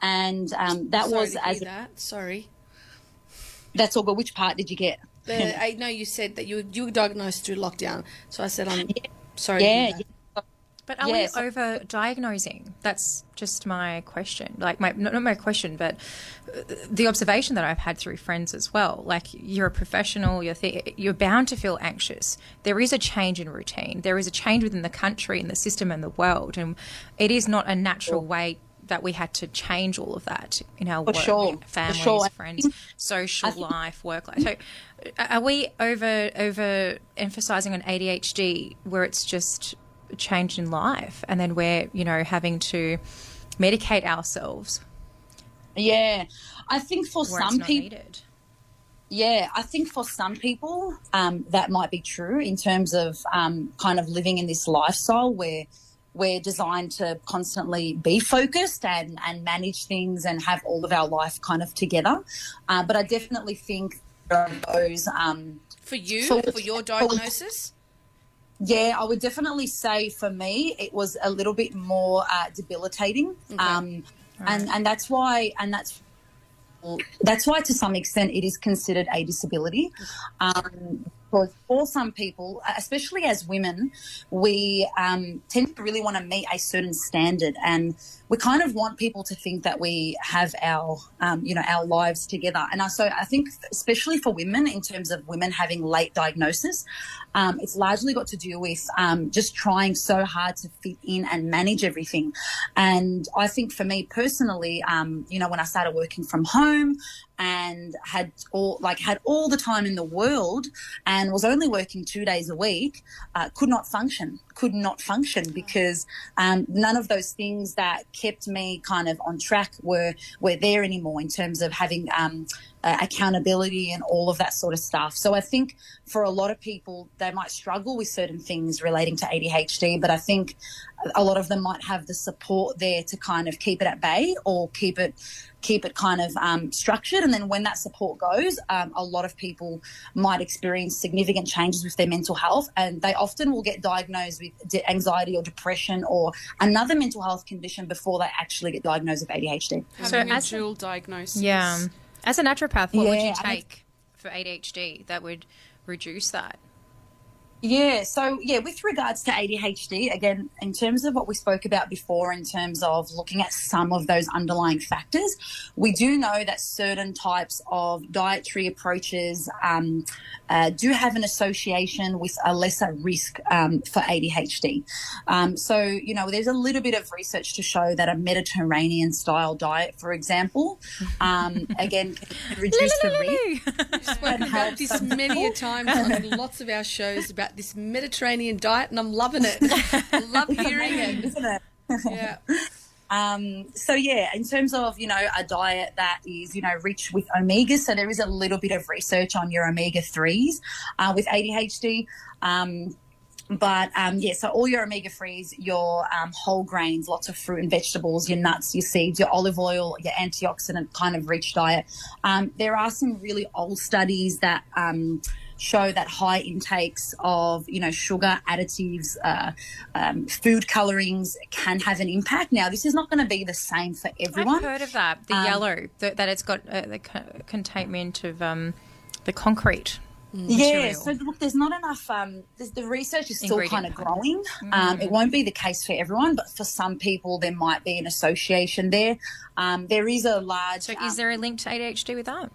And 0.03 0.53
um, 0.55 0.91
that 0.91 1.07
Sorry 1.07 1.21
was 1.21 1.37
as 1.43 1.61
that. 1.61 1.99
Sorry. 1.99 2.49
that's 3.75 3.97
all 3.97 4.03
good. 4.03 4.17
Which 4.17 4.35
part 4.35 4.59
did 4.59 4.69
you 4.69 4.77
get? 4.77 4.99
The, 5.29 5.63
I 5.63 5.73
know 5.75 5.89
you 5.89 6.05
said 6.05 6.37
that 6.37 6.47
you 6.47 6.69
you 6.73 6.87
were 6.87 6.91
diagnosed 6.91 7.47
through 7.47 7.57
lockdown, 7.57 8.05
so 8.31 8.45
I 8.45 8.49
said 8.49 8.69
I'm 8.69 8.89
sorry. 9.37 9.65
Yeah, 9.65 9.87
hear. 9.89 10.07
But 10.87 11.01
are 11.01 11.09
Yeah, 11.09 11.29
we 11.37 11.43
over 11.43 11.81
diagnosing? 11.87 12.75
That's 12.83 13.25
just 13.37 13.67
my 13.67 14.03
question. 14.07 14.57
Like 14.59 14.81
my 14.81 14.93
not, 14.97 15.13
not 15.13 15.23
my 15.23 15.35
question, 15.35 15.77
but 15.77 15.97
uh, 16.55 16.63
the 16.91 17.07
observation 17.09 17.57
that 17.57 17.65
I've 17.65 17.79
had 17.79 17.99
through 17.99 18.17
friends 18.17 18.55
as 18.55 18.73
well. 18.73 19.03
Like 19.07 19.27
you're 19.33 19.67
a 19.67 19.71
professional, 19.71 20.43
you're 20.43 20.55
th- 20.55 20.95
you're 20.97 21.13
bound 21.13 21.49
to 21.49 21.57
feel 21.57 21.79
anxious. 21.83 22.39
There 22.63 22.81
is 22.81 22.95
a 22.95 22.99
change 22.99 23.39
in 23.39 23.51
routine. 23.51 24.01
There 24.01 24.17
is 24.19 24.27
a 24.27 24.31
change 24.31 24.65
within 24.65 24.83
the 24.83 24.89
country 24.89 25.41
and 25.41 25.51
the 25.51 25.57
system 25.57 25.93
and 25.93 26.03
the 26.03 26.09
world, 26.11 26.57
and 26.57 26.75
it 27.19 27.31
is 27.31 27.47
not 27.49 27.69
a 27.69 27.77
natural 27.77 28.25
way 28.25 28.59
that 28.89 29.03
we 29.03 29.13
had 29.13 29.33
to 29.35 29.47
change 29.47 29.99
all 29.99 30.15
of 30.15 30.25
that 30.27 30.61
in 30.79 30.89
our 30.89 31.05
For 31.05 31.13
work, 31.13 31.23
sure, 31.23 31.59
families, 31.67 32.03
sure. 32.03 32.29
Friends, 32.31 32.67
social 32.97 33.53
life, 33.53 34.03
work 34.05 34.29
life. 34.29 34.41
So, 34.43 34.55
are 35.19 35.41
we 35.41 35.69
over 35.79 36.31
over 36.37 36.99
emphasizing 37.17 37.73
on 37.75 37.83
ADHD 37.83 38.77
where 38.85 39.05
it's 39.05 39.25
just 39.25 39.75
a 40.11 40.17
change 40.17 40.59
in 40.59 40.71
life, 40.71 41.25
and 41.29 41.39
then 41.39 41.55
we're 41.55 41.89
you 41.93 42.05
know 42.05 42.25
having 42.25 42.59
to 42.59 42.99
medicate 43.59 44.05
ourselves 44.05 44.81
Yeah, 45.77 46.25
I 46.69 46.79
think 46.81 47.07
for 47.09 47.25
some 47.25 47.59
people, 47.61 47.75
needed? 47.99 48.21
yeah, 49.11 49.49
I 49.55 49.63
think 49.63 49.89
for 49.89 50.05
some 50.05 50.37
people 50.37 50.97
um, 51.13 51.45
that 51.51 51.71
might 51.71 51.91
be 51.91 52.01
true 52.01 52.41
in 52.41 52.57
terms 52.57 52.95
of 52.95 53.19
um, 53.33 53.73
kind 53.79 53.99
of 54.01 54.09
living 54.09 54.39
in 54.39 54.47
this 54.47 54.67
lifestyle 54.69 55.33
where 55.33 55.65
we're 56.19 56.41
designed 56.41 56.91
to 57.01 57.19
constantly 57.27 57.95
be 57.95 58.19
focused 58.21 58.85
and, 58.85 59.19
and 59.27 59.45
manage 59.45 59.87
things 59.87 60.27
and 60.27 60.43
have 60.43 60.61
all 60.65 60.85
of 60.85 60.93
our 60.93 61.09
life 61.09 61.41
kind 61.41 61.63
of 61.63 61.73
together. 61.75 62.17
Uh, 62.69 62.83
but 62.83 62.97
I 62.97 63.05
definitely 63.05 63.55
think 63.55 64.01
those. 64.75 65.07
Um, 65.09 65.61
For 65.83 65.97
you, 65.97 66.23
For- 66.25 66.53
for 66.53 66.61
your 66.61 66.83
diagnosis, 66.83 67.73
Yeah, 68.61 68.97
I 68.99 69.05
would 69.05 69.21
definitely 69.21 69.69
say 69.69 70.09
for 70.11 70.31
me 70.31 70.75
it 70.79 70.93
was 70.93 71.17
a 71.23 71.31
little 71.31 71.55
bit 71.55 71.75
more 71.77 72.25
uh, 72.31 72.47
debilitating, 72.55 73.37
um, 73.59 74.03
and 74.53 74.69
and 74.75 74.85
that's 74.85 75.09
why 75.09 75.53
and 75.61 75.73
that's 75.73 76.03
that's 77.23 77.47
why 77.47 77.61
to 77.61 77.73
some 77.83 77.95
extent 77.95 78.33
it 78.33 78.45
is 78.45 78.57
considered 78.57 79.07
a 79.15 79.23
disability. 79.25 79.91
Um, 80.41 81.07
because 81.31 81.53
for 81.67 81.87
some 81.87 82.13
people, 82.13 82.63
especially 82.77 83.25
as 83.25 83.47
women, 83.47 83.93
we 84.31 84.89
um, 84.99 85.43
tend 85.49 85.77
to 85.77 85.83
really 85.83 86.01
want 86.01 86.17
to 86.17 86.23
meet 86.23 86.47
a 86.53 86.59
certain 86.59 86.95
standard, 86.95 87.55
and 87.65 87.95
we 88.29 88.37
kind 88.37 88.63
of 88.63 88.75
want 88.75 88.99
people 88.99 89.23
to 89.25 89.35
think 89.35 89.63
that 89.63 89.81
we 89.81 90.17
have 90.21 90.55
our, 90.61 90.99
um, 91.21 91.45
you 91.45 91.55
know, 91.55 91.63
our 91.67 91.85
lives 91.87 92.27
together. 92.27 92.67
And 92.71 92.83
I, 92.83 92.89
so 92.89 93.07
I 93.07 93.25
think, 93.25 93.49
especially 93.73 94.19
for 94.19 94.33
women, 94.33 94.67
in 94.67 94.81
terms 94.81 95.11
of 95.11 95.27
women 95.27 95.51
having 95.51 95.83
late 95.83 96.15
diagnosis, 96.15 96.85
um, 97.35 97.59
it's 97.61 97.77
largely 97.77 98.13
got 98.13 98.27
to 98.29 98.37
do 98.37 98.61
with 98.61 98.87
um, 98.99 99.31
just 99.31 99.55
trying 99.55 99.95
so 99.95 100.25
hard 100.25 100.57
to 100.57 100.69
fit 100.83 100.99
in 101.03 101.27
and 101.31 101.51
manage 101.51 101.85
everything. 101.85 102.33
And 102.77 103.27
I 103.37 103.49
think 103.49 103.73
for 103.73 103.85
me 103.85 104.05
personally, 104.05 104.83
um, 104.85 105.25
you 105.29 105.39
know, 105.39 105.49
when 105.49 105.61
I 105.61 105.65
started 105.65 105.95
working 105.95 106.25
from 106.25 106.45
home 106.45 106.97
and 107.39 107.95
had 108.05 108.33
all 108.51 108.79
like 108.81 108.99
had 108.99 109.21
all 109.25 109.49
the 109.49 109.57
time 109.57 109.87
in 109.87 109.95
the 109.95 110.03
world 110.03 110.67
and 111.07 111.33
was 111.33 111.45
only 111.45 111.69
working 111.69 112.05
two 112.05 112.25
days 112.25 112.51
a 112.51 112.57
week 112.57 113.05
uh, 113.35 113.49
could 113.51 113.69
not 113.69 113.87
function 113.87 114.41
could 114.55 114.75
not 114.75 115.01
function 115.01 115.45
because 115.53 116.07
um, 116.37 116.67
none 116.69 116.97
of 116.97 117.07
those 117.09 117.33
things 117.33 117.75
that 117.75 118.03
kept 118.21 118.49
me 118.49 118.81
kind 118.87 119.09
of 119.09 119.21
on 119.25 119.39
track 119.39 119.73
were 119.83 120.15
were 120.41 120.57
there 120.57 120.83
anymore 120.83 121.21
in 121.21 121.29
terms 121.29 121.63
of 121.63 121.73
having 121.73 122.09
um, 122.17 122.47
uh, 122.85 122.97
accountability 123.03 123.93
and 123.93 124.03
all 124.05 124.31
of 124.31 124.39
that 124.39 124.55
sort 124.55 124.73
of 124.73 124.79
stuff. 124.79 125.17
So 125.17 125.35
I 125.35 125.41
think 125.41 125.77
for 126.07 126.23
a 126.23 126.31
lot 126.31 126.51
of 126.51 126.61
people, 126.61 127.09
they 127.19 127.31
might 127.33 127.51
struggle 127.51 127.97
with 127.97 128.09
certain 128.09 128.39
things 128.39 128.83
relating 128.83 129.17
to 129.17 129.27
ADHD, 129.27 130.01
but 130.01 130.11
I 130.11 130.17
think 130.17 130.57
a 131.15 131.23
lot 131.23 131.37
of 131.37 131.49
them 131.49 131.61
might 131.63 131.83
have 131.85 132.07
the 132.07 132.15
support 132.15 132.79
there 132.79 133.03
to 133.05 133.17
kind 133.17 133.49
of 133.49 133.59
keep 133.59 133.81
it 133.83 133.87
at 133.87 134.01
bay 134.01 134.35
or 134.45 134.69
keep 134.71 134.99
it 134.99 135.15
keep 135.61 135.85
it 135.85 135.95
kind 135.95 136.21
of 136.21 136.37
um, 136.37 136.71
structured. 136.71 137.25
And 137.25 137.35
then 137.35 137.49
when 137.49 137.65
that 137.65 137.77
support 137.79 138.19
goes, 138.19 138.61
um, 138.69 138.93
a 138.95 139.03
lot 139.03 139.25
of 139.25 139.37
people 139.37 139.83
might 140.15 140.41
experience 140.41 140.97
significant 140.97 141.49
changes 141.49 141.83
with 141.83 141.97
their 141.97 142.07
mental 142.07 142.37
health, 142.37 142.69
and 142.77 143.03
they 143.03 143.13
often 143.15 143.51
will 143.51 143.63
get 143.63 143.81
diagnosed 143.83 144.41
with 144.41 144.53
de- 144.69 144.89
anxiety 144.89 145.37
or 145.37 145.43
depression 145.43 146.05
or 146.05 146.33
another 146.61 146.95
mental 146.95 147.23
health 147.23 147.45
condition 147.45 147.87
before 147.87 148.21
they 148.21 148.29
actually 148.39 148.71
get 148.71 148.85
diagnosed 148.85 149.27
with 149.27 149.37
ADHD. 149.37 149.85
Having 149.97 150.31
a 150.31 150.35
as 150.35 150.53
a- 150.53 150.57
dual 150.57 150.75
diagnosis. 150.75 151.43
Yeah. 151.43 151.87
As 152.29 152.39
a 152.39 152.43
naturopath, 152.43 152.93
what 152.93 153.09
would 153.09 153.23
you 153.23 153.33
take 153.43 153.87
for 154.19 154.29
ADHD 154.29 155.07
that 155.07 155.23
would 155.23 155.47
reduce 155.87 156.31
that? 156.33 156.59
Yeah, 157.61 158.05
so 158.05 158.39
yeah, 158.41 158.61
with 158.61 158.85
regards 158.85 159.25
to 159.25 159.33
ADHD, 159.33 160.15
again, 160.15 160.49
in 160.63 160.73
terms 160.73 161.05
of 161.05 161.15
what 161.15 161.27
we 161.27 161.35
spoke 161.35 161.65
about 161.65 161.89
before, 161.89 162.33
in 162.33 162.45
terms 162.45 162.85
of 162.85 163.11
looking 163.11 163.41
at 163.41 163.53
some 163.53 163.93
of 163.93 164.07
those 164.07 164.29
underlying 164.29 164.79
factors, 164.79 165.37
we 165.75 165.91
do 165.93 166.17
know 166.17 166.45
that 166.45 166.61
certain 166.61 167.13
types 167.13 167.61
of 167.71 168.13
dietary 168.13 168.69
approaches 168.69 169.51
um, 169.65 170.05
uh, 170.49 170.71
do 170.71 170.93
have 170.93 171.17
an 171.17 171.25
association 171.25 172.21
with 172.21 172.37
a 172.45 172.55
lesser 172.55 172.93
risk 172.93 173.41
um, 173.51 173.81
for 173.83 174.01
ADHD. 174.03 174.85
Um, 175.27 175.57
so, 175.57 175.83
you 175.83 176.15
know, 176.15 176.31
there's 176.31 176.47
a 176.47 176.53
little 176.53 176.81
bit 176.81 176.95
of 176.95 177.11
research 177.11 177.55
to 177.55 177.63
show 177.63 177.95
that 177.97 178.09
a 178.09 178.15
Mediterranean 178.15 179.13
style 179.13 179.57
diet, 179.57 179.97
for 179.99 180.13
example, 180.13 180.81
um, 181.21 181.67
again, 181.79 182.15
can 182.15 182.61
reduce 182.61 182.99
the 183.01 183.11
risk. 183.19 184.13
spoken 184.19 184.43
about 184.45 184.77
this 184.77 185.01
many 185.03 185.47
a 185.47 185.53
time 185.53 185.89
on 185.89 186.31
lots 186.31 186.61
of 186.61 186.69
our 186.69 186.85
shows 186.85 187.31
about 187.31 187.48
this 187.57 187.75
Mediterranean 187.75 188.57
diet, 188.57 188.91
and 188.91 188.99
I'm 188.99 189.13
loving 189.13 189.45
it. 189.45 189.59
I 190.13 190.21
love 190.31 190.49
hearing 190.49 190.99
it. 190.99 191.25
Isn't 191.25 191.45
it? 191.45 191.63
Yeah. 192.11 192.37
Um, 193.11 193.75
so 193.75 193.95
yeah, 193.95 194.29
in 194.35 194.45
terms 194.45 194.75
of 194.75 194.99
you 194.99 195.07
know 195.07 195.19
a 195.35 195.43
diet 195.43 195.95
that 195.97 196.21
is 196.27 196.55
you 196.55 196.61
know 196.61 196.75
rich 196.83 197.11
with 197.13 197.27
omegas, 197.35 197.79
so 197.79 197.95
there 197.95 198.11
is 198.11 198.19
a 198.19 198.27
little 198.27 198.59
bit 198.59 198.71
of 198.71 198.87
research 198.89 199.35
on 199.35 199.51
your 199.51 199.67
omega 199.67 200.03
threes 200.03 200.61
uh, 200.99 201.13
with 201.17 201.25
ADHD. 201.27 202.07
Um, 202.43 202.95
but 203.51 203.91
um, 203.97 204.19
yeah, 204.19 204.35
so 204.35 204.49
all 204.49 204.69
your 204.69 204.83
omega 204.83 205.09
threes, 205.09 205.55
your 205.59 206.05
um, 206.15 206.33
whole 206.35 206.65
grains, 206.65 207.09
lots 207.09 207.31
of 207.31 207.37
fruit 207.37 207.61
and 207.61 207.71
vegetables, 207.71 208.29
your 208.29 208.39
nuts, 208.39 208.75
your 208.75 208.83
seeds, 208.83 209.19
your 209.19 209.31
olive 209.31 209.59
oil, 209.59 209.97
your 210.01 210.13
antioxidant 210.13 210.93
kind 210.93 211.17
of 211.17 211.31
rich 211.31 211.55
diet. 211.55 211.87
Um, 212.25 212.51
there 212.59 212.77
are 212.77 212.91
some 212.91 213.19
really 213.21 213.47
old 213.55 213.79
studies 213.79 214.41
that 214.41 214.65
um, 214.77 215.23
show 215.59 215.93
that 215.93 216.07
high 216.09 216.39
intakes 216.41 217.15
of 217.19 217.69
you 217.69 217.81
know 217.81 217.91
sugar 217.91 218.41
additives, 218.49 219.17
uh, 219.23 219.53
um, 219.95 220.27
food 220.27 220.67
colorings 220.69 221.37
can 221.51 221.81
have 221.81 222.01
an 222.01 222.09
impact. 222.09 222.53
Now, 222.53 222.71
this 222.71 222.87
is 222.87 222.95
not 222.95 223.11
going 223.11 223.21
to 223.21 223.27
be 223.29 223.45
the 223.45 223.55
same 223.55 223.93
for 223.95 224.11
everyone. 224.19 224.57
I've 224.57 224.63
heard 224.63 224.83
of 224.83 224.93
that. 224.93 225.27
The 225.27 225.35
Um, 225.35 225.45
yellow, 225.45 225.89
that, 225.99 226.17
that 226.17 226.29
it's 226.29 226.43
got 226.43 226.61
uh, 226.69 226.83
the 226.83 226.99
co- 226.99 227.41
containment 227.47 228.25
of 228.25 228.41
um, 228.41 228.73
the 229.25 229.33
concrete. 229.33 229.99
Yeah, 230.35 230.93
so 230.93 231.13
look, 231.13 231.39
there's 231.39 231.55
not 231.55 231.73
enough. 231.77 232.09
Um, 232.11 232.43
the 232.59 232.87
research 232.87 233.31
is 233.31 233.39
still 233.39 233.63
kind 233.63 233.87
of 233.87 233.95
growing. 233.95 234.45
Um, 234.73 235.01
it 235.01 235.11
won't 235.11 235.33
be 235.33 235.43
the 235.43 235.51
case 235.51 235.87
for 235.87 235.95
everyone, 235.95 236.37
but 236.37 236.51
for 236.51 236.65
some 236.65 236.99
people, 236.99 237.39
there 237.39 237.55
might 237.55 237.83
be 237.83 237.99
an 237.99 238.07
association 238.07 238.91
there. 238.91 239.17
Um, 239.57 239.87
there 239.87 240.07
is 240.07 240.27
a 240.27 240.41
large. 240.41 240.83
So, 240.83 240.95
um, 240.99 241.07
is 241.07 241.17
there 241.17 241.31
a 241.31 241.39
link 241.39 241.61
to 241.61 241.71
ADHD 241.71 242.15
with 242.15 242.27
that? 242.27 242.53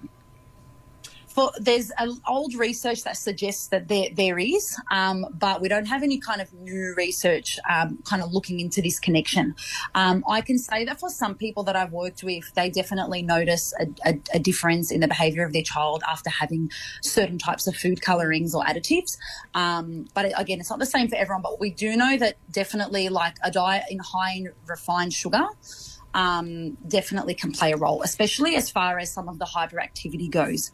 For 1.33 1.51
there's 1.59 1.91
a, 1.97 2.09
old 2.27 2.53
research 2.53 3.03
that 3.03 3.17
suggests 3.17 3.67
that 3.67 3.87
there 3.87 4.09
there 4.13 4.37
is, 4.37 4.77
um, 4.91 5.25
but 5.33 5.61
we 5.61 5.67
don't 5.67 5.85
have 5.85 6.03
any 6.03 6.19
kind 6.19 6.41
of 6.41 6.53
new 6.53 6.93
research 6.95 7.59
um, 7.69 7.97
kind 8.05 8.21
of 8.21 8.31
looking 8.33 8.59
into 8.59 8.81
this 8.81 8.99
connection. 8.99 9.55
Um, 9.95 10.23
I 10.29 10.41
can 10.41 10.57
say 10.57 10.85
that 10.85 10.99
for 10.99 11.09
some 11.09 11.35
people 11.35 11.63
that 11.63 11.75
I've 11.75 11.91
worked 11.91 12.23
with, 12.23 12.53
they 12.53 12.69
definitely 12.69 13.23
notice 13.23 13.73
a, 13.79 13.87
a, 14.05 14.19
a 14.35 14.39
difference 14.39 14.91
in 14.91 14.99
the 15.01 15.07
behaviour 15.07 15.43
of 15.43 15.53
their 15.53 15.63
child 15.63 16.03
after 16.07 16.29
having 16.29 16.69
certain 17.01 17.39
types 17.39 17.65
of 17.67 17.75
food 17.75 18.01
colorings 18.01 18.53
or 18.53 18.63
additives. 18.63 19.17
Um, 19.55 20.07
but 20.13 20.31
again, 20.39 20.59
it's 20.59 20.69
not 20.69 20.79
the 20.79 20.85
same 20.85 21.07
for 21.07 21.15
everyone. 21.15 21.41
But 21.41 21.59
we 21.59 21.71
do 21.71 21.95
know 21.95 22.17
that 22.17 22.37
definitely, 22.51 23.09
like 23.09 23.37
a 23.43 23.49
diet 23.49 23.85
in 23.89 23.99
high 23.99 24.33
in 24.35 24.51
refined 24.67 25.13
sugar 25.13 25.47
um, 26.13 26.77
definitely 26.87 27.33
can 27.33 27.51
play 27.51 27.71
a 27.71 27.77
role, 27.77 28.01
especially 28.03 28.55
as 28.55 28.69
far 28.69 28.99
as 28.99 29.11
some 29.11 29.27
of 29.27 29.39
the 29.39 29.45
hyperactivity 29.45 30.29
goes. 30.29 30.71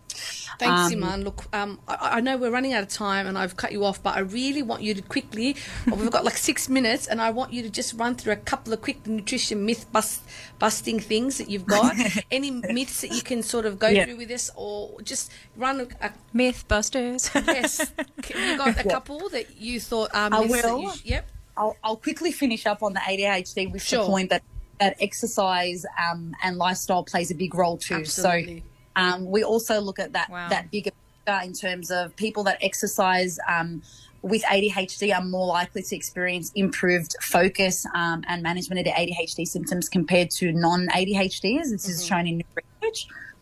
Thanks, 0.59 0.93
Um, 0.93 1.01
Eman. 1.01 1.23
Look, 1.23 1.45
um, 1.53 1.79
I, 1.87 2.17
I 2.17 2.19
know 2.21 2.35
we're 2.37 2.51
running 2.51 2.73
out 2.73 2.83
of 2.83 2.89
time 2.89 3.25
and 3.27 3.37
I've 3.37 3.55
cut 3.55 3.71
you 3.71 3.85
off, 3.85 4.03
but 4.03 4.15
I 4.15 4.19
really 4.19 4.61
want 4.61 4.81
you 4.83 4.93
to 4.93 5.01
quickly, 5.01 5.55
we've 5.87 6.11
got 6.11 6.25
like 6.25 6.37
six 6.37 6.67
minutes, 6.67 7.07
and 7.07 7.21
I 7.21 7.29
want 7.31 7.53
you 7.53 7.61
to 7.61 7.69
just 7.69 7.93
run 7.93 8.15
through 8.15 8.33
a 8.33 8.37
couple 8.37 8.73
of 8.73 8.81
quick 8.81 9.05
nutrition 9.07 9.65
myth 9.65 9.85
bust, 9.91 10.21
busting 10.59 10.99
things 10.99 11.37
that 11.37 11.49
you've 11.49 11.65
got. 11.65 11.95
Any 12.31 12.51
myths 12.51 13.01
that 13.01 13.11
you 13.11 13.21
can 13.21 13.41
sort 13.43 13.65
of 13.65 13.79
go 13.79 13.87
Yeah. 13.87 14.05
through 14.05 14.17
with 14.17 14.31
us, 14.31 14.51
or 14.55 15.01
just 15.01 15.31
run 15.55 15.79
a, 16.01 16.05
a 16.07 16.11
Mythbusters. 16.35 17.29
yes. 17.47 17.91
You 18.35 18.57
got 18.57 18.79
a 18.79 18.83
couple 18.87 19.29
that 19.29 19.57
you 19.59 19.79
thought 19.79 20.13
um, 20.13 20.33
I 20.33 20.41
myths 20.41 20.61
that 20.61 20.73
will. 20.73 20.81
you- 20.83 20.91
yep. 21.05 21.29
I'll, 21.57 21.75
I'll 21.83 21.97
quickly 21.97 22.31
finish 22.31 22.65
up 22.65 22.81
on 22.83 22.93
the 22.93 22.99
ADHD 23.01 23.69
with 23.71 23.83
Sure. 23.83 24.03
the 24.03 24.09
point 24.09 24.29
that, 24.29 24.43
that 24.79 24.95
exercise 25.01 25.85
um, 26.09 26.33
and 26.43 26.57
lifestyle 26.57 27.03
plays 27.03 27.31
a 27.31 27.35
big 27.35 27.53
role 27.53 27.77
too. 27.77 27.95
Absolutely. 27.95 28.63
So 28.95 29.01
um, 29.01 29.25
we 29.25 29.43
also 29.43 29.79
look 29.79 29.99
at 29.99 30.13
that 30.13 30.29
Wow. 30.29 30.49
that 30.49 30.71
bigger 30.71 30.91
picture 31.25 31.45
in 31.45 31.53
terms 31.53 31.91
of 31.91 32.15
people 32.15 32.43
that 32.45 32.57
exercise 32.61 33.39
um, 33.47 33.81
with 34.21 34.43
ADHD 34.43 35.15
are 35.15 35.23
more 35.23 35.47
likely 35.47 35.81
to 35.81 35.95
experience 35.95 36.51
improved 36.55 37.15
focus 37.21 37.85
um, 37.95 38.23
and 38.27 38.43
management 38.43 38.79
of 38.79 38.85
their 38.85 38.95
ADHD 38.95 39.47
symptoms 39.47 39.87
compared 39.87 40.29
to 40.31 40.51
non-ADHDers. 40.51 41.71
This 41.71 41.87
is 41.87 42.05
shown 42.05 42.27
in 42.27 42.37
new 42.37 42.43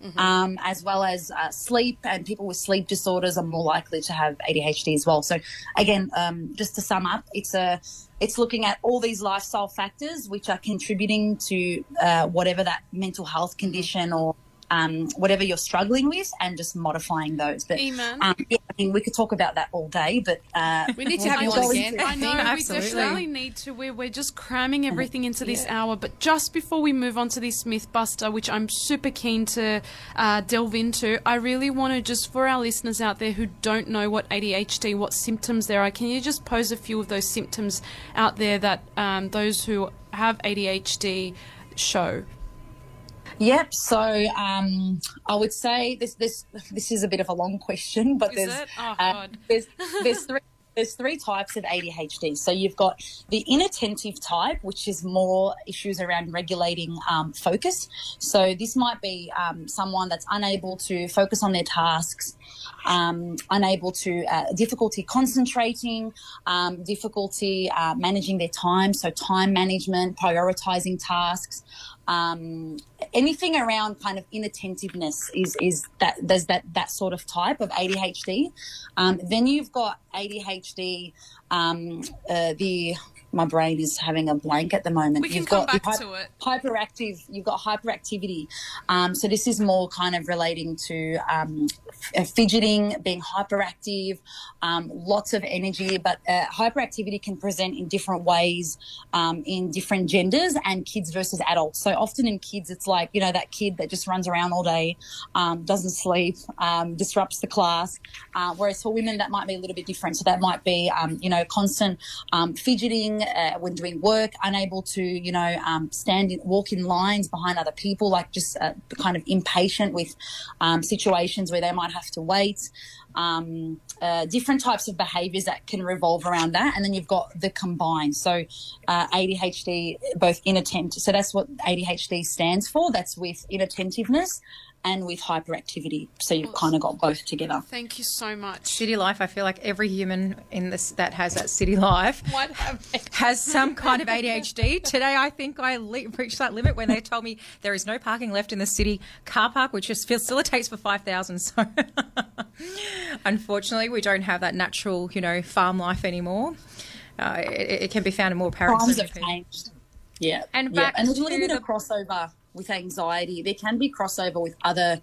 research. 0.01 0.17
Um, 0.17 0.59
as 0.63 0.83
well 0.83 1.03
as 1.03 1.31
uh, 1.31 1.49
sleep, 1.49 1.99
and 2.03 2.25
people 2.25 2.45
with 2.45 2.57
sleep 2.57 2.87
disorders 2.87 3.37
are 3.37 3.43
more 3.43 3.63
likely 3.63 4.01
to 4.01 4.13
have 4.13 4.37
ADHD 4.49 4.93
as 4.93 5.05
well. 5.05 5.23
So, 5.23 5.37
again, 5.77 6.11
um, 6.15 6.53
just 6.55 6.75
to 6.75 6.81
sum 6.81 7.05
up, 7.05 7.25
it's 7.33 7.53
a 7.53 7.81
it's 8.19 8.37
looking 8.37 8.65
at 8.65 8.79
all 8.81 8.99
these 8.99 9.21
lifestyle 9.21 9.67
factors 9.67 10.27
which 10.27 10.49
are 10.49 10.57
contributing 10.57 11.37
to 11.37 11.83
uh, 12.01 12.27
whatever 12.27 12.63
that 12.63 12.83
mental 12.91 13.25
health 13.25 13.57
condition 13.57 14.11
or 14.13 14.35
um, 14.71 15.09
whatever 15.11 15.43
you're 15.43 15.57
struggling 15.57 16.09
with, 16.09 16.31
and 16.39 16.57
just 16.57 16.75
modifying 16.75 17.37
those. 17.37 17.63
But 17.63 17.79
um, 17.79 18.35
yeah, 18.49 18.57
I 18.69 18.73
mean, 18.77 18.93
we 18.93 19.01
could 19.01 19.13
talk 19.15 19.31
about 19.31 19.55
that 19.55 19.69
all 19.71 19.87
day, 19.89 20.21
but 20.25 20.41
uh, 20.53 20.91
We 20.97 21.05
need 21.05 21.21
to 21.21 21.29
have 21.29 21.41
we'll 21.41 21.55
you 21.55 21.61
on 21.61 21.71
again. 21.71 21.93
into. 21.93 22.05
I 22.05 22.15
know 22.15 22.31
Absolutely. 22.37 22.85
we 22.85 22.91
definitely 22.91 23.27
need 23.27 23.55
to. 23.57 23.73
We're, 23.73 23.93
we're 23.93 24.09
just 24.09 24.35
cramming 24.35 24.85
everything 24.85 25.23
into 25.23 25.45
this 25.45 25.65
hour. 25.67 25.95
But 25.95 26.19
just 26.19 26.53
before 26.53 26.81
we 26.81 26.93
move 26.93 27.17
on 27.17 27.29
to 27.29 27.39
this 27.39 27.63
Mythbuster, 27.63 28.31
which 28.31 28.49
I'm 28.49 28.67
super 28.69 29.11
keen 29.11 29.45
to 29.47 29.81
uh, 30.15 30.41
delve 30.41 30.75
into, 30.75 31.19
I 31.27 31.35
really 31.35 31.69
want 31.69 31.93
to 31.93 32.01
just 32.01 32.31
for 32.31 32.47
our 32.47 32.59
listeners 32.59 33.01
out 33.01 33.19
there 33.19 33.31
who 33.31 33.47
don't 33.61 33.87
know 33.87 34.09
what 34.09 34.29
ADHD, 34.29 34.95
what 34.97 35.13
symptoms 35.13 35.67
there 35.67 35.81
are, 35.81 35.91
can 35.91 36.07
you 36.07 36.21
just 36.21 36.45
pose 36.45 36.71
a 36.71 36.77
few 36.77 36.99
of 36.99 37.07
those 37.07 37.27
symptoms 37.27 37.81
out 38.15 38.37
there 38.37 38.57
that 38.59 38.83
um, 38.97 39.29
those 39.29 39.63
who 39.65 39.89
have 40.13 40.37
ADHD 40.39 41.35
show? 41.75 42.23
Yep. 43.39 43.73
So 43.73 43.99
um, 44.37 44.99
I 45.25 45.35
would 45.35 45.53
say 45.53 45.95
this 45.95 46.15
this 46.15 46.45
this 46.71 46.91
is 46.91 47.03
a 47.03 47.07
bit 47.07 47.19
of 47.19 47.29
a 47.29 47.33
long 47.33 47.59
question, 47.59 48.17
but 48.17 48.33
there's? 48.33 48.53
Oh, 48.79 48.95
uh, 48.99 49.27
there's 49.47 49.67
there's 50.03 50.25
three. 50.25 50.39
There's 50.75 50.93
three 50.93 51.17
types 51.17 51.57
of 51.57 51.63
ADHD. 51.63 52.37
So 52.37 52.51
you've 52.51 52.75
got 52.75 53.01
the 53.29 53.43
inattentive 53.47 54.21
type, 54.21 54.59
which 54.61 54.87
is 54.87 55.03
more 55.03 55.55
issues 55.65 55.99
around 55.99 56.33
regulating 56.33 56.95
um, 57.09 57.33
focus. 57.33 57.89
So 58.19 58.53
this 58.53 58.75
might 58.75 59.01
be 59.01 59.33
um, 59.35 59.67
someone 59.67 60.07
that's 60.07 60.27
unable 60.29 60.77
to 60.77 61.07
focus 61.07 61.41
on 61.41 61.51
their 61.51 61.63
tasks, 61.63 62.37
um, 62.85 63.37
unable 63.49 63.91
to 63.93 64.23
uh, 64.25 64.53
difficulty 64.53 65.01
concentrating, 65.01 66.13
um, 66.45 66.83
difficulty 66.83 67.71
uh, 67.75 67.95
managing 67.95 68.37
their 68.37 68.47
time. 68.47 68.93
So 68.93 69.09
time 69.09 69.53
management, 69.53 70.15
prioritizing 70.15 71.03
tasks, 71.03 71.63
um, 72.07 72.77
anything 73.13 73.55
around 73.55 73.99
kind 73.99 74.17
of 74.17 74.25
inattentiveness 74.31 75.29
is 75.35 75.57
is 75.61 75.85
that 75.99 76.15
there's 76.21 76.45
that 76.45 76.63
that 76.73 76.89
sort 76.89 77.13
of 77.13 77.25
type 77.25 77.61
of 77.61 77.69
ADHD. 77.71 78.51
Um, 78.95 79.19
then 79.23 79.47
you've 79.47 79.71
got 79.71 79.99
ADHD, 80.13 81.13
um, 81.51 82.01
uh, 82.29 82.53
the 82.57 82.95
my 83.37 83.45
brain 83.45 83.79
is 83.79 83.97
having 83.97 84.27
a 84.27 84.35
blank 84.35 84.73
at 84.73 84.83
the 84.83 84.91
moment. 84.91 85.21
We 85.21 85.29
can 85.29 85.37
You've 85.37 85.47
come 85.47 85.65
got 85.65 85.83
back 85.83 85.99
to 85.99 86.13
it. 86.13 86.27
hyperactive 86.41 87.23
you've 87.29 87.45
got 87.45 87.59
hyperactivity 87.59 88.47
um, 88.89 89.13
so 89.15 89.27
this 89.27 89.47
is 89.47 89.59
more 89.59 89.87
kind 89.89 90.15
of 90.15 90.27
relating 90.27 90.75
to 90.87 91.17
um, 91.31 91.67
f- 92.15 92.29
fidgeting 92.29 92.95
being 93.03 93.21
hyperactive 93.21 94.19
um, 94.61 94.91
lots 94.93 95.33
of 95.33 95.43
energy 95.45 95.97
but 95.97 96.17
uh, 96.27 96.45
hyperactivity 96.45 97.21
can 97.21 97.37
present 97.37 97.77
in 97.77 97.87
different 97.87 98.23
ways 98.23 98.77
um, 99.13 99.43
in 99.45 99.71
different 99.71 100.09
genders 100.09 100.55
and 100.65 100.85
kids 100.85 101.11
versus 101.11 101.39
adults 101.47 101.79
so 101.79 101.91
often 101.91 102.27
in 102.27 102.39
kids 102.39 102.69
it's 102.69 102.87
like 102.87 103.09
you 103.13 103.21
know 103.21 103.31
that 103.31 103.51
kid 103.51 103.77
that 103.77 103.89
just 103.89 104.07
runs 104.07 104.27
around 104.27 104.51
all 104.51 104.63
day 104.63 104.97
um, 105.35 105.63
doesn't 105.63 105.91
sleep 105.91 106.35
um, 106.57 106.95
disrupts 106.95 107.39
the 107.39 107.47
class 107.47 107.99
uh, 108.35 108.53
whereas 108.55 108.81
for 108.81 108.91
women 108.91 109.17
that 109.17 109.29
might 109.29 109.47
be 109.47 109.55
a 109.55 109.59
little 109.59 109.75
bit 109.75 109.85
different 109.85 110.15
so 110.17 110.23
that 110.23 110.39
might 110.39 110.63
be 110.63 110.91
um, 110.99 111.17
you 111.21 111.29
know 111.29 111.43
constant 111.45 111.99
um, 112.33 112.53
fidgeting 112.53 113.21
uh, 113.35 113.59
when 113.59 113.75
doing 113.75 114.01
work 114.01 114.31
unable 114.43 114.81
to 114.81 115.01
you 115.01 115.31
know 115.31 115.59
um, 115.65 115.91
stand 115.91 116.31
in, 116.31 116.39
walk 116.43 116.71
in 116.71 116.83
lines 116.83 117.27
behind 117.27 117.57
other 117.57 117.71
people 117.71 118.09
like 118.09 118.31
just 118.31 118.57
uh, 118.59 118.73
kind 118.97 119.15
of 119.15 119.23
impatient 119.27 119.93
with 119.93 120.15
um, 120.61 120.83
situations 120.83 121.51
where 121.51 121.61
they 121.61 121.71
might 121.71 121.91
have 121.91 122.09
to 122.11 122.21
wait. 122.21 122.69
Um, 123.15 123.81
uh, 123.99 124.25
different 124.25 124.61
types 124.61 124.87
of 124.87 124.95
behaviors 124.95 125.45
that 125.45 125.65
can 125.65 125.81
revolve 125.81 126.27
around 126.27 126.51
that. 126.51 126.75
And 126.75 126.85
then 126.85 126.93
you've 126.93 127.07
got 127.07 127.31
the 127.39 127.49
combined. 127.49 128.15
So 128.15 128.45
uh, 128.87 129.07
adhd 129.07 129.97
both 130.17 130.39
inattentive 130.45 131.01
so 131.01 131.11
that's 131.11 131.33
what 131.33 131.51
adhd 131.57 132.25
stands 132.25 132.67
for. 132.67 132.91
That's 132.91 133.17
with 133.17 133.45
inattentiveness 133.49 134.41
and 134.83 135.05
with 135.05 135.19
hyperactivity 135.21 136.07
so 136.19 136.33
you've 136.33 136.53
kind 136.53 136.75
of 136.75 136.81
got 136.81 136.97
both 136.97 137.25
together 137.25 137.61
Thank 137.69 137.99
you 137.99 138.05
so 138.05 138.35
much. 138.35 138.67
City 138.67 138.95
life. 138.95 139.21
I 139.21 139.27
feel 139.27 139.43
like 139.43 139.59
every 139.59 139.89
human 139.89 140.35
in 140.51 140.69
this 140.69 140.91
that 140.91 141.13
has 141.13 141.33
that 141.35 141.49
city 141.49 141.75
life 141.75 142.23
has 143.11 143.41
some 143.41 143.75
kind 143.87 144.01
of 144.01 144.07
ADHD. 144.07 144.83
Today, 144.83 145.15
I 145.17 145.29
think 145.29 145.59
I 145.59 145.77
le- 145.77 146.09
reached 146.17 146.39
that 146.39 146.53
limit 146.53 146.75
when 146.75 146.87
they 146.87 147.01
told 147.01 147.23
me 147.23 147.37
there 147.61 147.73
is 147.73 147.85
no 147.85 147.99
parking 147.99 148.31
left 148.31 148.51
in 148.51 148.59
the 148.59 148.65
city 148.65 149.01
car 149.25 149.51
park, 149.51 149.73
which 149.73 149.87
just 149.87 150.07
facilitates 150.07 150.67
for 150.67 150.77
5,000. 150.77 151.39
So, 151.39 151.65
unfortunately, 153.25 153.89
we 153.89 154.01
don't 154.01 154.23
have 154.23 154.41
that 154.41 154.55
natural, 154.55 155.09
you 155.11 155.21
know, 155.21 155.41
farm 155.41 155.77
life 155.77 156.05
anymore. 156.05 156.55
Uh, 157.19 157.41
it, 157.45 157.83
it 157.83 157.91
can 157.91 158.03
be 158.03 158.11
found 158.11 158.31
in 158.31 158.37
more 158.37 158.51
parents. 158.51 158.85
times 158.85 158.97
than 158.97 159.07
have 159.07 159.15
changed. 159.15 159.71
Yeah. 160.19 160.43
And 160.53 160.73
yeah. 160.73 160.81
back 160.81 160.93
and 160.97 161.07
a 161.07 161.11
little 161.11 161.29
to 161.29 161.37
bit 161.37 161.51
of 161.51 161.63
crossover 161.63 162.31
with 162.57 162.69
anxiety. 162.69 163.41
There 163.41 163.53
can 163.53 163.77
be 163.77 163.91
crossover 163.91 164.41
with 164.41 164.55
other 164.63 165.01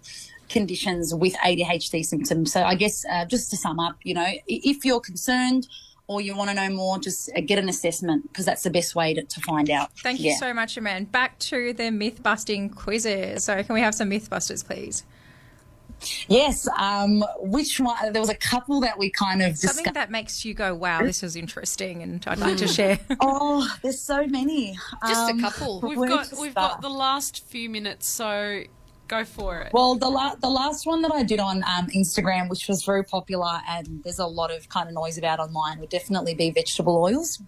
conditions 0.49 1.13
with 1.13 1.33
ADHD 1.35 2.05
symptoms. 2.05 2.51
So 2.51 2.61
I 2.63 2.75
guess 2.75 3.05
uh, 3.09 3.25
just 3.25 3.49
to 3.51 3.57
sum 3.57 3.79
up, 3.79 3.97
you 4.03 4.13
know, 4.13 4.27
if 4.47 4.85
you're 4.85 4.99
concerned 4.99 5.67
or 6.07 6.21
you 6.21 6.35
want 6.35 6.49
to 6.51 6.55
know 6.55 6.69
more, 6.69 6.99
just 6.99 7.31
uh, 7.35 7.41
get 7.41 7.57
an 7.57 7.67
assessment 7.67 8.31
because 8.31 8.45
that's 8.45 8.63
the 8.63 8.69
best 8.69 8.95
way 8.95 9.13
to, 9.13 9.23
to 9.23 9.41
find 9.41 9.69
out. 9.69 9.91
Thank 9.99 10.19
you 10.19 10.35
so 10.35 10.53
much, 10.53 10.77
Aman. 10.77 11.05
Back 11.05 11.39
to 11.39 11.73
the 11.73 11.89
myth 11.89 12.21
busting 12.21 12.69
quizzes. 12.69 13.43
So, 13.43 13.63
can 13.63 13.73
we 13.73 13.81
have 13.81 13.95
some 13.95 14.09
myth 14.09 14.29
busters, 14.29 14.61
please? 14.61 15.03
Yes. 16.27 16.67
Um, 16.77 17.23
which 17.39 17.79
one? 17.79 18.11
There 18.13 18.21
was 18.21 18.29
a 18.29 18.35
couple 18.35 18.81
that 18.81 18.97
we 18.97 19.09
kind 19.09 19.41
of 19.41 19.57
Something 19.57 19.77
discussed. 19.83 19.93
that 19.95 20.11
makes 20.11 20.45
you 20.45 20.53
go, 20.53 20.73
wow, 20.75 21.01
this 21.01 21.23
is 21.23 21.35
interesting, 21.35 22.01
and 22.03 22.23
I'd 22.27 22.39
like 22.39 22.57
to 22.57 22.67
share. 22.67 22.99
Oh, 23.21 23.67
there's 23.81 24.01
so 24.01 24.25
many. 24.27 24.77
Just 25.07 25.31
Um, 25.31 25.39
a 25.39 25.41
couple. 25.41 25.81
We've 25.81 25.97
got 26.09 26.31
we've 26.39 26.51
start? 26.51 26.73
got 26.73 26.81
the 26.81 26.89
last 26.89 27.45
few 27.47 27.69
minutes, 27.69 28.07
so 28.09 28.61
go 29.07 29.23
for 29.23 29.61
it. 29.61 29.71
Well, 29.73 29.95
the 29.95 30.09
la- 30.09 30.35
the 30.35 30.49
last 30.49 30.85
one 30.85 31.01
that 31.03 31.11
I 31.13 31.23
did 31.23 31.39
on 31.39 31.63
um, 31.63 31.87
Instagram, 31.95 32.49
which 32.49 32.67
was 32.67 32.83
very 32.83 33.03
popular, 33.03 33.59
and 33.69 34.01
there's 34.03 34.19
a 34.19 34.25
lot 34.25 34.51
of 34.51 34.67
kind 34.69 34.87
of 34.89 34.95
noise 34.95 35.17
about 35.17 35.39
online, 35.39 35.79
would 35.79 35.89
definitely 35.89 36.33
be 36.35 36.49
vegetable 36.51 36.97
oils. 36.97 37.41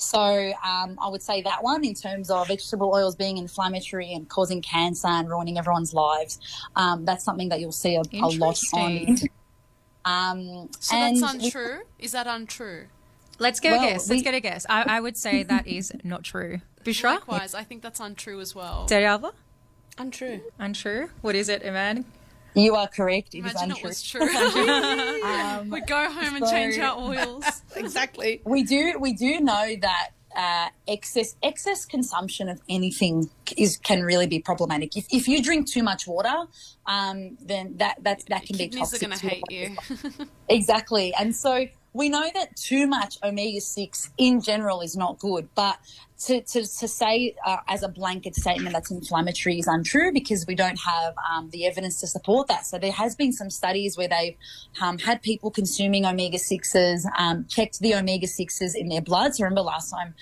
So 0.00 0.52
um, 0.64 0.96
I 1.02 1.08
would 1.08 1.22
say 1.22 1.42
that 1.42 1.62
one 1.62 1.84
in 1.84 1.92
terms 1.92 2.30
of 2.30 2.46
vegetable 2.46 2.92
oils 2.94 3.16
being 3.16 3.36
inflammatory 3.36 4.12
and 4.12 4.28
causing 4.28 4.62
cancer 4.62 5.08
and 5.08 5.28
ruining 5.28 5.58
everyone's 5.58 5.92
lives. 5.92 6.38
Um, 6.76 7.04
that's 7.04 7.24
something 7.24 7.48
that 7.48 7.58
you'll 7.58 7.72
see 7.72 7.96
a, 7.96 8.02
a 8.12 8.28
lot 8.38 8.60
on. 8.72 8.94
the 8.94 9.00
internet. 9.00 9.32
Um, 10.04 10.70
so 10.80 10.96
and 10.96 11.20
that's 11.20 11.34
untrue. 11.34 11.80
Is 11.98 12.12
that 12.12 12.26
untrue? 12.26 12.84
Let's 13.38 13.60
get 13.60 13.72
Well, 13.72 13.84
a 13.84 13.90
guess. 13.90 14.08
Let's 14.08 14.22
get 14.22 14.32
a 14.32 14.40
guess. 14.40 14.64
I, 14.66 14.84
I 14.84 15.00
would 15.00 15.18
say 15.18 15.42
that 15.42 15.66
is 15.66 15.92
not 16.02 16.22
true. 16.24 16.60
Bushra? 16.84 17.16
Likewise, 17.16 17.52
I 17.52 17.62
think 17.62 17.82
that's 17.82 18.00
untrue 18.00 18.40
as 18.40 18.54
well. 18.54 18.86
Darialva? 18.88 19.32
Untrue. 19.98 20.40
Untrue. 20.58 21.10
What 21.20 21.34
is 21.34 21.50
it, 21.50 21.62
Eman? 21.62 22.04
You 22.54 22.74
are 22.74 22.88
correct. 22.88 23.34
It 23.34 23.38
is 23.44 23.52
Imagine 23.52 23.70
it 23.70 23.74
untrue. 23.74 23.88
was 23.88 24.02
true. 24.02 24.28
Um, 25.28 25.70
we 25.70 25.80
go 25.82 26.10
home 26.10 26.36
and 26.36 26.44
so- 26.46 26.50
change 26.50 26.78
our 26.78 26.98
oils. 26.98 27.44
Exactly. 27.76 28.40
we 28.44 28.62
do 28.64 28.98
we 28.98 29.12
do 29.12 29.40
know 29.40 29.76
that 29.80 30.08
uh, 30.36 30.68
excess 30.86 31.36
excess 31.42 31.84
consumption 31.84 32.48
of 32.48 32.60
anything 32.68 33.28
is 33.56 33.76
can 33.76 34.02
really 34.02 34.26
be 34.26 34.38
problematic. 34.40 34.96
If, 34.96 35.06
if 35.10 35.26
you 35.28 35.42
drink 35.42 35.68
too 35.68 35.82
much 35.82 36.06
water, 36.06 36.34
um, 36.86 37.36
then 37.40 37.74
that 37.78 38.02
that 38.04 38.22
that 38.28 38.46
can 38.46 38.56
be 38.56 38.68
Kidneys 38.68 38.94
are 38.94 38.98
toxic. 38.98 39.00
going 39.00 39.18
to 39.18 39.28
to 39.28 39.28
hate 39.28 39.44
you. 40.20 40.26
Exactly. 40.48 41.14
And 41.14 41.34
so 41.34 41.66
we 41.92 42.08
know 42.08 42.28
that 42.34 42.54
too 42.56 42.86
much 42.86 43.18
omega 43.22 43.60
6 43.60 44.10
in 44.18 44.40
general 44.40 44.80
is 44.80 44.96
not 44.96 45.18
good, 45.18 45.48
but 45.54 45.78
to, 46.26 46.40
to, 46.42 46.60
to 46.62 46.88
say 46.88 47.34
uh, 47.46 47.58
as 47.68 47.82
a 47.82 47.88
blanket 47.88 48.34
statement 48.34 48.72
that's 48.72 48.90
inflammatory 48.90 49.58
is 49.58 49.66
untrue 49.66 50.12
because 50.12 50.46
we 50.46 50.54
don't 50.54 50.78
have 50.80 51.14
um, 51.32 51.48
the 51.50 51.64
evidence 51.66 52.00
to 52.00 52.06
support 52.06 52.48
that. 52.48 52.66
So 52.66 52.78
there 52.78 52.92
has 52.92 53.14
been 53.14 53.32
some 53.32 53.50
studies 53.50 53.96
where 53.96 54.08
they've 54.08 54.36
um, 54.80 54.98
had 54.98 55.22
people 55.22 55.50
consuming 55.50 56.04
omega 56.04 56.38
6s, 56.38 57.04
um, 57.16 57.46
checked 57.48 57.78
the 57.78 57.94
omega 57.94 58.26
6s 58.26 58.74
in 58.74 58.88
their 58.88 59.02
blood. 59.02 59.34
So 59.36 59.44
remember 59.44 59.62
last 59.62 59.90
time 59.90 60.14